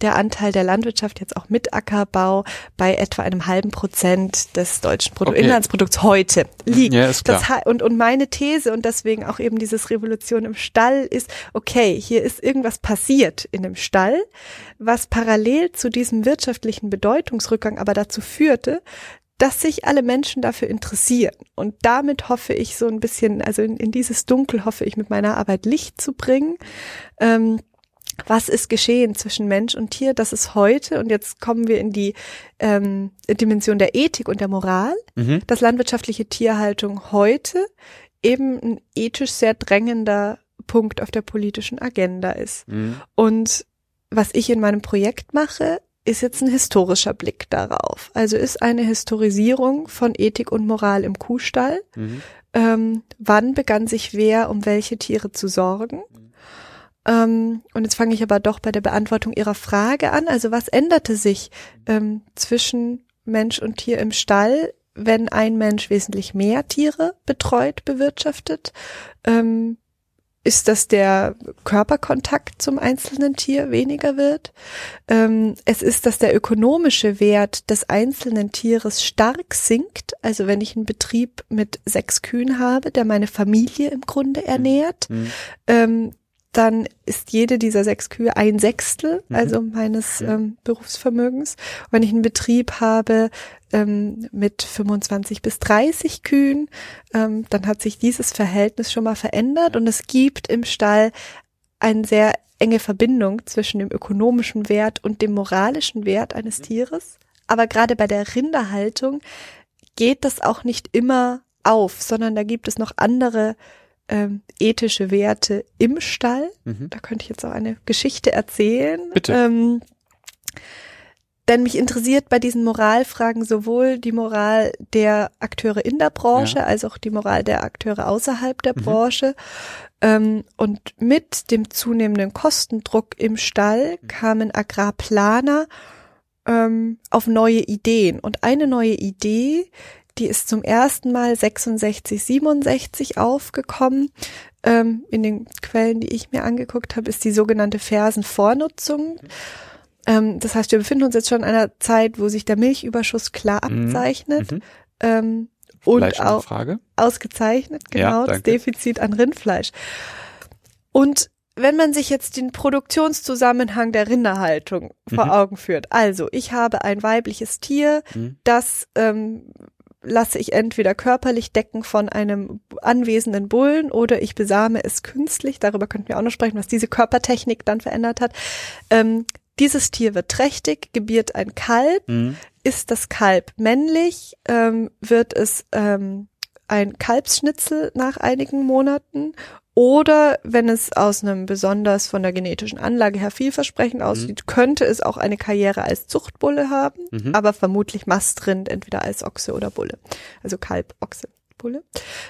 der 0.00 0.16
Anteil 0.16 0.52
der 0.52 0.64
Landwirtschaft 0.64 1.20
jetzt 1.20 1.36
auch 1.36 1.48
mit 1.48 1.74
Ackerbau 1.74 2.44
bei 2.76 2.94
etwa 2.94 3.22
einem 3.22 3.46
halben 3.46 3.70
Prozent 3.70 4.56
des 4.56 4.80
deutschen 4.80 5.14
Bruttoinlandsprodukts 5.14 5.98
okay. 5.98 6.06
heute 6.06 6.44
liegt. 6.64 6.94
Ja, 6.94 7.08
ist 7.08 7.24
klar. 7.24 7.42
Das, 7.46 7.66
und, 7.66 7.82
und 7.82 7.96
meine 7.98 8.28
These 8.28 8.72
und 8.72 8.84
deswegen 8.84 9.24
auch 9.24 9.38
eben 9.38 9.58
dieses 9.58 9.90
Revolution 9.90 10.46
im 10.46 10.54
Stall 10.54 11.04
ist, 11.04 11.30
okay, 11.52 12.00
hier 12.00 12.22
ist 12.22 12.42
irgendwas 12.42 12.78
passiert 12.78 13.46
in 13.52 13.62
dem 13.62 13.76
Stall, 13.76 14.16
was 14.78 15.06
parallel 15.06 15.72
zu 15.72 15.90
diesem 15.90 16.24
wirtschaftlichen 16.24 16.88
Bedeutungsrückgang 16.88 17.78
aber 17.78 17.92
dazu 17.92 18.22
führte, 18.22 18.82
dass 19.38 19.60
sich 19.60 19.84
alle 19.84 20.02
Menschen 20.02 20.42
dafür 20.42 20.68
interessieren. 20.68 21.36
Und 21.54 21.74
damit 21.82 22.28
hoffe 22.28 22.54
ich 22.54 22.76
so 22.76 22.86
ein 22.86 23.00
bisschen, 23.00 23.42
also 23.42 23.62
in, 23.62 23.76
in 23.76 23.92
dieses 23.92 24.26
Dunkel 24.26 24.64
hoffe 24.64 24.84
ich 24.84 24.96
mit 24.96 25.10
meiner 25.10 25.36
Arbeit 25.36 25.66
Licht 25.66 26.00
zu 26.00 26.12
bringen. 26.12 26.56
Ähm, 27.20 27.60
was 28.24 28.48
ist 28.48 28.68
geschehen 28.68 29.14
zwischen 29.14 29.46
Mensch 29.46 29.74
und 29.74 29.90
Tier? 29.90 30.14
Das 30.14 30.32
ist 30.32 30.54
heute, 30.54 31.00
und 31.00 31.10
jetzt 31.10 31.40
kommen 31.40 31.68
wir 31.68 31.78
in 31.78 31.92
die 31.92 32.14
ähm, 32.58 33.10
Dimension 33.28 33.78
der 33.78 33.94
Ethik 33.94 34.28
und 34.28 34.40
der 34.40 34.48
Moral, 34.48 34.94
mhm. 35.16 35.42
dass 35.46 35.60
landwirtschaftliche 35.60 36.24
Tierhaltung 36.26 37.12
heute 37.12 37.66
eben 38.22 38.58
ein 38.60 38.80
ethisch 38.94 39.32
sehr 39.32 39.52
drängender 39.52 40.38
Punkt 40.66 41.02
auf 41.02 41.10
der 41.10 41.22
politischen 41.22 41.78
Agenda 41.78 42.32
ist. 42.32 42.66
Mhm. 42.68 43.00
Und 43.14 43.66
was 44.10 44.30
ich 44.32 44.50
in 44.50 44.60
meinem 44.60 44.80
Projekt 44.80 45.34
mache, 45.34 45.80
ist 46.06 46.20
jetzt 46.20 46.42
ein 46.42 46.48
historischer 46.48 47.14
Blick 47.14 47.50
darauf. 47.50 48.10
Also 48.14 48.36
ist 48.36 48.62
eine 48.62 48.82
Historisierung 48.82 49.88
von 49.88 50.12
Ethik 50.16 50.52
und 50.52 50.66
Moral 50.66 51.04
im 51.04 51.18
Kuhstall. 51.18 51.80
Mhm. 51.94 52.22
Ähm, 52.54 53.02
wann 53.18 53.54
begann 53.54 53.86
sich 53.86 54.14
wer 54.14 54.48
um 54.48 54.64
welche 54.64 54.96
Tiere 54.96 55.32
zu 55.32 55.48
sorgen? 55.48 56.02
Ähm, 57.06 57.62
und 57.74 57.84
jetzt 57.84 57.96
fange 57.96 58.14
ich 58.14 58.22
aber 58.22 58.40
doch 58.40 58.60
bei 58.60 58.72
der 58.72 58.80
Beantwortung 58.80 59.32
Ihrer 59.32 59.54
Frage 59.54 60.12
an. 60.12 60.28
Also 60.28 60.50
was 60.50 60.68
änderte 60.68 61.16
sich 61.16 61.50
ähm, 61.86 62.22
zwischen 62.34 63.04
Mensch 63.24 63.58
und 63.58 63.76
Tier 63.76 63.98
im 63.98 64.12
Stall, 64.12 64.72
wenn 64.94 65.28
ein 65.28 65.58
Mensch 65.58 65.90
wesentlich 65.90 66.34
mehr 66.34 66.66
Tiere 66.68 67.14
betreut, 67.26 67.84
bewirtschaftet? 67.84 68.72
Ähm, 69.24 69.78
ist, 70.46 70.68
dass 70.68 70.88
der 70.88 71.34
Körperkontakt 71.64 72.62
zum 72.62 72.78
einzelnen 72.78 73.34
Tier 73.34 73.70
weniger 73.70 74.16
wird. 74.16 74.52
Ähm, 75.08 75.56
es 75.64 75.82
ist, 75.82 76.06
dass 76.06 76.18
der 76.18 76.34
ökonomische 76.34 77.20
Wert 77.20 77.68
des 77.68 77.88
einzelnen 77.88 78.52
Tieres 78.52 79.04
stark 79.04 79.54
sinkt. 79.54 80.12
Also 80.22 80.46
wenn 80.46 80.60
ich 80.60 80.76
einen 80.76 80.86
Betrieb 80.86 81.44
mit 81.48 81.80
sechs 81.84 82.22
Kühen 82.22 82.58
habe, 82.58 82.90
der 82.90 83.04
meine 83.04 83.26
Familie 83.26 83.90
im 83.90 84.02
Grunde 84.02 84.46
ernährt, 84.46 85.10
mhm. 85.10 85.32
ähm, 85.66 86.12
dann 86.56 86.88
ist 87.04 87.32
jede 87.32 87.58
dieser 87.58 87.84
sechs 87.84 88.08
Kühe 88.08 88.36
ein 88.36 88.58
Sechstel, 88.58 89.22
mhm. 89.28 89.36
also 89.36 89.60
meines 89.60 90.20
ähm, 90.20 90.56
Berufsvermögens. 90.64 91.56
wenn 91.90 92.02
ich 92.02 92.10
einen 92.10 92.22
Betrieb 92.22 92.80
habe 92.80 93.30
ähm, 93.72 94.28
mit 94.32 94.62
25 94.62 95.42
bis 95.42 95.58
30 95.58 96.22
Kühen, 96.22 96.68
ähm, 97.12 97.44
dann 97.50 97.66
hat 97.66 97.82
sich 97.82 97.98
dieses 97.98 98.32
Verhältnis 98.32 98.90
schon 98.90 99.04
mal 99.04 99.16
verändert 99.16 99.76
und 99.76 99.86
es 99.86 100.06
gibt 100.06 100.48
im 100.48 100.64
Stall 100.64 101.12
eine 101.78 102.06
sehr 102.06 102.32
enge 102.58 102.78
Verbindung 102.78 103.44
zwischen 103.44 103.80
dem 103.80 103.90
ökonomischen 103.90 104.70
Wert 104.70 105.04
und 105.04 105.20
dem 105.20 105.32
moralischen 105.32 106.06
Wert 106.06 106.34
eines 106.34 106.60
mhm. 106.60 106.62
Tieres. 106.62 107.18
Aber 107.46 107.66
gerade 107.66 107.96
bei 107.96 108.06
der 108.06 108.34
Rinderhaltung 108.34 109.20
geht 109.94 110.24
das 110.24 110.40
auch 110.40 110.64
nicht 110.64 110.88
immer 110.92 111.42
auf, 111.64 112.00
sondern 112.00 112.34
da 112.34 112.44
gibt 112.44 112.66
es 112.66 112.78
noch 112.78 112.92
andere 112.96 113.56
ähm, 114.08 114.42
ethische 114.58 115.10
Werte 115.10 115.64
im 115.78 116.00
Stall. 116.00 116.50
Mhm. 116.64 116.90
Da 116.90 116.98
könnte 116.98 117.24
ich 117.24 117.28
jetzt 117.28 117.44
auch 117.44 117.50
eine 117.50 117.76
Geschichte 117.86 118.32
erzählen. 118.32 119.00
Bitte. 119.12 119.32
Ähm, 119.32 119.80
denn 121.48 121.62
mich 121.62 121.78
interessiert 121.78 122.28
bei 122.28 122.40
diesen 122.40 122.64
Moralfragen 122.64 123.44
sowohl 123.44 123.98
die 123.98 124.10
Moral 124.10 124.72
der 124.92 125.30
Akteure 125.38 125.84
in 125.84 125.98
der 125.98 126.10
Branche 126.10 126.58
ja. 126.58 126.64
als 126.64 126.84
auch 126.84 126.98
die 126.98 127.10
Moral 127.10 127.44
der 127.44 127.62
Akteure 127.62 128.08
außerhalb 128.08 128.60
der 128.62 128.74
mhm. 128.76 128.82
Branche. 128.82 129.34
Ähm, 130.00 130.44
und 130.56 130.80
mit 130.98 131.50
dem 131.52 131.70
zunehmenden 131.70 132.32
Kostendruck 132.32 133.18
im 133.18 133.36
Stall 133.36 133.98
mhm. 134.02 134.08
kamen 134.08 134.54
Agrarplaner 134.54 135.66
ähm, 136.46 136.98
auf 137.10 137.28
neue 137.28 137.60
Ideen. 137.60 138.18
Und 138.18 138.42
eine 138.42 138.66
neue 138.66 138.94
Idee, 138.94 139.70
die 140.18 140.26
ist 140.26 140.48
zum 140.48 140.62
ersten 140.62 141.12
Mal 141.12 141.36
66, 141.36 142.22
67 142.24 143.18
aufgekommen. 143.18 144.10
Ähm, 144.62 145.04
in 145.10 145.22
den 145.22 145.46
Quellen, 145.62 146.00
die 146.00 146.08
ich 146.14 146.32
mir 146.32 146.42
angeguckt 146.44 146.96
habe, 146.96 147.08
ist 147.08 147.24
die 147.24 147.30
sogenannte 147.32 147.78
Fersenvornutzung. 147.78 149.20
Ähm, 150.06 150.40
das 150.40 150.54
heißt, 150.54 150.72
wir 150.72 150.78
befinden 150.78 151.04
uns 151.04 151.14
jetzt 151.14 151.28
schon 151.28 151.40
in 151.42 151.44
einer 151.48 151.78
Zeit, 151.78 152.18
wo 152.18 152.28
sich 152.28 152.44
der 152.44 152.56
Milchüberschuss 152.56 153.32
klar 153.32 153.60
Mhm. 153.68 153.88
abzeichnet. 153.88 154.52
Mhm. 154.52 154.62
Ähm, 155.00 155.48
und 155.84 156.20
auch 156.20 156.44
ausgezeichnet, 156.96 157.90
genau, 157.90 158.22
Ja, 158.22 158.26
das. 158.26 158.42
Defizit 158.42 158.98
an 158.98 159.12
Rindfleisch. 159.12 159.70
Und 160.90 161.30
wenn 161.54 161.76
man 161.76 161.92
sich 161.92 162.10
jetzt 162.10 162.36
den 162.36 162.50
Produktionszusammenhang 162.52 163.92
der 163.92 164.08
Rinderhaltung 164.08 164.94
vor 165.08 165.26
Mhm. 165.26 165.30
Augen 165.30 165.56
führt, 165.56 165.92
also 165.92 166.28
ich 166.32 166.52
habe 166.52 166.82
ein 166.84 167.02
weibliches 167.02 167.60
Tier, 167.60 168.02
Mhm. 168.14 168.36
das 168.44 168.88
ähm, 168.96 169.52
lasse 170.06 170.38
ich 170.38 170.52
entweder 170.52 170.94
körperlich 170.94 171.52
decken 171.52 171.82
von 171.84 172.08
einem 172.08 172.60
anwesenden 172.82 173.48
Bullen 173.48 173.90
oder 173.90 174.22
ich 174.22 174.34
besame 174.34 174.82
es 174.84 175.02
künstlich. 175.02 175.58
Darüber 175.60 175.86
könnten 175.86 176.08
wir 176.08 176.18
auch 176.18 176.22
noch 176.22 176.30
sprechen, 176.30 176.58
was 176.58 176.66
diese 176.68 176.88
Körpertechnik 176.88 177.64
dann 177.64 177.80
verändert 177.80 178.20
hat. 178.20 178.32
Ähm, 178.90 179.26
dieses 179.58 179.90
Tier 179.90 180.14
wird 180.14 180.28
trächtig, 180.28 180.92
gebiert 180.92 181.34
ein 181.34 181.54
Kalb, 181.54 182.08
Mhm. 182.08 182.36
ist 182.62 182.90
das 182.90 183.08
Kalb 183.08 183.52
männlich, 183.56 184.34
ähm, 184.48 184.90
wird 185.00 185.34
es 185.34 185.64
ähm, 185.72 186.28
ein 186.68 186.98
Kalbsschnitzel 186.98 187.92
nach 187.94 188.16
einigen 188.16 188.64
Monaten 188.64 189.32
oder 189.78 190.38
wenn 190.42 190.70
es 190.70 190.94
aus 190.94 191.22
einem 191.22 191.44
besonders 191.44 192.06
von 192.06 192.22
der 192.22 192.32
genetischen 192.32 192.78
Anlage 192.78 193.18
her 193.18 193.30
vielversprechend 193.30 194.02
aussieht, 194.02 194.46
könnte 194.46 194.86
es 194.86 195.02
auch 195.02 195.18
eine 195.18 195.36
Karriere 195.36 195.82
als 195.82 196.06
Zuchtbulle 196.06 196.70
haben, 196.70 197.02
Mhm. 197.10 197.34
aber 197.34 197.52
vermutlich 197.52 198.06
Mastrind, 198.06 198.70
entweder 198.70 199.02
als 199.02 199.22
Ochse 199.22 199.52
oder 199.52 199.70
Bulle. 199.70 199.98
Also 200.42 200.56
Kalb, 200.56 200.94
Ochse, 201.00 201.28
Bulle. 201.58 201.82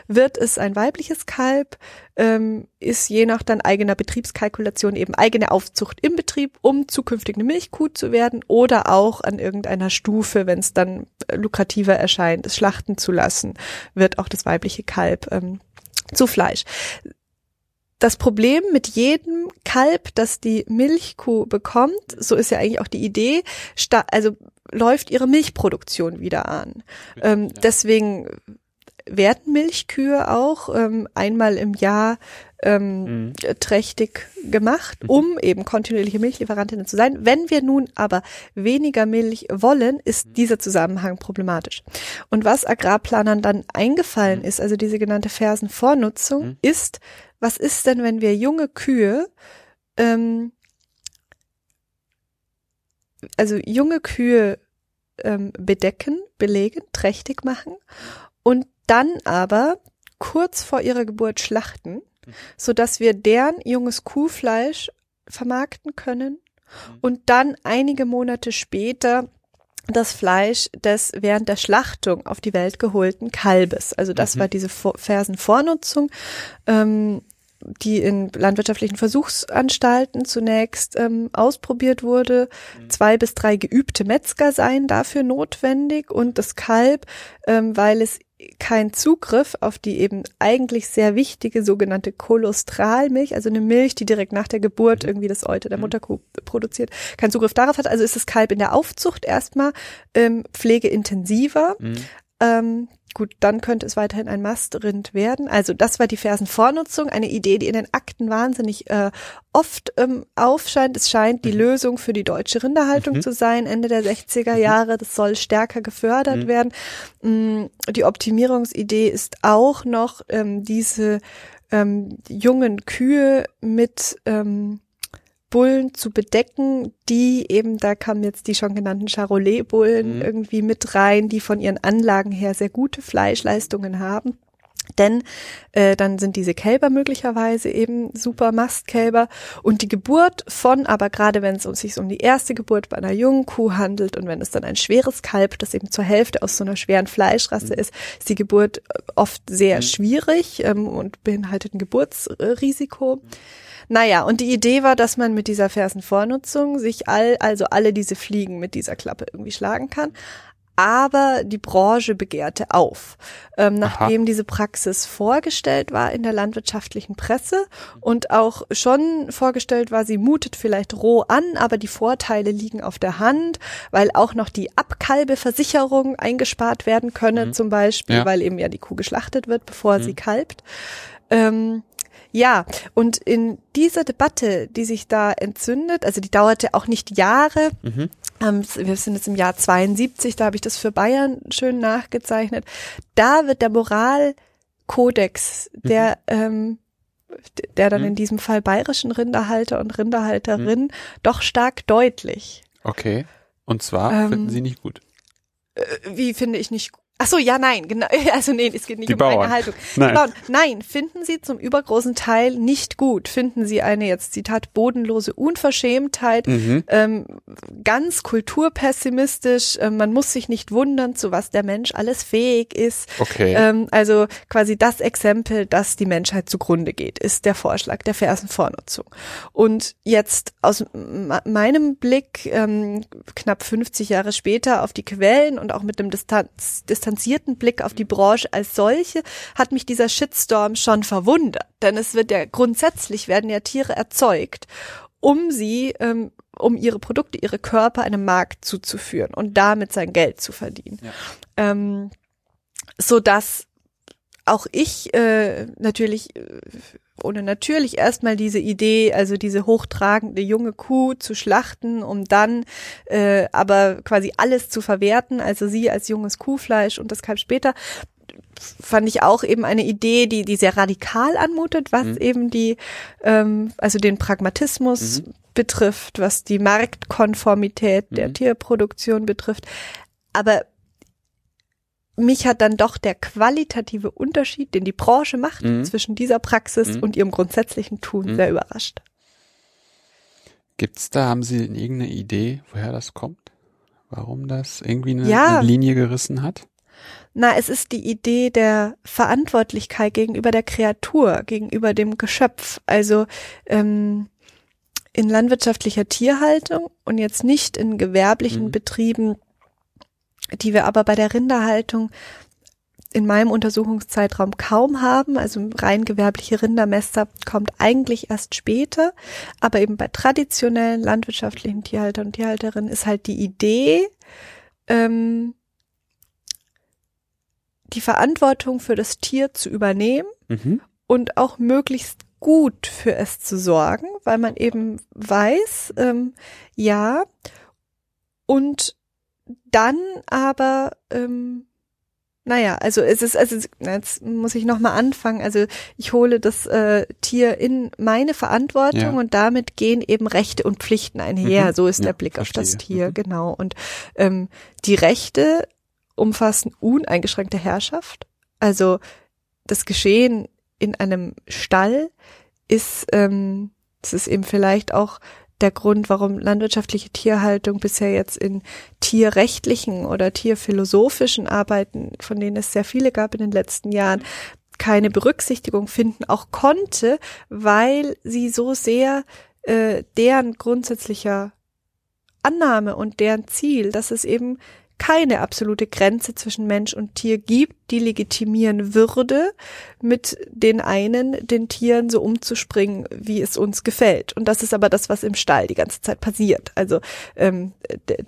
Wird 0.08 0.38
es 0.38 0.58
ein 0.58 0.74
weibliches 0.74 1.26
Kalb, 1.26 1.78
ähm, 2.16 2.66
ist 2.80 3.08
je 3.08 3.26
nach 3.26 3.44
dann 3.44 3.60
eigener 3.60 3.94
Betriebskalkulation 3.94 4.96
eben 4.96 5.14
eigene 5.14 5.52
Aufzucht 5.52 6.00
im 6.02 6.16
Betrieb, 6.16 6.58
um 6.62 6.88
zukünftig 6.88 7.36
eine 7.36 7.44
Milchkuh 7.44 7.86
zu 7.88 8.10
werden 8.10 8.44
oder 8.48 8.90
auch 8.90 9.20
an 9.20 9.38
irgendeiner 9.38 9.90
Stufe, 9.90 10.46
wenn 10.46 10.58
es 10.58 10.72
dann 10.74 11.06
äh, 11.28 11.36
lukrativer 11.36 11.94
erscheint, 11.94 12.44
es 12.44 12.56
schlachten 12.56 12.98
zu 12.98 13.12
lassen, 13.12 13.54
wird 13.94 14.18
auch 14.18 14.28
das 14.28 14.46
weibliche 14.46 14.82
Kalb 14.82 15.28
ähm, 15.30 15.60
zu 16.12 16.26
Fleisch. 16.26 16.64
Das 17.98 18.16
Problem 18.16 18.62
mit 18.72 18.88
jedem 18.88 19.48
Kalb, 19.64 20.14
das 20.14 20.40
die 20.40 20.64
Milchkuh 20.68 21.46
bekommt, 21.46 21.94
so 22.18 22.36
ist 22.36 22.50
ja 22.50 22.58
eigentlich 22.58 22.80
auch 22.80 22.88
die 22.88 23.04
Idee, 23.04 23.42
also 24.10 24.36
läuft 24.70 25.10
ihre 25.10 25.26
Milchproduktion 25.26 26.20
wieder 26.20 26.48
an. 26.48 26.82
Ähm, 27.22 27.48
Deswegen 27.62 28.28
werden 29.08 29.52
Milchkühe 29.52 30.28
auch 30.30 30.74
ähm, 30.74 31.06
einmal 31.14 31.56
im 31.56 31.74
Jahr 31.74 32.18
ähm, 32.62 33.04
Mhm. 33.26 33.32
trächtig 33.60 34.26
gemacht, 34.50 34.98
um 35.06 35.38
eben 35.40 35.64
kontinuierliche 35.64 36.18
Milchlieferantinnen 36.18 36.86
zu 36.86 36.96
sein. 36.96 37.18
Wenn 37.20 37.50
wir 37.50 37.62
nun 37.62 37.88
aber 37.94 38.22
weniger 38.54 39.04
Milch 39.06 39.46
wollen, 39.52 40.00
ist 40.04 40.36
dieser 40.36 40.58
Zusammenhang 40.58 41.18
problematisch. 41.18 41.82
Und 42.30 42.44
was 42.44 42.64
Agrarplanern 42.64 43.42
dann 43.42 43.64
eingefallen 43.72 44.42
ist, 44.42 44.60
also 44.60 44.76
diese 44.76 44.98
genannte 44.98 45.28
Fersenvornutzung, 45.28 46.46
Mhm. 46.46 46.56
ist, 46.62 46.98
was 47.40 47.56
ist 47.56 47.86
denn, 47.86 48.02
wenn 48.02 48.20
wir 48.20 48.34
junge 48.36 48.68
Kühe, 48.68 49.28
ähm, 49.96 50.52
also 53.36 53.56
junge 53.56 54.00
Kühe 54.00 54.58
ähm, 55.22 55.52
bedecken, 55.58 56.20
belegen, 56.38 56.82
trächtig 56.92 57.44
machen 57.44 57.76
und 58.42 58.66
dann 58.86 59.10
aber 59.24 59.80
kurz 60.18 60.62
vor 60.62 60.80
ihrer 60.80 61.04
Geburt 61.04 61.40
schlachten, 61.40 62.02
so 62.56 62.72
dass 62.72 63.00
wir 63.00 63.14
deren 63.14 63.56
junges 63.64 64.04
Kuhfleisch 64.04 64.90
vermarkten 65.28 65.96
können 65.96 66.38
und 67.00 67.22
dann 67.26 67.56
einige 67.62 68.04
Monate 68.04 68.52
später 68.52 69.28
das 69.88 70.12
Fleisch 70.12 70.68
des 70.84 71.12
während 71.14 71.48
der 71.48 71.56
Schlachtung 71.56 72.26
auf 72.26 72.40
die 72.40 72.52
Welt 72.54 72.78
geholten 72.78 73.30
Kalbes. 73.30 73.92
Also 73.92 74.12
das 74.12 74.34
Mhm. 74.34 74.40
war 74.40 74.48
diese 74.48 74.68
Vor- 74.68 74.98
Fersenvornutzung, 74.98 76.10
ähm, 76.66 77.22
die 77.82 77.98
in 78.02 78.30
landwirtschaftlichen 78.36 78.96
Versuchsanstalten 78.96 80.24
zunächst 80.24 80.96
ähm, 80.98 81.30
ausprobiert 81.32 82.02
wurde. 82.02 82.48
Zwei 82.88 83.16
bis 83.16 83.34
drei 83.34 83.56
geübte 83.56 84.04
Metzger 84.04 84.52
seien 84.52 84.86
dafür 84.86 85.22
notwendig 85.22 86.10
und 86.10 86.36
das 86.38 86.54
Kalb, 86.54 87.06
ähm, 87.46 87.76
weil 87.76 88.02
es 88.02 88.18
kein 88.58 88.92
Zugriff 88.92 89.56
auf 89.60 89.78
die 89.78 89.98
eben 90.00 90.22
eigentlich 90.38 90.88
sehr 90.88 91.14
wichtige 91.14 91.64
sogenannte 91.64 92.12
Kolostralmilch, 92.12 93.34
also 93.34 93.48
eine 93.48 93.60
Milch, 93.60 93.94
die 93.94 94.04
direkt 94.04 94.32
nach 94.32 94.48
der 94.48 94.60
Geburt 94.60 95.04
irgendwie 95.04 95.28
das 95.28 95.46
Euter 95.48 95.68
der 95.68 95.78
Mutterkuh 95.78 96.20
produziert, 96.44 96.90
keinen 97.16 97.30
Zugriff 97.30 97.54
darauf 97.54 97.78
hat. 97.78 97.86
Also 97.86 98.04
ist 98.04 98.16
das 98.16 98.26
Kalb 98.26 98.52
in 98.52 98.58
der 98.58 98.74
Aufzucht 98.74 99.24
erstmal 99.24 99.72
ähm, 100.14 100.44
pflegeintensiver. 100.52 101.76
Mhm. 101.78 101.96
Ähm, 102.40 102.88
gut, 103.14 103.32
dann 103.40 103.62
könnte 103.62 103.86
es 103.86 103.96
weiterhin 103.96 104.28
ein 104.28 104.42
Mastrind 104.42 105.14
werden. 105.14 105.48
Also 105.48 105.72
das 105.72 105.98
war 105.98 106.06
die 106.06 106.18
Fersenvornutzung, 106.18 107.08
eine 107.08 107.30
Idee, 107.30 107.56
die 107.58 107.66
in 107.66 107.72
den 107.72 107.88
Akten 107.92 108.28
wahnsinnig 108.28 108.90
äh, 108.90 109.10
oft 109.54 109.92
ähm, 109.96 110.26
aufscheint. 110.34 110.96
Es 110.98 111.08
scheint 111.08 111.44
die 111.46 111.50
Lösung 111.52 111.96
für 111.96 112.12
die 112.12 112.24
deutsche 112.24 112.62
Rinderhaltung 112.62 113.16
Mhm. 113.16 113.22
zu 113.22 113.32
sein, 113.32 113.64
Ende 113.66 113.88
der 113.88 114.02
60er 114.04 114.56
Jahre. 114.56 114.98
Das 114.98 115.14
soll 115.14 115.34
stärker 115.34 115.80
gefördert 115.80 116.44
Mhm. 116.44 116.46
werden. 116.48 116.72
Mm, 117.22 117.64
Die 117.90 118.04
Optimierungsidee 118.04 119.08
ist 119.08 119.38
auch 119.42 119.86
noch 119.86 120.20
ähm, 120.28 120.62
diese 120.62 121.20
ähm, 121.72 122.18
jungen 122.28 122.84
Kühe 122.84 123.44
mit 123.62 124.16
ähm, 124.26 124.80
Bullen 125.50 125.94
zu 125.94 126.10
bedecken, 126.10 126.92
die 127.08 127.46
eben, 127.50 127.78
da 127.78 127.94
kamen 127.94 128.22
jetzt 128.24 128.46
die 128.48 128.54
schon 128.54 128.74
genannten 128.74 129.08
Charolais-Bullen 129.08 130.16
Mhm. 130.16 130.22
irgendwie 130.22 130.62
mit 130.62 130.94
rein, 130.94 131.28
die 131.28 131.40
von 131.40 131.60
ihren 131.60 131.78
Anlagen 131.82 132.32
her 132.32 132.54
sehr 132.54 132.68
gute 132.68 133.00
Fleischleistungen 133.02 133.98
haben. 134.00 134.38
Denn 134.98 135.24
äh, 135.72 135.96
dann 135.96 136.18
sind 136.18 136.36
diese 136.36 136.54
Kälber 136.54 136.90
möglicherweise 136.90 137.68
eben 137.70 138.10
super 138.14 138.52
Mastkälber 138.52 139.28
und 139.64 139.82
die 139.82 139.88
Geburt 139.88 140.44
von, 140.46 140.86
aber 140.86 141.10
gerade 141.10 141.42
wenn 141.42 141.56
es 141.56 141.66
um, 141.66 141.74
sich 141.74 141.98
um 141.98 142.08
die 142.08 142.18
erste 142.18 142.54
Geburt 142.54 142.88
bei 142.88 142.96
einer 142.96 143.10
jungen 143.10 143.46
Kuh 143.46 143.72
handelt 143.72 144.16
und 144.16 144.28
wenn 144.28 144.40
es 144.40 144.50
dann 144.52 144.62
ein 144.62 144.76
schweres 144.76 145.22
Kalb, 145.22 145.58
das 145.58 145.74
eben 145.74 145.90
zur 145.90 146.04
Hälfte 146.04 146.40
aus 146.42 146.56
so 146.56 146.62
einer 146.62 146.76
schweren 146.76 147.08
Fleischrasse 147.08 147.74
ist, 147.74 147.92
ist 148.20 148.28
die 148.28 148.36
Geburt 148.36 148.78
äh, 148.78 148.82
oft 149.16 149.42
sehr 149.50 149.78
Mhm. 149.78 149.82
schwierig 149.82 150.62
ähm, 150.64 150.86
und 150.86 151.22
beinhaltet 151.24 151.74
ein 151.74 151.78
Geburtsrisiko. 151.78 153.20
Naja, 153.88 154.22
und 154.22 154.40
die 154.40 154.52
Idee 154.52 154.82
war, 154.82 154.96
dass 154.96 155.16
man 155.16 155.34
mit 155.34 155.46
dieser 155.48 155.68
Fersenvornutzung 155.68 156.78
sich 156.78 157.08
all, 157.08 157.36
also 157.40 157.66
alle 157.66 157.92
diese 157.92 158.16
Fliegen 158.16 158.58
mit 158.58 158.74
dieser 158.74 158.96
Klappe 158.96 159.26
irgendwie 159.32 159.52
schlagen 159.52 159.90
kann. 159.90 160.12
Aber 160.78 161.40
die 161.42 161.56
Branche 161.56 162.14
begehrte 162.14 162.66
auf, 162.68 163.16
ähm, 163.56 163.76
nachdem 163.76 164.26
diese 164.26 164.44
Praxis 164.44 165.06
vorgestellt 165.06 165.90
war 165.90 166.12
in 166.12 166.22
der 166.22 166.34
landwirtschaftlichen 166.34 167.16
Presse 167.16 167.64
und 168.02 168.30
auch 168.30 168.60
schon 168.70 169.32
vorgestellt 169.32 169.90
war, 169.90 170.04
sie 170.04 170.18
mutet 170.18 170.54
vielleicht 170.54 170.92
roh 170.92 171.22
an, 171.28 171.44
aber 171.56 171.78
die 171.78 171.86
Vorteile 171.86 172.50
liegen 172.50 172.82
auf 172.82 172.98
der 172.98 173.18
Hand, 173.18 173.58
weil 173.90 174.10
auch 174.12 174.34
noch 174.34 174.50
die 174.50 174.68
Abkalbeversicherung 174.76 176.16
eingespart 176.16 176.84
werden 176.84 177.14
könne, 177.14 177.46
Mhm. 177.46 177.52
zum 177.54 177.68
Beispiel, 177.70 178.16
Ja. 178.16 178.24
weil 178.26 178.42
eben 178.42 178.58
ja 178.58 178.68
die 178.68 178.76
Kuh 178.78 178.96
geschlachtet 178.96 179.48
wird, 179.48 179.64
bevor 179.64 179.96
Mhm. 179.98 180.02
sie 180.02 180.14
kalbt. 180.14 180.62
Ähm, 181.30 181.84
ja, 182.32 182.66
und 182.94 183.16
in 183.18 183.58
dieser 183.74 184.04
Debatte, 184.04 184.68
die 184.68 184.84
sich 184.84 185.08
da 185.08 185.32
entzündet, 185.32 186.04
also 186.04 186.20
die 186.20 186.30
dauerte 186.30 186.74
auch 186.74 186.86
nicht 186.86 187.16
Jahre, 187.16 187.70
Mhm. 187.82 188.10
ähm, 188.42 188.62
wir 188.74 188.96
sind 188.96 189.14
jetzt 189.14 189.28
im 189.28 189.36
Jahr 189.36 189.56
72, 189.56 190.36
da 190.36 190.46
habe 190.46 190.56
ich 190.56 190.60
das 190.60 190.76
für 190.76 190.92
Bayern 190.92 191.40
schön 191.50 191.78
nachgezeichnet, 191.78 192.64
da 193.14 193.46
wird 193.46 193.62
der 193.62 193.70
Moralkodex, 193.70 195.70
der, 195.74 196.18
ähm, 196.26 196.78
d- 197.58 197.68
der 197.76 197.90
dann 197.90 198.02
Mhm. 198.02 198.06
in 198.08 198.14
diesem 198.14 198.38
Fall 198.38 198.62
bayerischen 198.62 199.12
Rinderhalter 199.12 199.80
und 199.80 199.96
Rinderhalterin 199.98 200.90
doch 201.22 201.42
stark 201.42 201.86
deutlich. 201.86 202.62
Okay. 202.84 203.26
Und 203.64 203.82
zwar 203.82 204.12
Ähm, 204.12 204.28
finden 204.30 204.50
Sie 204.50 204.60
nicht 204.60 204.82
gut. 204.82 205.00
Äh, 205.74 205.82
Wie 206.12 206.34
finde 206.34 206.58
ich 206.58 206.70
nicht 206.70 206.92
Ach 207.18 207.26
so, 207.26 207.38
ja, 207.38 207.58
nein, 207.58 207.88
genau. 207.88 208.06
Also 208.32 208.52
nee, 208.52 208.70
es 208.74 208.86
geht 208.86 208.98
nicht 208.98 209.08
Die 209.08 209.14
um 209.14 209.18
Bauern. 209.18 209.44
eine 209.44 209.52
Haltung. 209.52 209.74
Nein. 209.96 210.14
Bauern. 210.14 210.32
Nein, 210.48 210.82
finden 210.82 211.24
Sie 211.24 211.40
zum 211.40 211.58
übergroßen 211.58 212.14
Teil 212.14 212.56
nicht 212.56 212.96
gut. 212.98 213.28
Finden 213.28 213.66
Sie 213.66 213.80
eine 213.82 214.06
jetzt 214.06 214.32
Zitat 214.34 214.74
bodenlose 214.74 215.32
Unverschämtheit, 215.32 216.46
Mhm. 216.46 216.84
ähm, 216.88 217.26
ganz 217.84 218.22
kulturpessimistisch. 218.22 219.78
Ähm, 219.80 219.96
man 219.96 220.12
muss 220.12 220.32
sich 220.32 220.48
nicht 220.48 220.72
wundern, 220.72 221.14
zu 221.16 221.30
was 221.30 221.50
der 221.50 221.64
Mensch 221.64 221.92
alles 221.94 222.22
fähig 222.22 222.74
ist. 222.74 223.08
Okay. 223.18 223.54
Ähm, 223.56 223.88
also 223.90 224.26
quasi 224.48 224.76
das 224.76 225.00
Exempel, 225.00 225.66
das 225.66 225.96
die 225.96 226.06
Menschheit 226.06 226.48
zugrunde 226.48 226.92
geht, 226.92 227.18
ist 227.18 227.44
der 227.44 227.54
Vorschlag 227.54 228.02
der 228.02 228.14
Fersenvornutzung. 228.14 229.06
Und 229.52 229.94
jetzt 230.04 230.52
aus 230.62 230.84
meinem 231.44 231.96
Blick, 231.96 232.46
ähm, 232.52 233.04
knapp 233.34 233.62
50 233.62 234.08
Jahre 234.10 234.32
später, 234.32 234.82
auf 234.82 234.92
die 234.92 235.04
Quellen 235.04 235.58
und 235.58 235.72
auch 235.72 235.82
mit 235.82 235.98
dem 235.98 236.10
Distanz, 236.10 236.84
distanzierten 237.06 237.56
Blick 237.56 237.82
auf 237.82 237.94
die 237.94 238.04
Branche 238.04 238.52
als 238.52 238.74
solche 238.74 239.22
hat 239.54 239.72
mich 239.72 239.86
dieser 239.86 240.08
Shitstorm 240.08 240.74
schon 240.74 241.04
verwundert. 241.04 241.66
Denn 241.82 241.96
es 241.96 242.14
wird 242.14 242.30
ja 242.30 242.44
grundsätzlich 242.44 243.28
werden 243.28 243.48
ja 243.48 243.60
Tiere 243.60 243.94
erzeugt, 243.94 244.66
um 245.20 245.50
sie, 245.50 245.94
ähm, 246.00 246.32
um 246.58 246.76
ihre 246.76 246.98
Produkte, 246.98 247.38
ihre 247.38 247.58
Körper 247.58 248.02
einem 248.02 248.24
Markt 248.24 248.64
zuzuführen 248.64 249.32
und 249.34 249.54
damit 249.54 249.92
sein 249.92 250.12
Geld 250.12 250.40
zu 250.40 250.52
verdienen. 250.52 250.98
Ja. 251.02 251.12
Ähm, 251.56 252.10
so 252.98 253.20
dass 253.20 253.66
auch 254.44 254.66
ich 254.72 255.12
äh, 255.14 255.66
natürlich 255.78 256.34
äh, 256.36 256.60
ohne 257.22 257.42
natürlich 257.42 257.98
erstmal 257.98 258.36
diese 258.36 258.58
Idee, 258.58 259.12
also 259.12 259.36
diese 259.36 259.66
hochtragende 259.66 260.42
junge 260.42 260.72
Kuh 260.72 261.14
zu 261.14 261.34
schlachten, 261.34 262.02
um 262.02 262.24
dann 262.24 262.64
äh, 263.06 263.46
aber 263.52 264.02
quasi 264.02 264.32
alles 264.36 264.68
zu 264.68 264.80
verwerten, 264.80 265.40
also 265.40 265.68
sie 265.68 265.90
als 265.90 266.08
junges 266.08 266.38
Kuhfleisch 266.38 266.98
und 266.98 267.10
das 267.12 267.22
Kalb 267.22 267.38
später, 267.38 267.74
fand 268.80 269.08
ich 269.08 269.22
auch 269.22 269.44
eben 269.44 269.64
eine 269.64 269.84
Idee, 269.84 270.26
die, 270.26 270.44
die 270.44 270.56
sehr 270.56 270.76
radikal 270.76 271.36
anmutet, 271.36 271.92
was 271.92 272.06
mhm. 272.06 272.16
eben 272.18 272.50
die, 272.50 272.76
ähm, 273.22 273.72
also 273.78 273.98
den 273.98 274.18
Pragmatismus 274.18 275.22
mhm. 275.22 275.34
betrifft, 275.54 276.18
was 276.18 276.44
die 276.44 276.58
Marktkonformität 276.58 278.10
mhm. 278.10 278.16
der 278.16 278.32
Tierproduktion 278.32 279.26
betrifft. 279.26 279.66
Aber 280.32 280.64
mich 282.16 282.46
hat 282.46 282.60
dann 282.60 282.76
doch 282.76 282.96
der 282.98 283.14
qualitative 283.14 284.10
Unterschied, 284.10 284.74
den 284.74 284.84
die 284.84 284.92
Branche 284.92 285.36
macht 285.36 285.64
mhm. 285.64 285.84
zwischen 285.84 286.14
dieser 286.14 286.38
Praxis 286.38 286.96
mhm. 286.96 287.02
und 287.02 287.16
ihrem 287.16 287.30
grundsätzlichen 287.30 288.00
Tun, 288.00 288.26
mhm. 288.26 288.36
sehr 288.36 288.50
überrascht. 288.50 289.00
Gibt's 290.78 291.10
da, 291.10 291.26
haben 291.26 291.42
Sie 291.42 291.58
irgendeine 291.58 292.08
Idee, 292.08 292.62
woher 292.72 292.92
das 292.92 293.14
kommt? 293.14 293.38
Warum 294.10 294.46
das 294.46 294.82
irgendwie 294.82 295.10
eine, 295.10 295.28
ja. 295.28 295.58
eine 295.58 295.66
Linie 295.66 295.94
gerissen 295.94 296.42
hat? 296.42 296.66
Na, 297.34 297.56
es 297.56 297.68
ist 297.68 297.92
die 297.92 298.08
Idee 298.08 298.50
der 298.50 298.96
Verantwortlichkeit 299.04 300.14
gegenüber 300.14 300.50
der 300.50 300.62
Kreatur, 300.62 301.42
gegenüber 301.44 301.92
dem 301.92 302.16
Geschöpf. 302.16 302.80
Also 302.86 303.26
ähm, 303.66 304.28
in 305.12 305.28
landwirtschaftlicher 305.28 306.06
Tierhaltung 306.06 306.90
und 307.04 307.18
jetzt 307.18 307.42
nicht 307.44 307.76
in 307.76 307.98
gewerblichen 307.98 308.66
mhm. 308.66 308.70
Betrieben 308.70 309.36
die 310.52 310.72
wir 310.72 310.84
aber 310.84 311.04
bei 311.04 311.14
der 311.14 311.32
Rinderhaltung 311.34 312.10
in 313.12 313.26
meinem 313.26 313.50
Untersuchungszeitraum 313.50 314.56
kaum 314.56 315.00
haben. 315.00 315.38
Also 315.38 315.70
rein 315.76 316.04
gewerbliche 316.04 316.60
Rindermester 316.60 317.28
kommt 317.46 317.70
eigentlich 317.78 318.30
erst 318.30 318.54
später. 318.54 319.14
Aber 319.60 319.80
eben 319.80 319.96
bei 319.96 320.08
traditionellen 320.08 321.00
landwirtschaftlichen 321.00 321.82
Tierhaltern 321.82 322.26
und 322.26 322.32
Tierhalterinnen 322.32 322.90
ist 322.90 323.06
halt 323.06 323.26
die 323.26 323.40
Idee, 323.40 324.06
ähm, 324.86 325.54
die 327.92 328.00
Verantwortung 328.00 328.80
für 328.80 328.96
das 328.96 329.18
Tier 329.18 329.54
zu 329.54 329.70
übernehmen 329.70 330.28
mhm. 330.48 330.80
und 331.06 331.36
auch 331.36 331.58
möglichst 331.58 332.20
gut 332.40 332.86
für 332.86 333.14
es 333.14 333.40
zu 333.40 333.58
sorgen, 333.58 334.08
weil 334.24 334.38
man 334.38 334.56
eben 334.56 335.00
weiß, 335.14 335.94
ähm, 335.96 336.34
ja, 336.74 337.24
und 338.46 338.95
dann 339.70 339.98
aber, 340.26 340.92
ähm, 341.10 341.66
naja, 342.44 342.76
also 342.76 343.00
es 343.00 343.22
ist, 343.22 343.36
also 343.36 343.56
jetzt 343.80 344.22
muss 344.22 344.54
ich 344.54 344.64
nochmal 344.64 344.98
anfangen. 344.98 345.42
Also 345.42 345.66
ich 345.96 346.12
hole 346.12 346.38
das 346.38 346.66
äh, 346.66 347.06
Tier 347.20 347.58
in 347.58 347.90
meine 347.98 348.34
Verantwortung 348.34 349.00
ja. 349.00 349.10
und 349.10 349.34
damit 349.34 349.76
gehen 349.76 350.02
eben 350.06 350.28
Rechte 350.28 350.62
und 350.62 350.82
Pflichten 350.82 351.20
einher. 351.20 351.66
Mhm. 351.66 351.74
So 351.74 351.88
ist 351.88 351.98
ja, 351.98 352.06
der 352.06 352.12
Blick 352.12 352.34
verstehe. 352.34 352.62
auf 352.62 352.68
das 352.68 352.76
Tier, 352.78 353.08
mhm. 353.08 353.14
genau. 353.14 353.52
Und 353.52 353.74
ähm, 354.14 354.48
die 354.84 354.94
Rechte 354.94 355.66
umfassen 356.14 356.72
uneingeschränkte 356.80 357.58
Herrschaft. 357.58 358.26
Also 358.60 359.00
das 359.66 359.84
Geschehen 359.84 360.48
in 360.78 360.94
einem 360.94 361.34
Stall 361.48 362.10
ist, 362.68 363.06
ähm, 363.12 363.70
das 364.02 364.12
ist 364.12 364.28
eben 364.28 364.44
vielleicht 364.44 364.94
auch 364.94 365.18
der 365.60 365.70
Grund, 365.70 366.08
warum 366.10 366.38
landwirtschaftliche 366.38 367.10
Tierhaltung 367.10 367.80
bisher 367.80 368.12
jetzt 368.12 368.36
in 368.36 368.62
tierrechtlichen 369.00 370.04
oder 370.04 370.32
tierphilosophischen 370.32 371.46
Arbeiten, 371.46 372.12
von 372.20 372.38
denen 372.38 372.56
es 372.56 372.72
sehr 372.72 372.84
viele 372.84 373.12
gab 373.12 373.34
in 373.34 373.40
den 373.40 373.50
letzten 373.50 373.92
Jahren, 373.92 374.22
keine 374.78 375.10
Berücksichtigung 375.10 375.88
finden, 375.88 376.24
auch 376.24 376.50
konnte, 376.50 377.18
weil 377.48 378.16
sie 378.22 378.50
so 378.50 378.74
sehr 378.74 379.24
äh, 379.62 380.04
deren 380.16 380.52
grundsätzlicher 380.54 381.52
Annahme 382.42 382.94
und 382.94 383.18
deren 383.20 383.48
Ziel, 383.48 383.90
dass 383.90 384.10
es 384.10 384.24
eben 384.24 384.58
keine 384.98 385.40
absolute 385.40 385.86
Grenze 385.86 386.34
zwischen 386.34 386.66
Mensch 386.66 386.94
und 386.94 387.14
Tier 387.14 387.38
gibt, 387.38 387.74
die 387.90 387.98
legitimieren 387.98 388.94
würde, 388.94 389.52
mit 390.00 390.36
den 390.50 390.80
einen 390.80 391.36
den 391.46 391.68
Tieren 391.68 392.10
so 392.10 392.20
umzuspringen, 392.20 393.06
wie 393.10 393.40
es 393.40 393.56
uns 393.56 393.84
gefällt. 393.84 394.32
Und 394.34 394.46
das 394.46 394.62
ist 394.62 394.74
aber 394.74 394.88
das, 394.88 395.08
was 395.08 395.22
im 395.22 395.34
Stall 395.34 395.66
die 395.66 395.74
ganze 395.74 396.00
Zeit 396.00 396.20
passiert. 396.20 396.72
Also 396.74 397.00
ähm, 397.36 397.72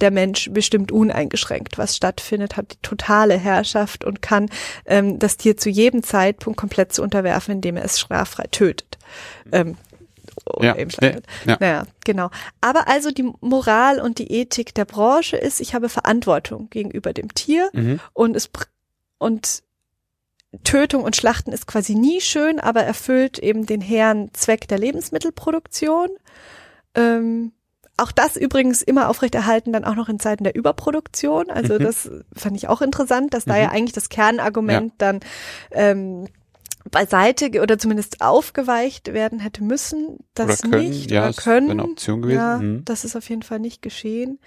der 0.01 0.11
Mensch 0.11 0.51
bestimmt 0.53 0.93
uneingeschränkt, 0.93 1.79
was 1.79 1.97
stattfindet, 1.97 2.57
hat 2.57 2.73
die 2.73 2.83
totale 2.83 3.37
Herrschaft 3.37 4.05
und 4.05 4.23
kann 4.23 4.49
ähm, 4.87 5.19
das 5.19 5.37
Tier 5.37 5.57
zu 5.57 5.71
jedem 5.71 6.03
Zeitpunkt 6.03 6.59
komplett 6.59 6.93
zu 6.93 7.03
unterwerfen, 7.03 7.55
indem 7.55 7.77
er 7.77 7.85
es 7.85 7.99
straffrei 7.99 8.45
tötet. 8.51 8.99
Ähm, 9.53 9.77
oder 10.57 10.69
ja, 10.69 10.77
eben 10.77 10.91
schlachtet. 10.91 11.27
Ja. 11.45 11.57
Naja, 11.61 11.87
genau. 12.05 12.31
Aber 12.61 12.89
also 12.89 13.11
die 13.11 13.31
Moral 13.41 14.01
und 14.01 14.19
die 14.19 14.33
Ethik 14.33 14.75
der 14.75 14.85
Branche 14.85 15.37
ist, 15.37 15.61
ich 15.61 15.75
habe 15.75 15.89
Verantwortung 15.89 16.71
gegenüber 16.71 17.13
dem 17.13 17.33
Tier 17.35 17.71
mhm. 17.73 18.01
und 18.13 18.37
es 18.37 18.51
und 19.19 19.63
Tötung 20.65 21.05
und 21.05 21.15
Schlachten 21.15 21.53
ist 21.53 21.67
quasi 21.67 21.95
nie 21.95 22.21
schön, 22.21 22.59
aber 22.59 22.83
erfüllt 22.83 23.39
eben 23.39 23.67
den 23.67 23.81
hehren 23.81 24.31
Zweck 24.33 24.67
der 24.69 24.79
Lebensmittelproduktion. 24.79 26.09
Ähm, 26.95 27.53
auch 27.99 28.13
das 28.13 28.37
übrigens 28.37 28.81
immer 28.81 29.09
aufrechterhalten, 29.09 29.73
dann 29.73 29.85
auch 29.85 29.97
noch 29.97 30.09
in 30.09 30.21
Zeiten 30.21 30.45
der 30.45 30.55
Überproduktion. 30.55 31.51
Also 31.51 31.75
mhm. 31.75 31.81
das 31.81 32.11
fand 32.35 32.57
ich 32.57 32.69
auch 32.69 32.81
interessant, 32.81 33.35
dass 33.35 33.45
mhm. 33.45 33.51
da 33.51 33.57
ja 33.59 33.69
eigentlich 33.71 33.93
das 33.93 34.09
Kernargument 34.09 34.93
ja. 34.93 34.95
dann 34.99 35.21
ähm, 35.73 36.29
beiseite 36.91 37.61
oder 37.61 37.79
zumindest 37.79 38.21
aufgeweicht 38.21 39.13
werden 39.13 39.41
hätte 39.41 39.63
müssen. 39.63 40.19
Das 40.35 40.63
oder 40.63 40.71
können, 40.71 40.89
nicht. 40.89 41.11
Ja, 41.11 41.29
oder 41.29 41.33
können. 41.35 41.71
Eine 41.71 41.85
Option 41.85 42.23
gewesen. 42.23 42.39
Ja, 42.39 42.59
mhm. 42.59 42.85
Das 42.85 43.05
ist 43.05 43.17
auf 43.17 43.29
jeden 43.29 43.43
Fall 43.43 43.61
nicht 43.61 43.83
geschehen. 43.83 44.39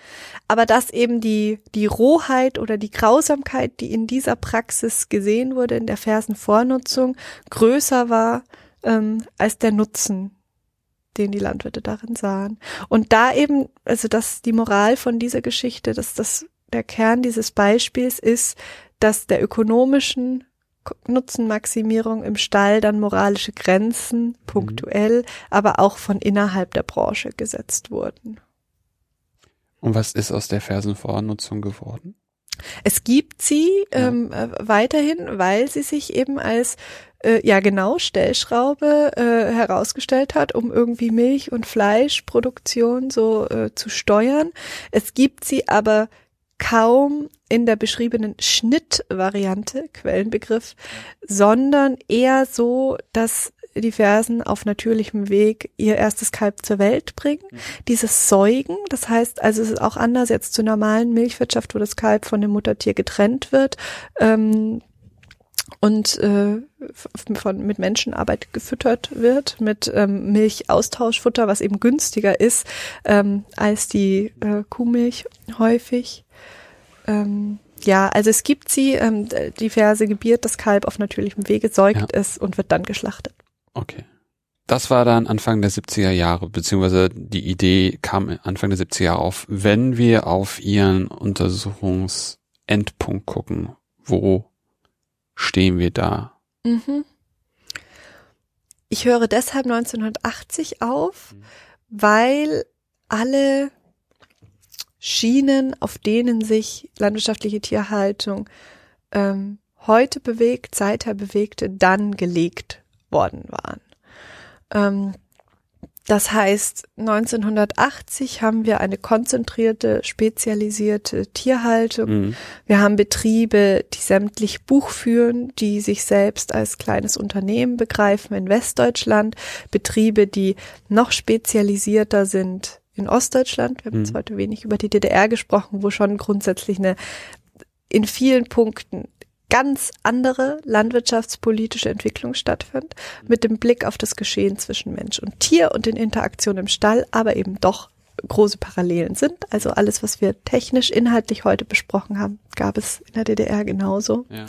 Aber 0.48 0.66
dass 0.66 0.90
eben 0.90 1.22
die, 1.22 1.60
die 1.76 1.86
Rohheit 1.86 2.60
oder 2.60 2.78
die 2.78 2.92
Grausamkeit, 2.92 3.80
die 3.80 3.92
in 3.92 4.08
dieser 4.08 4.36
Praxis 4.36 5.10
gesehen 5.10 5.56
wurde, 5.56 5.76
in 5.76 5.88
der 5.88 5.98
Fersenvornutzung, 5.98 7.16
größer 7.50 8.10
war 8.10 8.44
ähm, 8.84 9.24
als 9.38 9.58
der 9.58 9.72
Nutzen, 9.72 10.32
den 11.18 11.32
die 11.32 11.40
Landwirte 11.40 11.82
darin 11.82 12.16
sahen. 12.16 12.60
Und 12.90 13.14
da 13.14 13.34
eben, 13.34 13.68
also 13.86 14.08
dass 14.08 14.42
die 14.42 14.54
Moral 14.54 14.98
von 14.98 15.20
dieser 15.20 15.42
Geschichte, 15.42 15.94
dass 15.94 16.14
das 16.14 16.46
der 16.72 16.84
Kern 16.84 17.22
dieses 17.22 17.52
Beispiels 17.52 18.20
ist, 18.20 18.58
dass 19.00 19.28
der 19.28 19.44
ökonomischen 19.44 20.46
Nutzenmaximierung 21.08 22.24
im 22.24 22.36
Stall 22.36 22.82
dann 22.82 23.00
moralische 23.00 23.52
Grenzen 23.52 24.38
punktuell, 24.46 25.22
mhm. 25.22 25.26
aber 25.50 25.80
auch 25.80 25.98
von 25.98 26.20
innerhalb 26.20 26.74
der 26.74 26.84
Branche 26.84 27.30
gesetzt 27.30 27.92
wurden. 27.92 28.40
Und 29.80 29.96
was 29.96 30.14
ist 30.14 30.32
aus 30.32 30.48
der 30.48 30.62
Fersenvornutzung 30.62 31.62
geworden? 31.62 32.16
Es 32.84 33.04
gibt 33.04 33.42
sie 33.42 33.86
ja. 33.92 34.08
ähm, 34.08 34.32
äh, 34.32 34.50
weiterhin, 34.60 35.40
weil 35.40 35.70
sie 35.70 35.82
sich 35.82 36.14
eben 36.16 36.40
als 36.40 36.78
äh, 37.24 37.46
ja 37.46 37.60
genau 37.60 37.98
Stellschraube 37.98 39.12
äh, 39.16 39.54
herausgestellt 39.54 40.36
hat, 40.36 40.54
um 40.54 40.72
irgendwie 40.72 41.12
Milch- 41.12 41.52
und 41.52 41.66
Fleischproduktion 41.66 43.10
so 43.10 43.48
äh, 43.50 43.74
zu 43.74 43.90
steuern. 43.90 44.52
Es 44.92 45.14
gibt 45.14 45.44
sie 45.44 45.68
aber 45.68 46.10
kaum 46.62 47.28
in 47.50 47.66
der 47.66 47.76
beschriebenen 47.76 48.36
Schnittvariante, 48.40 49.90
Quellenbegriff, 49.92 50.76
sondern 51.28 51.98
eher 52.08 52.46
so, 52.46 52.98
dass 53.14 53.52
die 53.76 53.92
Fersen 53.92 54.44
auf 54.44 54.66
natürlichem 54.66 55.30
Weg 55.30 55.72
ihr 55.78 55.96
erstes 55.96 56.32
Kalb 56.32 56.64
zur 56.64 56.78
Welt 56.78 57.16
bringen. 57.16 57.44
Mhm. 57.50 57.58
Dieses 57.88 58.30
Säugen, 58.30 58.78
das 58.90 59.10
heißt, 59.10 59.42
also 59.42 59.62
es 59.62 59.72
ist 59.72 59.82
auch 59.82 59.98
anders 59.98 60.30
jetzt 60.30 60.54
zur 60.54 60.64
normalen 60.64 61.14
Milchwirtschaft, 61.14 61.74
wo 61.74 61.80
das 61.80 61.96
Kalb 61.96 62.26
von 62.26 62.42
dem 62.42 62.52
Muttertier 62.52 62.94
getrennt 62.94 63.52
wird 63.52 63.78
ähm, 64.20 64.82
und 65.80 66.20
äh, 66.20 66.62
von 67.34 67.66
mit 67.66 67.80
Menschenarbeit 67.80 68.54
gefüttert 68.54 69.10
wird, 69.16 69.60
mit 69.60 69.92
ähm, 69.96 70.32
Milchaustauschfutter, 70.32 71.48
was 71.48 71.62
eben 71.62 71.80
günstiger 71.80 72.40
ist 72.40 72.68
ähm, 73.04 73.46
als 73.56 73.88
die 73.88 74.34
äh, 74.42 74.64
Kuhmilch 74.70 75.26
häufig. 75.58 76.24
Ähm, 77.08 77.60
ja, 77.82 78.10
also 78.10 78.30
es 78.30 78.44
gibt 78.44 78.70
sie, 78.70 78.94
ähm, 78.94 79.28
die 79.60 79.70
Ferse 79.70 80.08
gebiert 80.08 80.46
das 80.46 80.58
Kalb 80.58 80.86
auf 80.86 81.00
natürlichem 81.00 81.48
Wege, 81.48 81.70
säugt 81.70 82.00
ja. 82.00 82.08
es 82.12 82.38
und 82.38 82.58
wird 82.58 82.72
dann 82.72 82.84
geschlachtet. 82.84 83.34
Okay. 83.74 84.06
Das 84.68 84.90
war 84.90 85.04
dann 85.04 85.28
Anfang 85.28 85.62
der 85.62 85.72
70er 85.72 86.12
Jahre, 86.12 86.50
beziehungsweise 86.50 87.10
die 87.10 87.46
Idee 87.46 88.00
kam 88.02 88.40
Anfang 88.44 88.70
der 88.70 88.80
70er 88.80 89.04
Jahre 89.04 89.20
auf. 89.20 89.46
Wenn 89.50 89.98
wir 89.98 90.28
auf 90.28 90.62
Ihren 90.62 91.08
Untersuchungsendpunkt 91.08 93.26
gucken, 93.26 93.76
Wo 94.04 94.50
stehen 95.36 95.78
wir 95.78 95.92
da? 95.92 96.40
Mhm. 96.66 97.06
Ich 98.88 99.06
höre 99.06 99.28
deshalb 99.28 99.66
1980 99.66 100.82
auf, 100.82 101.34
mhm. 101.34 101.44
weil 101.90 102.66
alle 103.10 103.72
Schienen, 105.04 105.76
auf 105.82 105.98
denen 105.98 106.42
sich 106.42 106.92
landwirtschaftliche 107.00 107.60
Tierhaltung 107.60 108.48
ähm, 109.12 109.58
heute 109.88 110.20
bewegt, 110.20 110.76
seither 110.76 111.16
bewegte, 111.16 111.72
dann 111.72 112.16
gelegt 112.16 112.84
worden 113.10 113.46
waren. 113.50 113.82
Ähm, 114.72 115.14
das 116.06 116.32
heißt, 116.32 116.88
1980 116.98 118.44
haben 118.44 118.66
wir 118.68 118.80
eine 118.80 118.98
konzentrierte, 118.98 120.02
spezialisierte 120.04 121.26
Tierhaltung. 121.28 122.10
Mhm. 122.10 122.36
Wir 122.68 122.80
haben 122.80 122.96
Betriebe, 122.96 123.86
die 123.92 124.00
sämtlich 124.00 124.66
Buch 124.66 124.90
führen, 124.90 125.52
die 125.56 125.82
sich 125.82 126.04
selbst 126.04 126.54
als 126.54 126.78
kleines 126.78 127.18
Unternehmen 127.18 127.76
begreifen 127.76 128.36
in 128.36 128.50
Westdeutschland. 128.50 129.36
Betriebe, 129.72 130.28
die 130.28 130.58
noch 130.90 131.12
spezialisierter 131.12 132.28
sind 132.28 132.81
in 132.96 133.08
Ostdeutschland. 133.08 133.84
Wir 133.84 133.92
haben 133.92 134.00
mhm. 134.00 134.06
jetzt 134.06 134.16
heute 134.16 134.38
wenig 134.38 134.66
über 134.66 134.78
die 134.78 134.90
DDR 134.90 135.28
gesprochen, 135.30 135.84
wo 135.84 135.90
schon 135.90 136.18
grundsätzlich 136.18 136.80
eine 136.80 136.96
in 137.90 138.06
vielen 138.06 138.46
Punkten 138.46 139.08
ganz 139.50 139.92
andere 140.02 140.62
landwirtschaftspolitische 140.64 141.90
Entwicklung 141.90 142.34
stattfindet, 142.34 142.96
mit 143.28 143.44
dem 143.44 143.58
Blick 143.58 143.86
auf 143.86 143.98
das 143.98 144.16
Geschehen 144.16 144.58
zwischen 144.58 144.94
Mensch 144.94 145.20
und 145.20 145.40
Tier 145.42 145.72
und 145.74 145.86
den 145.86 145.98
Interaktionen 145.98 146.62
im 146.62 146.68
Stall, 146.68 147.06
aber 147.12 147.36
eben 147.36 147.60
doch 147.60 147.90
große 148.28 148.58
Parallelen 148.58 149.16
sind. 149.16 149.52
Also 149.52 149.72
alles, 149.72 150.04
was 150.04 150.22
wir 150.22 150.42
technisch, 150.46 150.90
inhaltlich 150.90 151.44
heute 151.44 151.66
besprochen 151.66 152.18
haben, 152.18 152.40
gab 152.56 152.78
es 152.78 153.02
in 153.02 153.14
der 153.14 153.26
DDR 153.26 153.66
genauso. 153.66 154.26
Ja. 154.30 154.46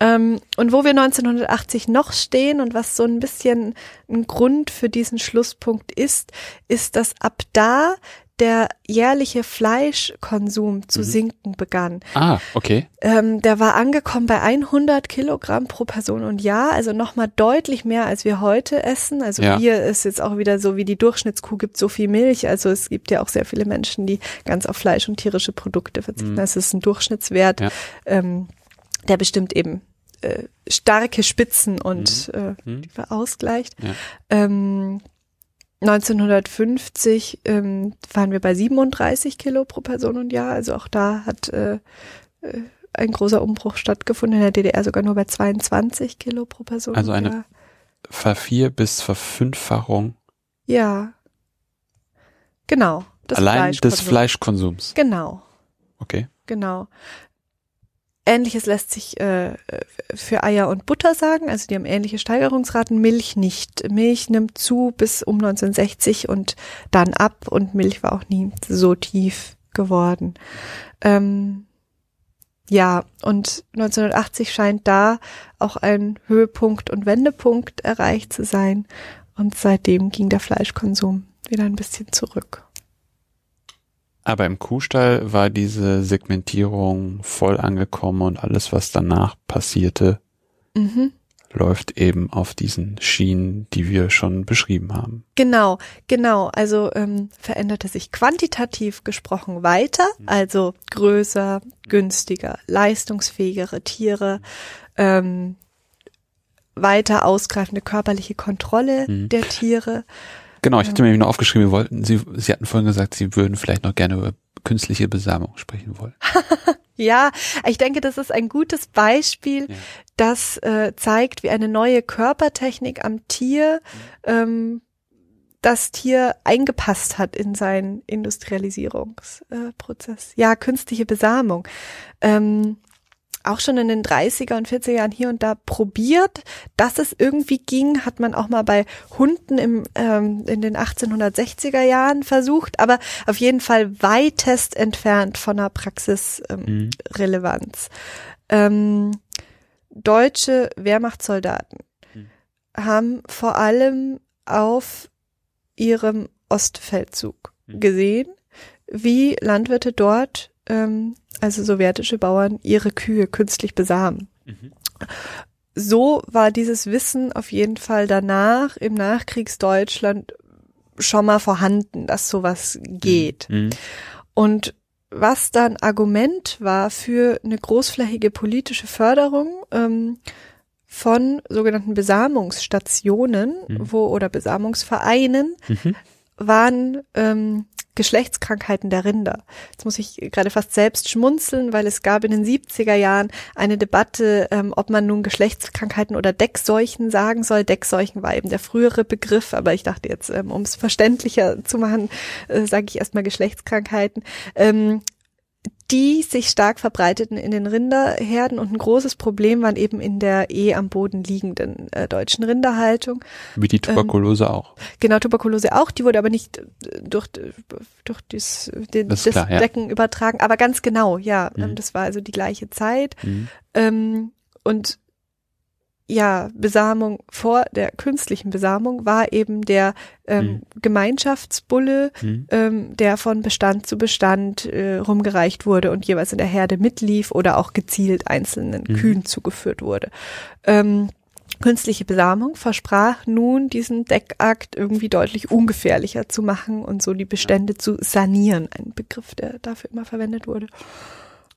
Ähm, 0.00 0.40
und 0.56 0.72
wo 0.72 0.84
wir 0.84 0.90
1980 0.90 1.88
noch 1.88 2.12
stehen 2.12 2.60
und 2.60 2.74
was 2.74 2.96
so 2.96 3.04
ein 3.04 3.20
bisschen 3.20 3.74
ein 4.08 4.26
Grund 4.26 4.70
für 4.70 4.88
diesen 4.88 5.18
Schlusspunkt 5.18 5.92
ist, 5.92 6.32
ist, 6.68 6.96
dass 6.96 7.14
ab 7.20 7.42
da 7.52 7.94
der 8.40 8.68
jährliche 8.86 9.44
Fleischkonsum 9.44 10.88
zu 10.88 11.00
mhm. 11.00 11.04
sinken 11.04 11.52
begann. 11.52 12.00
Ah, 12.14 12.40
okay. 12.54 12.88
Ähm, 13.00 13.40
der 13.40 13.60
war 13.60 13.76
angekommen 13.76 14.26
bei 14.26 14.40
100 14.40 15.08
Kilogramm 15.08 15.68
pro 15.68 15.84
Person 15.84 16.24
und 16.24 16.42
Jahr, 16.42 16.72
also 16.72 16.92
nochmal 16.92 17.30
deutlich 17.36 17.84
mehr, 17.84 18.06
als 18.06 18.24
wir 18.24 18.40
heute 18.40 18.82
essen. 18.82 19.22
Also 19.22 19.42
ja. 19.42 19.56
hier 19.56 19.84
ist 19.84 20.04
jetzt 20.04 20.20
auch 20.20 20.36
wieder 20.36 20.58
so, 20.58 20.76
wie 20.76 20.84
die 20.84 20.96
Durchschnittskuh 20.96 21.56
gibt 21.56 21.76
so 21.76 21.88
viel 21.88 22.08
Milch. 22.08 22.48
Also 22.48 22.70
es 22.70 22.88
gibt 22.88 23.12
ja 23.12 23.22
auch 23.22 23.28
sehr 23.28 23.44
viele 23.44 23.66
Menschen, 23.66 24.04
die 24.04 24.18
ganz 24.44 24.66
auf 24.66 24.76
Fleisch 24.76 25.08
und 25.08 25.16
tierische 25.16 25.52
Produkte 25.52 26.02
verzichten. 26.02 26.32
Mhm. 26.32 26.36
Das 26.36 26.56
ist 26.56 26.74
ein 26.74 26.80
Durchschnittswert, 26.80 27.60
ja. 27.60 27.68
ähm, 28.06 28.48
der 29.08 29.16
bestimmt 29.16 29.54
eben 29.54 29.82
äh, 30.20 30.44
starke 30.68 31.22
Spitzen 31.22 31.80
und 31.80 32.28
mhm. 32.28 32.56
äh, 32.64 32.70
mhm. 32.70 32.82
ausgleicht. 33.08 33.76
Ja. 33.82 33.94
Ähm, 34.30 35.00
1950 35.80 37.40
ähm, 37.44 37.94
waren 38.12 38.30
wir 38.30 38.40
bei 38.40 38.54
37 38.54 39.38
Kilo 39.38 39.64
pro 39.64 39.80
Person 39.80 40.16
und 40.16 40.32
Jahr. 40.32 40.52
Also 40.52 40.74
auch 40.74 40.88
da 40.88 41.24
hat 41.26 41.48
äh, 41.50 41.74
äh, 42.40 42.60
ein 42.92 43.10
großer 43.10 43.42
Umbruch 43.42 43.76
stattgefunden. 43.76 44.38
In 44.38 44.42
der 44.42 44.52
DDR 44.52 44.82
sogar 44.82 45.02
nur 45.02 45.14
bei 45.14 45.24
22 45.24 46.18
Kilo 46.18 46.46
pro 46.46 46.64
Person. 46.64 46.94
Also 46.94 47.12
eine 47.12 47.28
Jahr. 47.28 47.44
Vervier- 48.08 48.70
bis 48.70 49.00
Verfünffachung. 49.00 50.16
Ja. 50.66 51.12
Genau. 52.66 53.04
Allein 53.32 53.72
des 53.72 54.00
Fleischkonsums. 54.00 54.94
Genau. 54.94 55.42
Okay. 55.98 56.28
Genau. 56.46 56.88
Ähnliches 58.26 58.64
lässt 58.64 58.90
sich 58.90 59.20
äh, 59.20 59.54
für 60.14 60.42
Eier 60.42 60.68
und 60.68 60.86
Butter 60.86 61.14
sagen, 61.14 61.50
also 61.50 61.66
die 61.66 61.74
haben 61.74 61.84
ähnliche 61.84 62.18
Steigerungsraten, 62.18 62.98
Milch 62.98 63.36
nicht. 63.36 63.90
Milch 63.90 64.30
nimmt 64.30 64.56
zu 64.56 64.94
bis 64.96 65.22
um 65.22 65.36
1960 65.36 66.28
und 66.28 66.56
dann 66.90 67.12
ab 67.12 67.48
und 67.48 67.74
Milch 67.74 68.02
war 68.02 68.12
auch 68.14 68.28
nie 68.28 68.50
so 68.66 68.94
tief 68.94 69.56
geworden. 69.74 70.34
Ähm, 71.02 71.66
ja, 72.70 73.04
und 73.22 73.64
1980 73.74 74.52
scheint 74.52 74.88
da 74.88 75.18
auch 75.58 75.76
ein 75.76 76.18
Höhepunkt 76.26 76.88
und 76.88 77.04
Wendepunkt 77.04 77.82
erreicht 77.82 78.32
zu 78.32 78.44
sein 78.44 78.86
und 79.36 79.54
seitdem 79.54 80.08
ging 80.08 80.30
der 80.30 80.40
Fleischkonsum 80.40 81.26
wieder 81.48 81.64
ein 81.64 81.76
bisschen 81.76 82.10
zurück. 82.10 82.64
Aber 84.24 84.46
im 84.46 84.58
Kuhstall 84.58 85.32
war 85.32 85.50
diese 85.50 86.02
Segmentierung 86.02 87.22
voll 87.22 87.58
angekommen 87.58 88.22
und 88.22 88.42
alles, 88.42 88.72
was 88.72 88.90
danach 88.90 89.36
passierte, 89.46 90.18
mhm. 90.74 91.12
läuft 91.52 91.98
eben 91.98 92.32
auf 92.32 92.54
diesen 92.54 92.96
Schienen, 93.00 93.66
die 93.74 93.90
wir 93.90 94.08
schon 94.08 94.46
beschrieben 94.46 94.94
haben. 94.94 95.24
Genau, 95.34 95.78
genau. 96.08 96.48
Also 96.54 96.90
ähm, 96.94 97.28
veränderte 97.38 97.86
sich 97.88 98.12
quantitativ 98.12 99.04
gesprochen 99.04 99.62
weiter, 99.62 100.06
mhm. 100.18 100.28
also 100.28 100.72
größer, 100.90 101.60
günstiger, 101.86 102.58
leistungsfähigere 102.66 103.82
Tiere, 103.82 104.40
ähm, 104.96 105.56
weiter 106.74 107.26
ausgreifende 107.26 107.82
körperliche 107.82 108.34
Kontrolle 108.34 109.06
mhm. 109.06 109.28
der 109.28 109.42
Tiere. 109.42 110.04
Genau, 110.64 110.80
ich 110.80 110.88
hatte 110.88 111.02
mir 111.02 111.16
noch 111.18 111.26
aufgeschrieben, 111.26 111.68
wir 111.68 111.72
wollten, 111.72 112.04
Sie, 112.04 112.18
Sie 112.36 112.50
hatten 112.50 112.64
vorhin 112.64 112.86
gesagt, 112.86 113.12
Sie 113.12 113.36
würden 113.36 113.54
vielleicht 113.54 113.84
noch 113.84 113.94
gerne 113.94 114.14
über 114.14 114.32
künstliche 114.64 115.08
Besamung 115.08 115.58
sprechen 115.58 115.98
wollen. 115.98 116.14
ja, 116.96 117.32
ich 117.68 117.76
denke, 117.76 118.00
das 118.00 118.16
ist 118.16 118.32
ein 118.32 118.48
gutes 118.48 118.86
Beispiel, 118.86 119.66
ja. 119.68 119.74
das 120.16 120.56
äh, 120.56 120.94
zeigt, 120.96 121.42
wie 121.42 121.50
eine 121.50 121.68
neue 121.68 122.00
Körpertechnik 122.00 123.04
am 123.04 123.28
Tier 123.28 123.82
mhm. 124.24 124.32
ähm, 124.32 124.80
das 125.60 125.90
Tier 125.90 126.34
eingepasst 126.44 127.18
hat 127.18 127.36
in 127.36 127.54
seinen 127.54 128.00
Industrialisierungsprozess. 128.06 130.32
Äh, 130.32 130.40
ja, 130.40 130.56
künstliche 130.56 131.04
Besamung. 131.04 131.68
Ähm, 132.22 132.78
auch 133.44 133.60
schon 133.60 133.76
in 133.76 133.86
den 133.88 134.02
30er 134.02 134.56
und 134.56 134.66
40er 134.68 134.92
Jahren 134.92 135.12
hier 135.12 135.28
und 135.28 135.42
da 135.42 135.54
probiert, 135.54 136.42
dass 136.76 136.98
es 136.98 137.14
irgendwie 137.16 137.58
ging, 137.58 138.04
hat 138.04 138.20
man 138.20 138.34
auch 138.34 138.48
mal 138.48 138.64
bei 138.64 138.84
Hunden 139.18 139.58
im, 139.58 139.84
ähm, 139.94 140.44
in 140.46 140.60
den 140.60 140.76
1860er 140.76 141.82
Jahren 141.82 142.22
versucht, 142.22 142.78
aber 142.80 142.98
auf 143.26 143.36
jeden 143.36 143.60
Fall 143.60 144.02
weitest 144.02 144.76
entfernt 144.76 145.38
von 145.38 145.58
der 145.58 145.68
Praxisrelevanz. 145.68 147.88
Ähm, 148.48 149.08
mhm. 149.08 149.12
ähm, 149.12 149.20
deutsche 149.90 150.70
Wehrmachtssoldaten 150.76 151.78
mhm. 152.14 152.30
haben 152.76 153.22
vor 153.28 153.56
allem 153.56 154.20
auf 154.46 155.10
ihrem 155.76 156.28
Ostfeldzug 156.48 157.52
mhm. 157.66 157.80
gesehen, 157.80 158.28
wie 158.86 159.36
Landwirte 159.40 159.92
dort 159.92 160.50
ähm, 160.66 161.14
also 161.44 161.62
sowjetische 161.62 162.16
Bauern, 162.16 162.58
ihre 162.62 162.90
Kühe 162.90 163.26
künstlich 163.26 163.74
besamen. 163.74 164.28
Mhm. 164.46 164.72
So 165.74 166.22
war 166.26 166.50
dieses 166.50 166.86
Wissen 166.86 167.32
auf 167.32 167.52
jeden 167.52 167.76
Fall 167.76 168.06
danach 168.06 168.78
im 168.78 168.94
Nachkriegsdeutschland 168.94 170.32
schon 170.98 171.26
mal 171.26 171.40
vorhanden, 171.40 172.06
dass 172.06 172.30
sowas 172.30 172.78
geht. 172.82 173.48
Mhm. 173.50 173.70
Und 174.32 174.74
was 175.10 175.50
dann 175.50 175.76
Argument 175.76 176.56
war 176.60 176.88
für 176.90 177.40
eine 177.44 177.58
großflächige 177.58 178.30
politische 178.30 178.86
Förderung 178.86 179.64
ähm, 179.70 180.18
von 180.86 181.42
sogenannten 181.48 181.92
Besamungsstationen, 181.92 183.54
mhm. 183.68 183.92
wo 183.92 184.06
oder 184.06 184.30
Besamungsvereinen, 184.30 185.56
mhm. 185.68 185.94
waren 186.38 187.02
ähm, 187.14 187.66
Geschlechtskrankheiten 187.94 188.90
der 188.90 189.04
Rinder. 189.04 189.44
Jetzt 189.72 189.84
muss 189.84 189.98
ich 189.98 190.16
gerade 190.32 190.50
fast 190.50 190.74
selbst 190.74 191.08
schmunzeln, 191.08 191.72
weil 191.72 191.86
es 191.86 192.02
gab 192.02 192.24
in 192.24 192.30
den 192.30 192.44
70er 192.44 192.94
Jahren 192.94 193.28
eine 193.54 193.78
Debatte, 193.78 194.48
ähm, 194.50 194.72
ob 194.76 194.90
man 194.90 195.06
nun 195.06 195.22
Geschlechtskrankheiten 195.22 196.16
oder 196.16 196.32
Deckseuchen 196.32 197.10
sagen 197.10 197.44
soll. 197.44 197.64
Deckseuchen 197.64 198.22
war 198.22 198.36
eben 198.36 198.48
der 198.48 198.58
frühere 198.58 199.04
Begriff, 199.04 199.54
aber 199.54 199.74
ich 199.74 199.82
dachte 199.82 200.08
jetzt, 200.08 200.30
ähm, 200.30 200.50
um 200.50 200.62
es 200.62 200.74
verständlicher 200.74 201.62
zu 201.64 201.78
machen, 201.78 202.10
äh, 202.48 202.66
sage 202.66 202.86
ich 202.88 202.98
erstmal 202.98 203.22
Geschlechtskrankheiten. 203.22 204.24
Ähm, 204.54 205.02
die 205.90 206.22
sich 206.22 206.48
stark 206.48 206.80
verbreiteten 206.80 207.36
in 207.36 207.50
den 207.50 207.66
Rinderherden 207.66 208.58
und 208.58 208.72
ein 208.72 208.78
großes 208.78 209.16
Problem 209.16 209.62
waren 209.62 209.76
eben 209.76 210.00
in 210.00 210.18
der 210.18 210.50
eh 210.50 210.74
am 210.74 210.88
Boden 210.88 211.22
liegenden 211.22 211.92
äh, 211.92 212.08
deutschen 212.08 212.42
Rinderhaltung. 212.42 213.22
Wie 213.54 213.68
die 213.68 213.80
Tuberkulose 213.80 214.44
ähm, 214.44 214.50
auch. 214.50 214.74
Genau, 214.98 215.18
Tuberkulose 215.18 215.72
auch, 215.72 215.90
die 215.90 216.04
wurde 216.04 216.18
aber 216.18 216.30
nicht 216.30 216.58
äh, 216.58 216.62
durch, 217.02 217.28
durch 218.04 218.20
dies, 218.32 218.72
den, 218.94 219.08
das, 219.08 219.24
das 219.24 219.34
klar, 219.34 219.46
Decken 219.46 219.84
ja. 219.84 219.90
übertragen, 219.90 220.40
aber 220.40 220.56
ganz 220.56 220.80
genau, 220.80 221.18
ja, 221.18 221.50
mhm. 221.54 221.74
das 221.74 221.92
war 221.92 222.02
also 222.02 222.20
die 222.20 222.32
gleiche 222.32 222.70
Zeit. 222.70 223.14
Mhm. 223.22 223.48
Ähm, 223.74 224.32
und 224.64 224.98
ja, 226.06 226.50
Besamung 226.54 227.20
vor 227.30 227.64
der 227.72 227.90
künstlichen 227.92 228.50
Besamung 228.50 229.06
war 229.06 229.32
eben 229.32 229.62
der 229.62 229.94
ähm, 230.26 230.46
Mhm. 230.46 230.60
Gemeinschaftsbulle, 230.82 232.12
Mhm. 232.20 232.46
ähm, 232.50 232.96
der 232.96 233.16
von 233.16 233.40
Bestand 233.42 233.86
zu 233.86 233.96
Bestand 233.96 234.66
äh, 234.66 234.96
rumgereicht 234.98 235.64
wurde 235.66 235.90
und 235.90 236.06
jeweils 236.06 236.32
in 236.32 236.38
der 236.38 236.46
Herde 236.46 236.76
mitlief 236.76 237.30
oder 237.30 237.56
auch 237.58 237.72
gezielt 237.72 238.28
einzelnen 238.28 238.84
Mhm. 238.86 238.94
Kühen 238.96 239.24
zugeführt 239.24 239.80
wurde. 239.80 240.10
Ähm, 240.64 241.08
künstliche 241.62 242.04
Besamung 242.04 242.56
versprach 242.56 243.26
nun, 243.26 243.70
diesen 243.70 244.04
Deckakt 244.04 244.76
irgendwie 244.76 245.08
deutlich 245.08 245.50
ungefährlicher 245.50 246.28
zu 246.28 246.42
machen 246.42 246.84
und 246.84 247.02
so 247.02 247.14
die 247.14 247.24
Bestände 247.24 247.76
zu 247.76 247.96
sanieren. 248.00 248.68
Ein 248.76 248.92
Begriff, 248.94 249.34
der 249.34 249.58
dafür 249.60 249.90
immer 249.90 250.04
verwendet 250.04 250.46
wurde. 250.46 250.66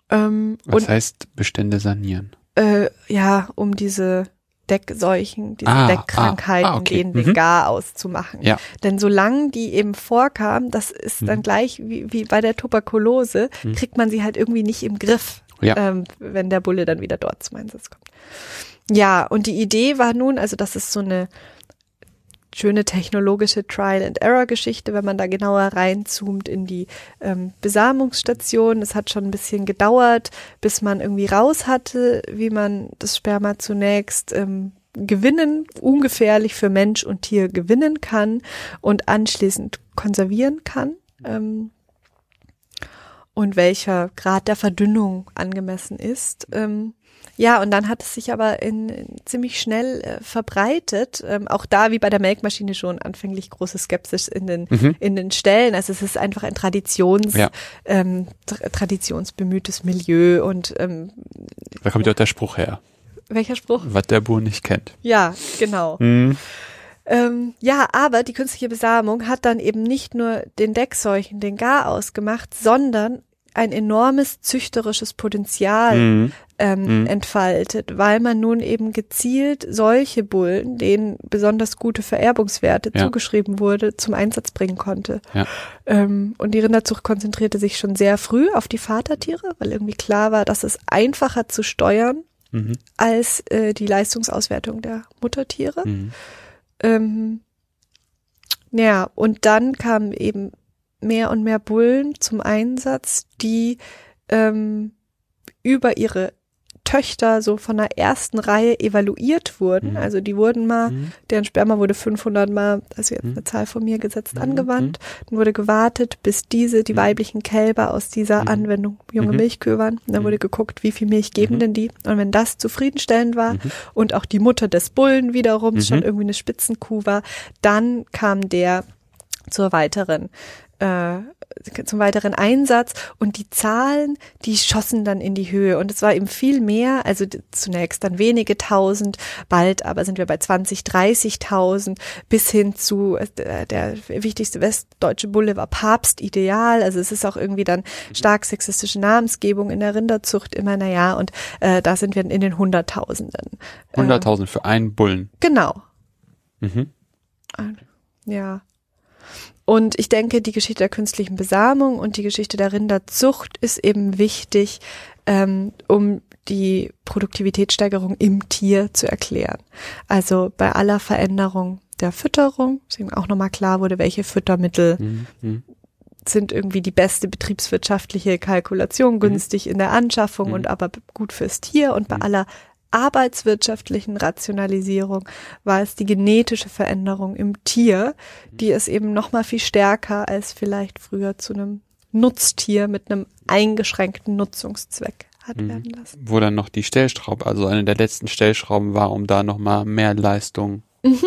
Ähm, 0.09 0.57
Was 0.65 0.83
und 0.83 0.89
heißt 0.89 1.35
Bestände 1.35 1.79
sanieren? 1.79 2.33
äh, 2.55 2.89
ja, 3.07 3.49
um 3.55 3.75
diese 3.75 4.23
Deckseuchen, 4.70 5.57
diese 5.57 5.72
Ah, 5.72 5.88
Deckkrankheiten, 5.88 6.65
ah, 6.70 6.74
ah, 6.76 6.78
okay. 6.78 6.95
denen 6.97 7.13
den 7.13 7.28
Mhm. 7.28 7.34
Gar 7.34 7.68
auszumachen. 7.70 8.41
Ja. 8.41 8.57
Denn 8.84 8.99
solange 8.99 9.49
die 9.51 9.74
eben 9.74 9.93
vorkamen, 9.95 10.72
das 10.72 10.91
ist 10.91 11.28
dann 11.28 11.39
Mhm. 11.39 11.43
gleich 11.43 11.80
wie, 11.84 12.11
wie 12.11 12.24
bei 12.26 12.41
der 12.41 12.55
Tuberkulose, 12.55 13.49
Mhm. 13.63 13.76
kriegt 13.76 13.97
man 13.97 14.09
sie 14.09 14.24
halt 14.24 14.38
irgendwie 14.38 14.63
nicht 14.63 14.84
im 14.84 14.99
Griff, 14.99 15.41
Ja. 15.61 15.76
ähm, 15.78 16.03
wenn 16.20 16.49
der 16.49 16.59
Bulle 16.59 16.86
dann 16.86 17.01
wieder 17.01 17.18
dort 17.18 17.43
zum 17.43 17.57
Einsatz 17.57 17.89
kommt. 17.89 18.03
Ja, 18.89 19.26
und 19.26 19.47
die 19.47 19.59
Idee 19.61 19.97
war 19.97 20.13
nun, 20.13 20.38
also 20.39 20.55
das 20.55 20.76
ist 20.76 20.91
so 20.93 21.01
eine 21.01 21.28
schöne 22.57 22.85
technologische 22.85 23.67
Trial-and-Error-Geschichte, 23.67 24.93
wenn 24.93 25.05
man 25.05 25.17
da 25.17 25.27
genauer 25.27 25.73
reinzoomt 25.73 26.49
in 26.49 26.65
die 26.65 26.87
ähm, 27.21 27.53
Besamungsstation. 27.61 28.81
Es 28.81 28.95
hat 28.95 29.11
schon 29.11 29.25
ein 29.25 29.31
bisschen 29.31 29.65
gedauert, 29.65 30.31
bis 30.59 30.81
man 30.81 30.99
irgendwie 30.99 31.27
raus 31.27 31.67
hatte, 31.67 32.23
wie 32.31 32.49
man 32.49 32.89
das 32.97 33.15
Sperma 33.15 33.59
zunächst 33.59 34.33
ähm, 34.33 34.71
gewinnen, 34.93 35.67
ungefährlich 35.81 36.55
für 36.55 36.69
Mensch 36.69 37.03
und 37.03 37.21
Tier 37.21 37.47
gewinnen 37.47 38.01
kann 38.01 38.41
und 38.81 39.07
anschließend 39.07 39.79
konservieren 39.95 40.63
kann. 40.63 40.95
Ähm, 41.23 41.69
und 43.35 43.55
welcher 43.55 44.09
Grad 44.15 44.47
der 44.47 44.55
Verdünnung 44.55 45.29
angemessen 45.35 45.99
ist. 45.99 46.47
Ähm, 46.51 46.95
ja, 47.36 47.61
und 47.61 47.71
dann 47.71 47.88
hat 47.89 48.01
es 48.03 48.13
sich 48.13 48.32
aber 48.32 48.61
in, 48.61 48.89
in 48.89 49.07
ziemlich 49.25 49.59
schnell 49.59 50.01
äh, 50.01 50.23
verbreitet. 50.23 51.23
Ähm, 51.28 51.47
auch 51.47 51.65
da, 51.65 51.91
wie 51.91 51.99
bei 51.99 52.09
der 52.09 52.21
Melkmaschine 52.21 52.73
schon, 52.73 52.99
anfänglich 52.99 53.49
große 53.49 53.78
Skepsis 53.78 54.28
in 54.28 54.47
den, 54.47 54.67
Mhm. 54.69 54.95
in 54.99 55.15
den 55.15 55.32
Stellen. 55.32 55.75
Also 55.75 55.91
es 55.91 56.01
ist 56.01 56.17
einfach 56.17 56.43
ein 56.43 56.55
Traditions, 56.55 57.36
Ja. 57.36 57.49
ähm, 57.86 58.28
tra 58.45 58.57
traditionsbemühtes 58.69 59.84
Milieu. 59.84 60.43
Und 60.45 60.73
ähm, 60.80 61.11
Da 61.84 61.89
kommt 61.91 62.05
ja 62.05 62.11
auch 62.13 62.15
der 62.15 62.25
Spruch 62.25 62.57
her. 62.57 62.80
welcher 63.30 63.55
Spruch? 63.57 63.84
Was 63.89 64.03
der 64.07 64.21
Bur 64.21 64.39
nicht 64.41 64.63
kennt. 64.63 64.93
Ja, 65.01 65.36
genau. 65.59 65.97
Mhm. 65.99 66.38
Ähm, 67.05 67.53
ja, 67.61 67.88
aber 67.93 68.23
die 68.23 68.34
künstliche 68.34 68.67
Besamung 68.67 69.28
hat 69.28 69.45
dann 69.45 69.59
eben 69.59 69.82
nicht 69.84 70.13
nur 70.13 70.43
den 70.59 70.73
Deckseuchen, 70.73 71.39
den 71.39 71.55
Gar 71.55 71.88
ausgemacht, 71.88 72.53
sondern 72.53 73.21
ein 73.57 73.71
enormes 73.71 74.39
züchterisches 74.41 75.13
Potenzial 75.13 75.97
Mhm. 75.97 76.31
ähm, 76.59 77.01
Mhm. 77.01 77.07
entfaltet, 77.07 77.97
weil 77.97 78.19
man 78.19 78.39
nun 78.39 78.59
eben 78.61 78.91
gezielt 78.91 79.65
solche 79.69 80.23
Bullen, 80.23 80.77
denen 80.77 81.17
besonders 81.29 81.77
gute 81.77 82.01
Vererbungswerte 82.01 82.91
Ja. 82.95 83.03
zugeschrieben 83.05 83.59
wurde, 83.59 83.95
zum 83.97 84.13
Einsatz 84.13 84.51
bringen 84.51 84.77
konnte. 84.77 85.21
Ja. 85.33 85.45
Ähm, 85.85 86.33
und 86.37 86.51
die 86.51 86.59
Rinderzucht 86.59 87.03
konzentrierte 87.03 87.59
sich 87.59 87.77
schon 87.77 87.95
sehr 87.95 88.17
früh 88.17 88.49
auf 88.53 88.67
die 88.67 88.77
Vatertiere, 88.79 89.51
weil 89.59 89.71
irgendwie 89.71 89.93
klar 89.93 90.31
war, 90.31 90.45
dass 90.45 90.63
es 90.63 90.79
einfacher 90.87 91.47
zu 91.47 91.61
steuern 91.63 92.23
Mhm. 92.51 92.73
als 92.95 93.41
äh, 93.51 93.73
die 93.73 93.85
Leistungsauswertung 93.87 94.81
der 94.81 95.03
Muttertiere. 95.21 95.81
Mhm. 95.87 96.11
Ähm, 96.81 97.39
ja, 98.71 99.09
und 99.15 99.45
dann 99.45 99.73
kamen 99.77 100.11
eben 100.13 100.51
mehr 101.01 101.29
und 101.31 101.43
mehr 101.43 101.59
Bullen 101.59 102.13
zum 102.19 102.41
Einsatz, 102.41 103.27
die 103.41 103.77
ähm, 104.29 104.91
über 105.63 105.97
ihre 105.97 106.33
Töchter 106.83 107.41
so 107.41 107.57
von 107.57 107.75
der 107.75 107.97
ersten 107.97 108.39
Reihe 108.39 108.79
evaluiert 108.79 109.59
wurden. 109.59 109.91
Mhm. 109.91 109.97
Also 109.97 110.21
die 110.21 110.37
wurden 110.37 110.67
mal, 110.67 110.91
Mhm. 110.91 111.11
deren 111.29 111.43
Sperma 111.43 111.77
wurde 111.79 111.93
500 111.93 112.49
mal, 112.49 112.81
also 112.95 113.13
jetzt 113.13 113.25
Mhm. 113.25 113.31
eine 113.31 113.43
Zahl 113.43 113.65
von 113.65 113.83
mir 113.83 113.99
gesetzt, 113.99 114.35
Mhm. 114.35 114.41
angewandt. 114.41 114.99
Dann 115.29 115.37
wurde 115.37 115.51
gewartet, 115.51 116.19
bis 116.23 116.43
diese, 116.43 116.85
die 116.85 116.93
Mhm. 116.93 116.97
weiblichen 116.97 117.43
Kälber 117.43 117.93
aus 117.93 118.09
dieser 118.09 118.43
Mhm. 118.43 118.47
Anwendung 118.47 118.97
junge 119.11 119.31
Mhm. 119.31 119.35
Milchkühe 119.37 119.77
waren. 119.77 119.99
Dann 120.07 120.21
Mhm. 120.21 120.27
wurde 120.27 120.37
geguckt, 120.39 120.81
wie 120.83 120.93
viel 120.93 121.07
Milch 121.09 121.31
geben 121.31 121.55
Mhm. 121.55 121.59
denn 121.59 121.73
die? 121.73 121.91
Und 122.05 122.17
wenn 122.17 122.31
das 122.31 122.57
zufriedenstellend 122.57 123.35
war 123.35 123.55
Mhm. 123.55 123.59
und 123.93 124.13
auch 124.13 124.23
die 124.25 124.39
Mutter 124.39 124.69
des 124.69 124.89
Bullen 124.89 125.33
wiederum 125.33 125.75
Mhm. 125.75 125.81
schon 125.81 126.03
irgendwie 126.03 126.23
eine 126.23 126.33
Spitzenkuh 126.33 127.01
war, 127.03 127.21
dann 127.61 128.05
kam 128.13 128.47
der 128.47 128.85
zur 129.49 129.73
weiteren 129.73 130.29
äh, 130.80 131.19
zum 131.86 131.99
weiteren 131.99 132.34
Einsatz 132.34 132.93
und 133.19 133.38
die 133.38 133.49
Zahlen, 133.49 134.17
die 134.45 134.57
schossen 134.57 135.03
dann 135.05 135.21
in 135.21 135.34
die 135.34 135.51
Höhe 135.51 135.78
und 135.78 135.91
es 135.91 136.01
war 136.01 136.13
eben 136.13 136.28
viel 136.28 136.61
mehr, 136.61 137.05
also 137.05 137.25
zunächst 137.51 138.03
dann 138.03 138.19
wenige 138.19 138.57
tausend, 138.57 139.17
bald 139.49 139.86
aber 139.86 140.05
sind 140.05 140.17
wir 140.17 140.25
bei 140.25 140.38
20, 140.38 140.82
30.000 140.82 141.97
bis 142.30 142.49
hin 142.49 142.75
zu 142.75 143.17
äh, 143.17 143.65
der 143.65 143.97
wichtigste 144.07 144.61
westdeutsche 144.61 145.28
Bulle 145.28 145.55
war 145.55 145.67
Papstideal, 145.67 146.84
also 146.84 146.99
es 146.99 147.11
ist 147.11 147.25
auch 147.25 147.38
irgendwie 147.38 147.63
dann 147.63 147.84
stark 148.13 148.45
sexistische 148.45 148.99
Namensgebung 148.99 149.71
in 149.71 149.80
der 149.80 149.95
Rinderzucht 149.95 150.53
immer, 150.55 150.78
naja, 150.78 151.13
und 151.13 151.32
äh, 151.59 151.82
da 151.82 151.95
sind 151.95 152.15
wir 152.15 152.30
in 152.30 152.41
den 152.41 152.57
Hunderttausenden. 152.57 153.57
Äh, 153.93 154.01
100.000 154.01 154.45
für 154.47 154.65
einen 154.65 154.93
Bullen. 154.93 155.30
genau, 155.39 155.82
Mhm. 156.59 156.91
Ja. 158.25 158.61
Und 159.70 159.99
ich 159.99 160.07
denke, 160.07 160.41
die 160.41 160.53
Geschichte 160.53 160.80
der 160.80 160.88
künstlichen 160.89 161.36
Besamung 161.36 161.99
und 161.99 162.15
die 162.15 162.24
Geschichte 162.24 162.55
der 162.55 162.72
Rinderzucht 162.72 163.57
ist 163.57 163.80
eben 163.80 164.18
wichtig, 164.18 164.80
ähm, 165.26 165.74
um 165.89 166.22
die 166.47 166.91
Produktivitätssteigerung 167.03 168.15
im 168.18 168.47
Tier 168.47 168.93
zu 168.93 169.11
erklären. 169.11 169.57
Also 170.07 170.53
bei 170.55 170.72
aller 170.72 171.01
Veränderung 171.01 171.82
der 171.99 172.13
Fütterung, 172.13 172.80
dass 172.88 172.97
eben 172.99 173.11
auch 173.11 173.28
nochmal 173.28 173.49
klar 173.49 173.82
wurde, 173.82 173.99
welche 173.99 174.24
Futtermittel 174.24 174.95
Mhm. 174.99 175.28
Mhm. 175.41 175.63
sind 176.26 176.53
irgendwie 176.53 176.82
die 176.82 176.91
beste 176.91 177.28
betriebswirtschaftliche 177.28 178.38
Kalkulation, 178.38 179.20
günstig 179.20 179.68
in 179.68 179.78
der 179.78 179.91
Anschaffung 179.91 180.47
Mhm. 180.49 180.53
und 180.53 180.68
aber 180.68 180.91
gut 181.13 181.34
fürs 181.34 181.59
Tier. 181.59 181.93
Und 181.93 182.07
bei 182.07 182.15
Mhm. 182.18 182.22
aller 182.22 182.45
arbeitswirtschaftlichen 182.91 184.17
Rationalisierung 184.17 185.27
war 185.63 185.81
es 185.81 185.95
die 185.95 186.05
genetische 186.05 186.69
Veränderung 186.69 187.35
im 187.35 187.63
Tier, 187.63 188.15
die 188.51 188.71
es 188.71 188.88
eben 188.88 189.13
noch 189.13 189.31
mal 189.31 189.43
viel 189.43 189.59
stärker 189.59 190.27
als 190.29 190.53
vielleicht 190.53 190.99
früher 190.99 191.38
zu 191.38 191.53
einem 191.53 191.81
Nutztier 192.11 192.88
mit 192.88 193.11
einem 193.11 193.25
eingeschränkten 193.47 194.35
Nutzungszweck 194.35 195.25
hat 195.43 195.57
Mhm. 195.57 195.69
werden 195.69 195.91
lassen. 195.91 196.19
Wo 196.25 196.39
dann 196.39 196.55
noch 196.55 196.69
die 196.69 196.83
Stellschraube, 196.83 197.45
also 197.45 197.67
eine 197.67 197.83
der 197.83 197.95
letzten 197.95 198.27
Stellschrauben 198.27 198.93
war, 198.93 199.11
um 199.11 199.27
da 199.27 199.43
nochmal 199.43 199.85
mehr 199.85 200.13
Leistung 200.13 200.83
Mhm. 201.03 201.25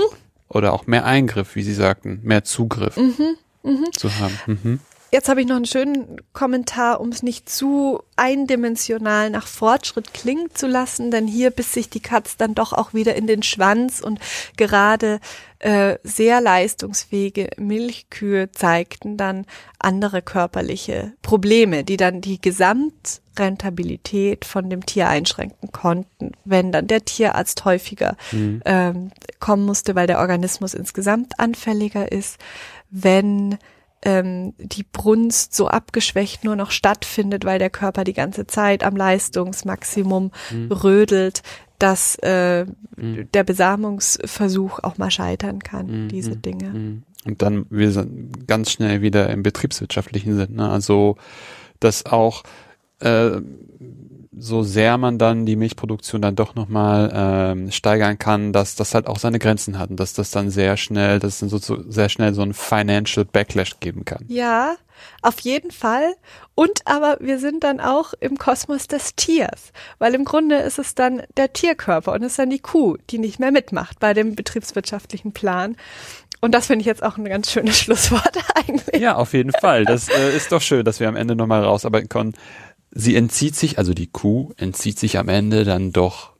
oder 0.49 0.73
auch 0.73 0.87
mehr 0.87 1.05
Eingriff, 1.05 1.55
wie 1.55 1.63
Sie 1.63 1.75
sagten, 1.75 2.21
mehr 2.23 2.45
Zugriff 2.45 2.97
Mhm. 2.97 3.37
Mhm. 3.63 3.87
zu 3.97 4.11
haben. 4.19 4.81
Jetzt 5.13 5.29
habe 5.29 5.41
ich 5.41 5.49
noch 5.49 5.57
einen 5.57 5.67
schönen 5.67 6.19
Kommentar, 6.33 7.01
um 7.01 7.09
es 7.09 7.25
nicht 7.25 7.49
zu 7.49 8.01
eindimensional 8.15 9.29
nach 9.31 9.49
Fortschritt 9.49 10.15
klingen 10.15 10.55
zu 10.55 10.69
lassen, 10.69 11.11
denn 11.11 11.27
hier 11.27 11.51
biss 11.51 11.73
sich 11.73 11.91
die 11.91 11.99
Katz 12.01 12.37
dann 12.37 12.55
doch 12.55 12.73
auch 12.73 12.95
wieder 12.95 13.17
in 13.17 13.27
den 13.27 13.43
Schwanz 13.43 13.99
und 14.01 14.21
gerade 14.57 15.19
äh, 15.59 15.97
sehr 16.05 16.41
leistungsfähige 16.41 17.51
Milchkühe 17.59 18.53
zeigten 18.53 19.17
dann 19.17 19.47
andere 19.81 20.23
körperliche 20.23 21.15
Probleme, 21.23 21.83
die 21.83 21.97
dann 21.97 22.21
die 22.21 22.41
Gesamtrentabilität 22.41 24.45
von 24.45 24.71
dem 24.71 24.87
Tier 24.87 25.09
einschränken 25.09 25.73
konnten, 25.73 26.35
wenn 26.45 26.71
dann 26.71 26.87
der 26.87 27.05
Tierarzt 27.05 27.65
häufiger 27.65 28.17
Mhm. 28.31 28.63
ähm, 28.65 29.11
kommen 29.41 29.67
musste, 29.67 29.97
weil 29.97 30.07
der 30.07 30.21
Organismus 30.21 30.75
insgesamt 30.75 31.41
anfälliger 31.41 32.13
ist, 32.13 32.39
wenn 32.91 33.59
ähm, 34.03 34.55
die 34.59 34.85
Brunst 34.85 35.55
so 35.55 35.69
abgeschwächt 35.69 36.45
nur 36.45 36.57
noch 36.57 36.71
stattfindet, 36.71 37.45
weil 37.45 37.59
der 37.59 37.71
Körper 37.71 38.05
die 38.05 38.15
ganze 38.15 38.47
Zeit 38.47 38.83
am 38.83 38.97
Leistungsmaximum 38.97 40.31
Mhm. 40.53 40.73
rödelt, 40.73 41.43
dass 41.79 42.17
äh, 42.23 42.65
Mhm. 42.97 43.29
der 43.33 43.45
Besamungsversuch 43.45 44.81
auch 44.81 44.99
mal 44.99 45.11
scheitern 45.11 45.59
kann, 45.61 46.05
Mhm. 46.05 46.09
diese 46.09 46.37
Dinge. 46.37 46.71
Mhm. 46.71 47.03
Und 47.27 47.43
dann 47.43 47.67
wir 47.69 47.91
sind 47.93 48.47
ganz 48.49 48.71
schnell 48.71 49.03
wieder 49.03 49.29
im 49.31 49.43
betriebswirtschaftlichen 49.43 50.37
Sinn. 50.37 50.55
Ne? 50.55 50.69
Also 50.71 51.17
dass 51.79 52.07
auch 52.07 52.43
äh, 53.01 53.41
so 54.33 54.63
sehr 54.63 54.97
man 54.97 55.19
dann 55.19 55.45
die 55.45 55.57
Milchproduktion 55.57 56.23
dann 56.23 56.37
doch 56.37 56.55
nochmal 56.55 57.11
ähm, 57.13 57.73
steigern 57.73 58.17
kann, 58.19 58.53
dass 58.53 58.77
das 58.77 58.95
halt 58.95 59.09
auch 59.09 59.19
seine 59.19 59.41
Grenzen 59.41 59.79
hat 59.79 59.91
und 59.91 59.99
dass 59.99 60.13
das 60.13 60.31
dann 60.31 60.51
sehr 60.51 60.77
schnell, 60.77 61.19
dass 61.19 61.35
es 61.35 61.41
dann 61.41 61.49
so, 61.49 61.59
so 61.59 61.83
sehr 61.91 62.09
schnell 62.09 62.33
so 62.33 62.43
ein 62.43 62.55
Financial 62.55 63.25
Backlash 63.25 63.81
geben 63.81 64.05
kann. 64.05 64.25
Ja, 64.29 64.77
auf 65.23 65.41
jeden 65.41 65.73
Fall. 65.73 66.15
Und 66.55 66.83
aber 66.85 67.17
wir 67.21 67.41
sind 67.41 67.65
dann 67.65 67.81
auch 67.81 68.13
im 68.21 68.39
Kosmos 68.39 68.87
des 68.87 69.17
Tiers, 69.17 69.73
weil 69.99 70.15
im 70.15 70.25
Grunde 70.25 70.57
ist 70.57 70.79
es 70.79 70.95
dann 70.95 71.23
der 71.37 71.53
Tierkörper 71.53 72.13
und 72.13 72.23
es 72.23 72.33
ist 72.33 72.39
dann 72.39 72.51
die 72.51 72.61
Kuh, 72.61 72.99
die 73.11 73.19
nicht 73.19 73.41
mehr 73.41 73.51
mitmacht 73.51 73.99
bei 73.99 74.15
dem 74.15 74.37
betriebswirtschaftlichen 74.37 75.33
Plan. 75.33 75.77
Und 76.41 76.55
das 76.55 76.69
finde 76.69 76.81
ich 76.81 76.87
jetzt 76.87 77.03
auch 77.03 77.19
ein 77.19 77.25
ganz 77.25 77.51
schönes 77.51 77.79
Schlusswort 77.81 78.39
eigentlich. 78.55 79.01
Ja, 79.01 79.17
auf 79.17 79.33
jeden 79.33 79.53
Fall. 79.53 79.85
Das 79.85 80.09
äh, 80.09 80.37
ist 80.37 80.53
doch 80.53 80.63
schön, 80.63 80.85
dass 80.85 81.01
wir 81.01 81.09
am 81.09 81.17
Ende 81.17 81.35
nochmal 81.35 81.65
rausarbeiten 81.65 82.09
können. 82.09 82.35
Sie 82.93 83.15
entzieht 83.15 83.55
sich, 83.55 83.79
also 83.79 83.95
die 83.95 84.09
Kuh 84.09 84.53
entzieht 84.57 84.99
sich 84.99 85.19
am 85.19 85.29
Ende 85.29 85.65
dann 85.65 85.93
doch 85.93 86.33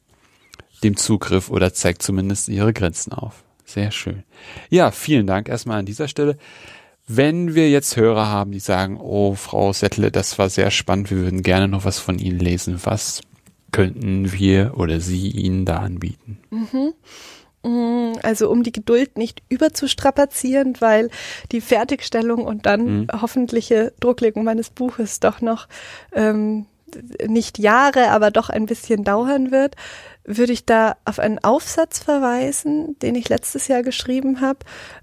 dem 0.83 0.97
Zugriff 0.97 1.51
oder 1.51 1.73
zeigt 1.73 2.03
zumindest 2.03 2.49
ihre 2.49 2.73
Grenzen 2.73 3.13
auf. 3.13 3.45
Sehr 3.65 3.91
schön. 3.93 4.25
Ja, 4.69 4.91
vielen 4.91 5.27
Dank 5.27 5.49
erstmal 5.49 5.79
an 5.79 5.87
dieser 5.87 6.09
Stelle. 6.09 6.37
Wenn 7.07 7.55
wir 7.55 7.71
jetzt 7.71 7.97
Hörer 7.97 8.27
haben, 8.27 8.53
die 8.53 8.61
sagen, 8.61 8.99
oh, 9.01 9.35
Frau 9.35 9.73
Settle, 9.73 10.11
das 10.11 10.39
war 10.39 10.49
sehr 10.49 10.71
spannend, 10.71 11.11
wir 11.11 11.19
würden 11.19 11.43
gerne 11.43 11.69
noch 11.69 11.85
was 11.85 11.99
von 11.99 12.19
Ihnen 12.19 12.39
lesen, 12.39 12.81
was 12.85 13.21
könnten 13.73 14.33
wir 14.33 14.75
oder 14.77 15.01
Sie 15.01 15.29
Ihnen 15.29 15.65
da 15.65 15.79
anbieten? 15.79 16.39
Mhm. 16.51 16.93
Mm, 17.63 18.13
also 18.23 18.51
um 18.51 18.63
die 18.63 18.73
Geduld 18.73 19.19
nicht 19.19 19.43
überzustrapazieren, 19.49 20.77
weil 20.81 21.11
die 21.53 21.61
Fertigstellung 21.61 22.45
und 22.45 22.67
dann 22.67 23.01
mhm. 23.01 23.07
hoffentliche 23.21 23.93
Drucklegung 24.01 24.45
meines 24.45 24.71
Buches 24.71 25.21
doch 25.21 25.41
noch 25.41 25.69
ähm, 26.13 26.67
nicht 27.27 27.59
Jahre, 27.59 28.11
aber 28.11 28.31
doch 28.31 28.51
ein 28.51 28.67
bisschen 28.67 29.05
dauern 29.05 29.51
wird, 29.51 29.77
würde 30.25 30.53
ich 30.53 30.65
da 30.65 30.97
auf 31.05 31.19
einen 31.19 31.39
Aufsatz 31.39 31.99
verweisen, 31.99 32.99
den 33.01 33.15
ich 33.15 33.29
letztes 33.29 33.69
Jahr 33.69 33.83
geschrieben 33.83 34.41
habe. 34.41 34.61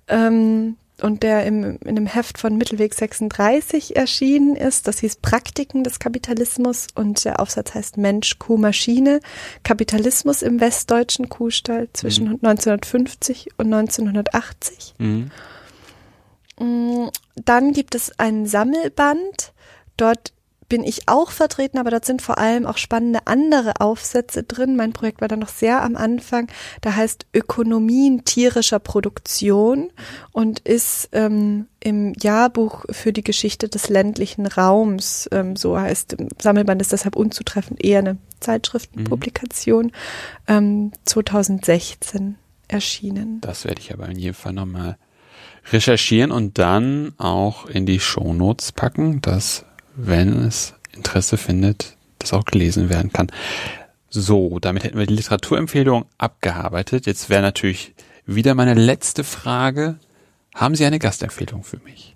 Ähm, 0.07 0.77
und 1.01 1.23
der 1.23 1.45
im, 1.45 1.77
in 1.83 1.89
einem 1.89 2.07
Heft 2.07 2.37
von 2.37 2.57
Mittelweg 2.57 2.93
36 2.93 3.95
erschienen 3.95 4.55
ist. 4.55 4.87
Das 4.87 4.99
hieß 4.99 5.17
Praktiken 5.17 5.83
des 5.83 5.99
Kapitalismus 5.99 6.87
und 6.95 7.23
der 7.23 7.39
Aufsatz 7.39 7.75
heißt 7.75 7.97
Mensch, 7.97 8.39
Kuh, 8.39 8.57
Maschine. 8.57 9.19
Kapitalismus 9.63 10.41
im 10.41 10.59
westdeutschen 10.59 11.29
Kuhstall 11.29 11.87
zwischen 11.93 12.25
mhm. 12.25 12.39
1950 12.41 13.49
und 13.57 13.73
1980. 13.73 14.95
Mhm. 14.97 15.31
Mm, 16.59 17.09
dann 17.35 17.73
gibt 17.73 17.93
es 17.93 18.17
einen 18.19 18.47
Sammelband. 18.47 19.53
Dort 19.97 20.33
bin 20.69 20.83
ich 20.83 21.07
auch 21.07 21.31
vertreten, 21.31 21.77
aber 21.77 21.91
dort 21.91 22.05
sind 22.05 22.21
vor 22.21 22.37
allem 22.37 22.65
auch 22.65 22.77
spannende 22.77 23.19
andere 23.25 23.79
Aufsätze 23.79 24.43
drin. 24.43 24.75
Mein 24.75 24.93
Projekt 24.93 25.21
war 25.21 25.27
da 25.27 25.37
noch 25.37 25.49
sehr 25.49 25.81
am 25.81 25.95
Anfang. 25.95 26.47
Da 26.81 26.95
heißt 26.95 27.25
Ökonomien 27.33 28.25
tierischer 28.25 28.79
Produktion 28.79 29.91
und 30.31 30.59
ist 30.59 31.09
ähm, 31.13 31.67
im 31.79 32.13
Jahrbuch 32.19 32.85
für 32.89 33.13
die 33.13 33.23
Geschichte 33.23 33.69
des 33.69 33.89
ländlichen 33.89 34.45
Raums, 34.45 35.29
ähm, 35.31 35.55
so 35.55 35.79
heißt 35.79 36.17
Sammelband 36.41 36.81
ist 36.81 36.91
deshalb 36.91 37.15
unzutreffend, 37.15 37.83
eher 37.83 37.99
eine 37.99 38.17
Zeitschriftenpublikation, 38.39 39.85
mhm. 39.85 39.91
ähm, 40.47 40.91
2016 41.05 42.35
erschienen. 42.67 43.39
Das 43.41 43.63
werde 43.63 43.79
ich 43.79 43.93
aber 43.93 44.09
in 44.09 44.19
jedem 44.19 44.33
Fall 44.33 44.53
nochmal 44.53 44.97
recherchieren 45.71 46.31
und 46.31 46.57
dann 46.57 47.13
auch 47.17 47.67
in 47.67 47.85
die 47.85 47.99
Shownotes 47.99 48.71
packen. 48.71 49.21
Das 49.21 49.65
wenn 49.97 50.45
es 50.45 50.73
Interesse 50.95 51.37
findet, 51.37 51.97
das 52.19 52.31
auch 52.31 52.45
gelesen 52.45 52.89
werden 52.89 53.11
kann. 53.11 53.31
So, 54.09 54.59
damit 54.59 54.83
hätten 54.83 54.97
wir 54.97 55.05
die 55.05 55.15
Literaturempfehlung 55.15 56.05
abgearbeitet. 56.17 57.05
Jetzt 57.05 57.29
wäre 57.29 57.41
natürlich 57.41 57.93
wieder 58.25 58.55
meine 58.55 58.73
letzte 58.73 59.23
Frage. 59.23 59.99
Haben 60.55 60.75
Sie 60.75 60.85
eine 60.85 60.99
Gastempfehlung 60.99 61.63
für 61.63 61.77
mich? 61.79 62.13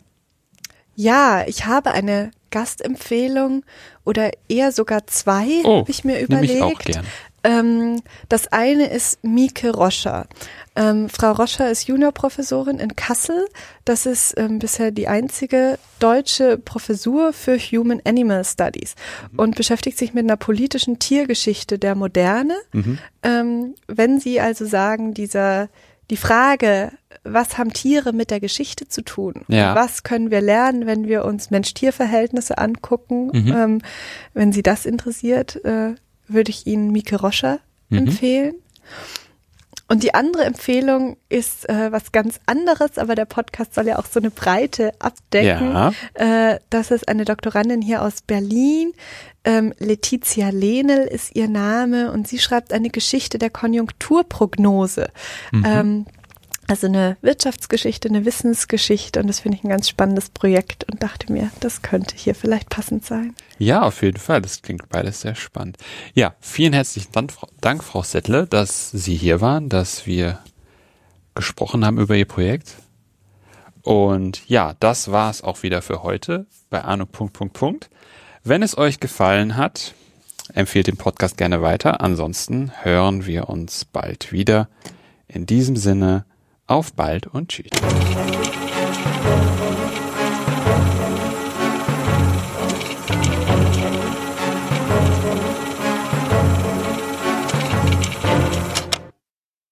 Ja, 0.95 1.43
ich 1.47 1.65
habe 1.65 1.91
eine 1.91 2.31
Gastempfehlung 2.51 3.63
oder 4.03 4.31
eher 4.47 4.71
sogar 4.71 5.07
zwei, 5.07 5.61
oh, 5.63 5.79
habe 5.79 5.91
ich 5.91 6.03
mir 6.03 6.19
überlegt. 6.19 6.53
Ich 6.53 6.61
auch 6.61 6.79
gern. 6.79 7.05
Ähm, 7.43 8.01
das 8.29 8.47
eine 8.51 8.87
ist 8.87 9.23
Mieke 9.23 9.71
Roscher. 9.71 10.27
Ähm, 10.75 11.09
Frau 11.09 11.31
Roscher 11.31 11.69
ist 11.69 11.87
Juniorprofessorin 11.87 12.79
in 12.79 12.95
Kassel. 12.95 13.47
Das 13.83 14.05
ist 14.05 14.35
ähm, 14.37 14.59
bisher 14.59 14.91
die 14.91 15.07
einzige 15.07 15.77
deutsche 15.99 16.57
Professur 16.57 17.33
für 17.33 17.57
Human 17.57 18.01
Animal 18.05 18.45
Studies 18.45 18.95
mhm. 19.31 19.39
und 19.39 19.55
beschäftigt 19.55 19.97
sich 19.97 20.13
mit 20.13 20.23
einer 20.23 20.37
politischen 20.37 20.99
Tiergeschichte 20.99 21.77
der 21.77 21.95
Moderne. 21.95 22.55
Mhm. 22.71 22.97
Ähm, 23.23 23.75
wenn 23.87 24.19
Sie 24.19 24.39
also 24.39 24.65
sagen, 24.65 25.13
dieser 25.13 25.69
die 26.11 26.17
Frage, 26.17 26.91
was 27.23 27.57
haben 27.57 27.71
Tiere 27.71 28.11
mit 28.11 28.31
der 28.31 28.41
Geschichte 28.41 28.87
zu 28.87 29.01
tun? 29.01 29.45
Ja. 29.47 29.75
Was 29.75 30.03
können 30.03 30.29
wir 30.29 30.41
lernen, 30.41 30.85
wenn 30.85 31.07
wir 31.07 31.23
uns 31.23 31.51
Mensch-Tier-Verhältnisse 31.51 32.57
angucken? 32.57 33.27
Mhm. 33.27 33.53
Ähm, 33.55 33.81
wenn 34.33 34.51
Sie 34.51 34.61
das 34.61 34.85
interessiert, 34.85 35.63
äh, 35.63 35.95
würde 36.27 36.51
ich 36.51 36.67
Ihnen 36.67 36.91
Mieke 36.91 37.19
Roscher 37.19 37.59
mhm. 37.89 37.99
empfehlen. 37.99 38.55
Und 39.91 40.03
die 40.03 40.13
andere 40.13 40.45
Empfehlung 40.45 41.17
ist 41.27 41.67
äh, 41.67 41.91
was 41.91 42.13
ganz 42.13 42.39
anderes, 42.45 42.97
aber 42.97 43.13
der 43.13 43.25
Podcast 43.25 43.75
soll 43.75 43.87
ja 43.87 43.99
auch 43.99 44.05
so 44.05 44.21
eine 44.21 44.31
Breite 44.31 44.93
abdecken. 44.99 45.73
Ja. 45.73 45.91
Äh, 46.13 46.59
das 46.69 46.91
ist 46.91 47.09
eine 47.09 47.25
Doktorandin 47.25 47.81
hier 47.81 48.01
aus 48.01 48.21
Berlin. 48.21 48.93
Ähm, 49.43 49.73
Letizia 49.79 50.47
Lehnel 50.47 51.05
ist 51.07 51.35
ihr 51.35 51.49
Name 51.49 52.13
und 52.13 52.25
sie 52.25 52.39
schreibt 52.39 52.71
eine 52.71 52.89
Geschichte 52.89 53.37
der 53.37 53.49
Konjunkturprognose. 53.49 55.09
Mhm. 55.51 55.65
Ähm, 55.67 56.05
also 56.71 56.87
eine 56.87 57.17
Wirtschaftsgeschichte, 57.21 58.07
eine 58.07 58.23
Wissensgeschichte 58.23 59.19
und 59.19 59.27
das 59.27 59.41
finde 59.41 59.57
ich 59.57 59.63
ein 59.65 59.69
ganz 59.69 59.89
spannendes 59.89 60.29
Projekt 60.29 60.89
und 60.89 61.03
dachte 61.03 61.29
mir, 61.29 61.51
das 61.59 61.81
könnte 61.81 62.15
hier 62.15 62.33
vielleicht 62.33 62.69
passend 62.69 63.05
sein. 63.05 63.35
Ja, 63.57 63.81
auf 63.81 64.01
jeden 64.01 64.19
Fall. 64.19 64.41
Das 64.41 64.61
klingt 64.61 64.87
beides 64.87 65.19
sehr 65.19 65.35
spannend. 65.35 65.75
Ja, 66.13 66.33
vielen 66.39 66.71
herzlichen 66.71 67.11
Dank, 67.59 67.83
Frau 67.83 68.03
Settle, 68.03 68.47
dass 68.47 68.89
Sie 68.91 69.17
hier 69.17 69.41
waren, 69.41 69.67
dass 69.67 70.05
wir 70.05 70.39
gesprochen 71.35 71.85
haben 71.85 71.99
über 71.99 72.15
Ihr 72.15 72.25
Projekt. 72.25 72.75
Und 73.81 74.47
ja, 74.47 74.73
das 74.79 75.11
war 75.11 75.29
es 75.29 75.43
auch 75.43 75.63
wieder 75.63 75.81
für 75.81 76.03
heute 76.03 76.45
bei 76.69 76.81
Arno. 76.81 77.05
Wenn 78.45 78.63
es 78.63 78.77
euch 78.77 79.01
gefallen 79.01 79.57
hat, 79.57 79.93
empfehlt 80.53 80.87
den 80.87 80.95
Podcast 80.95 81.35
gerne 81.35 81.61
weiter. 81.61 81.99
Ansonsten 81.99 82.71
hören 82.81 83.25
wir 83.25 83.49
uns 83.49 83.83
bald 83.83 84.31
wieder. 84.31 84.69
In 85.27 85.45
diesem 85.45 85.75
Sinne, 85.75 86.25
auf 86.71 86.93
bald 86.93 87.27
und 87.27 87.49
tschüss. 87.49 87.69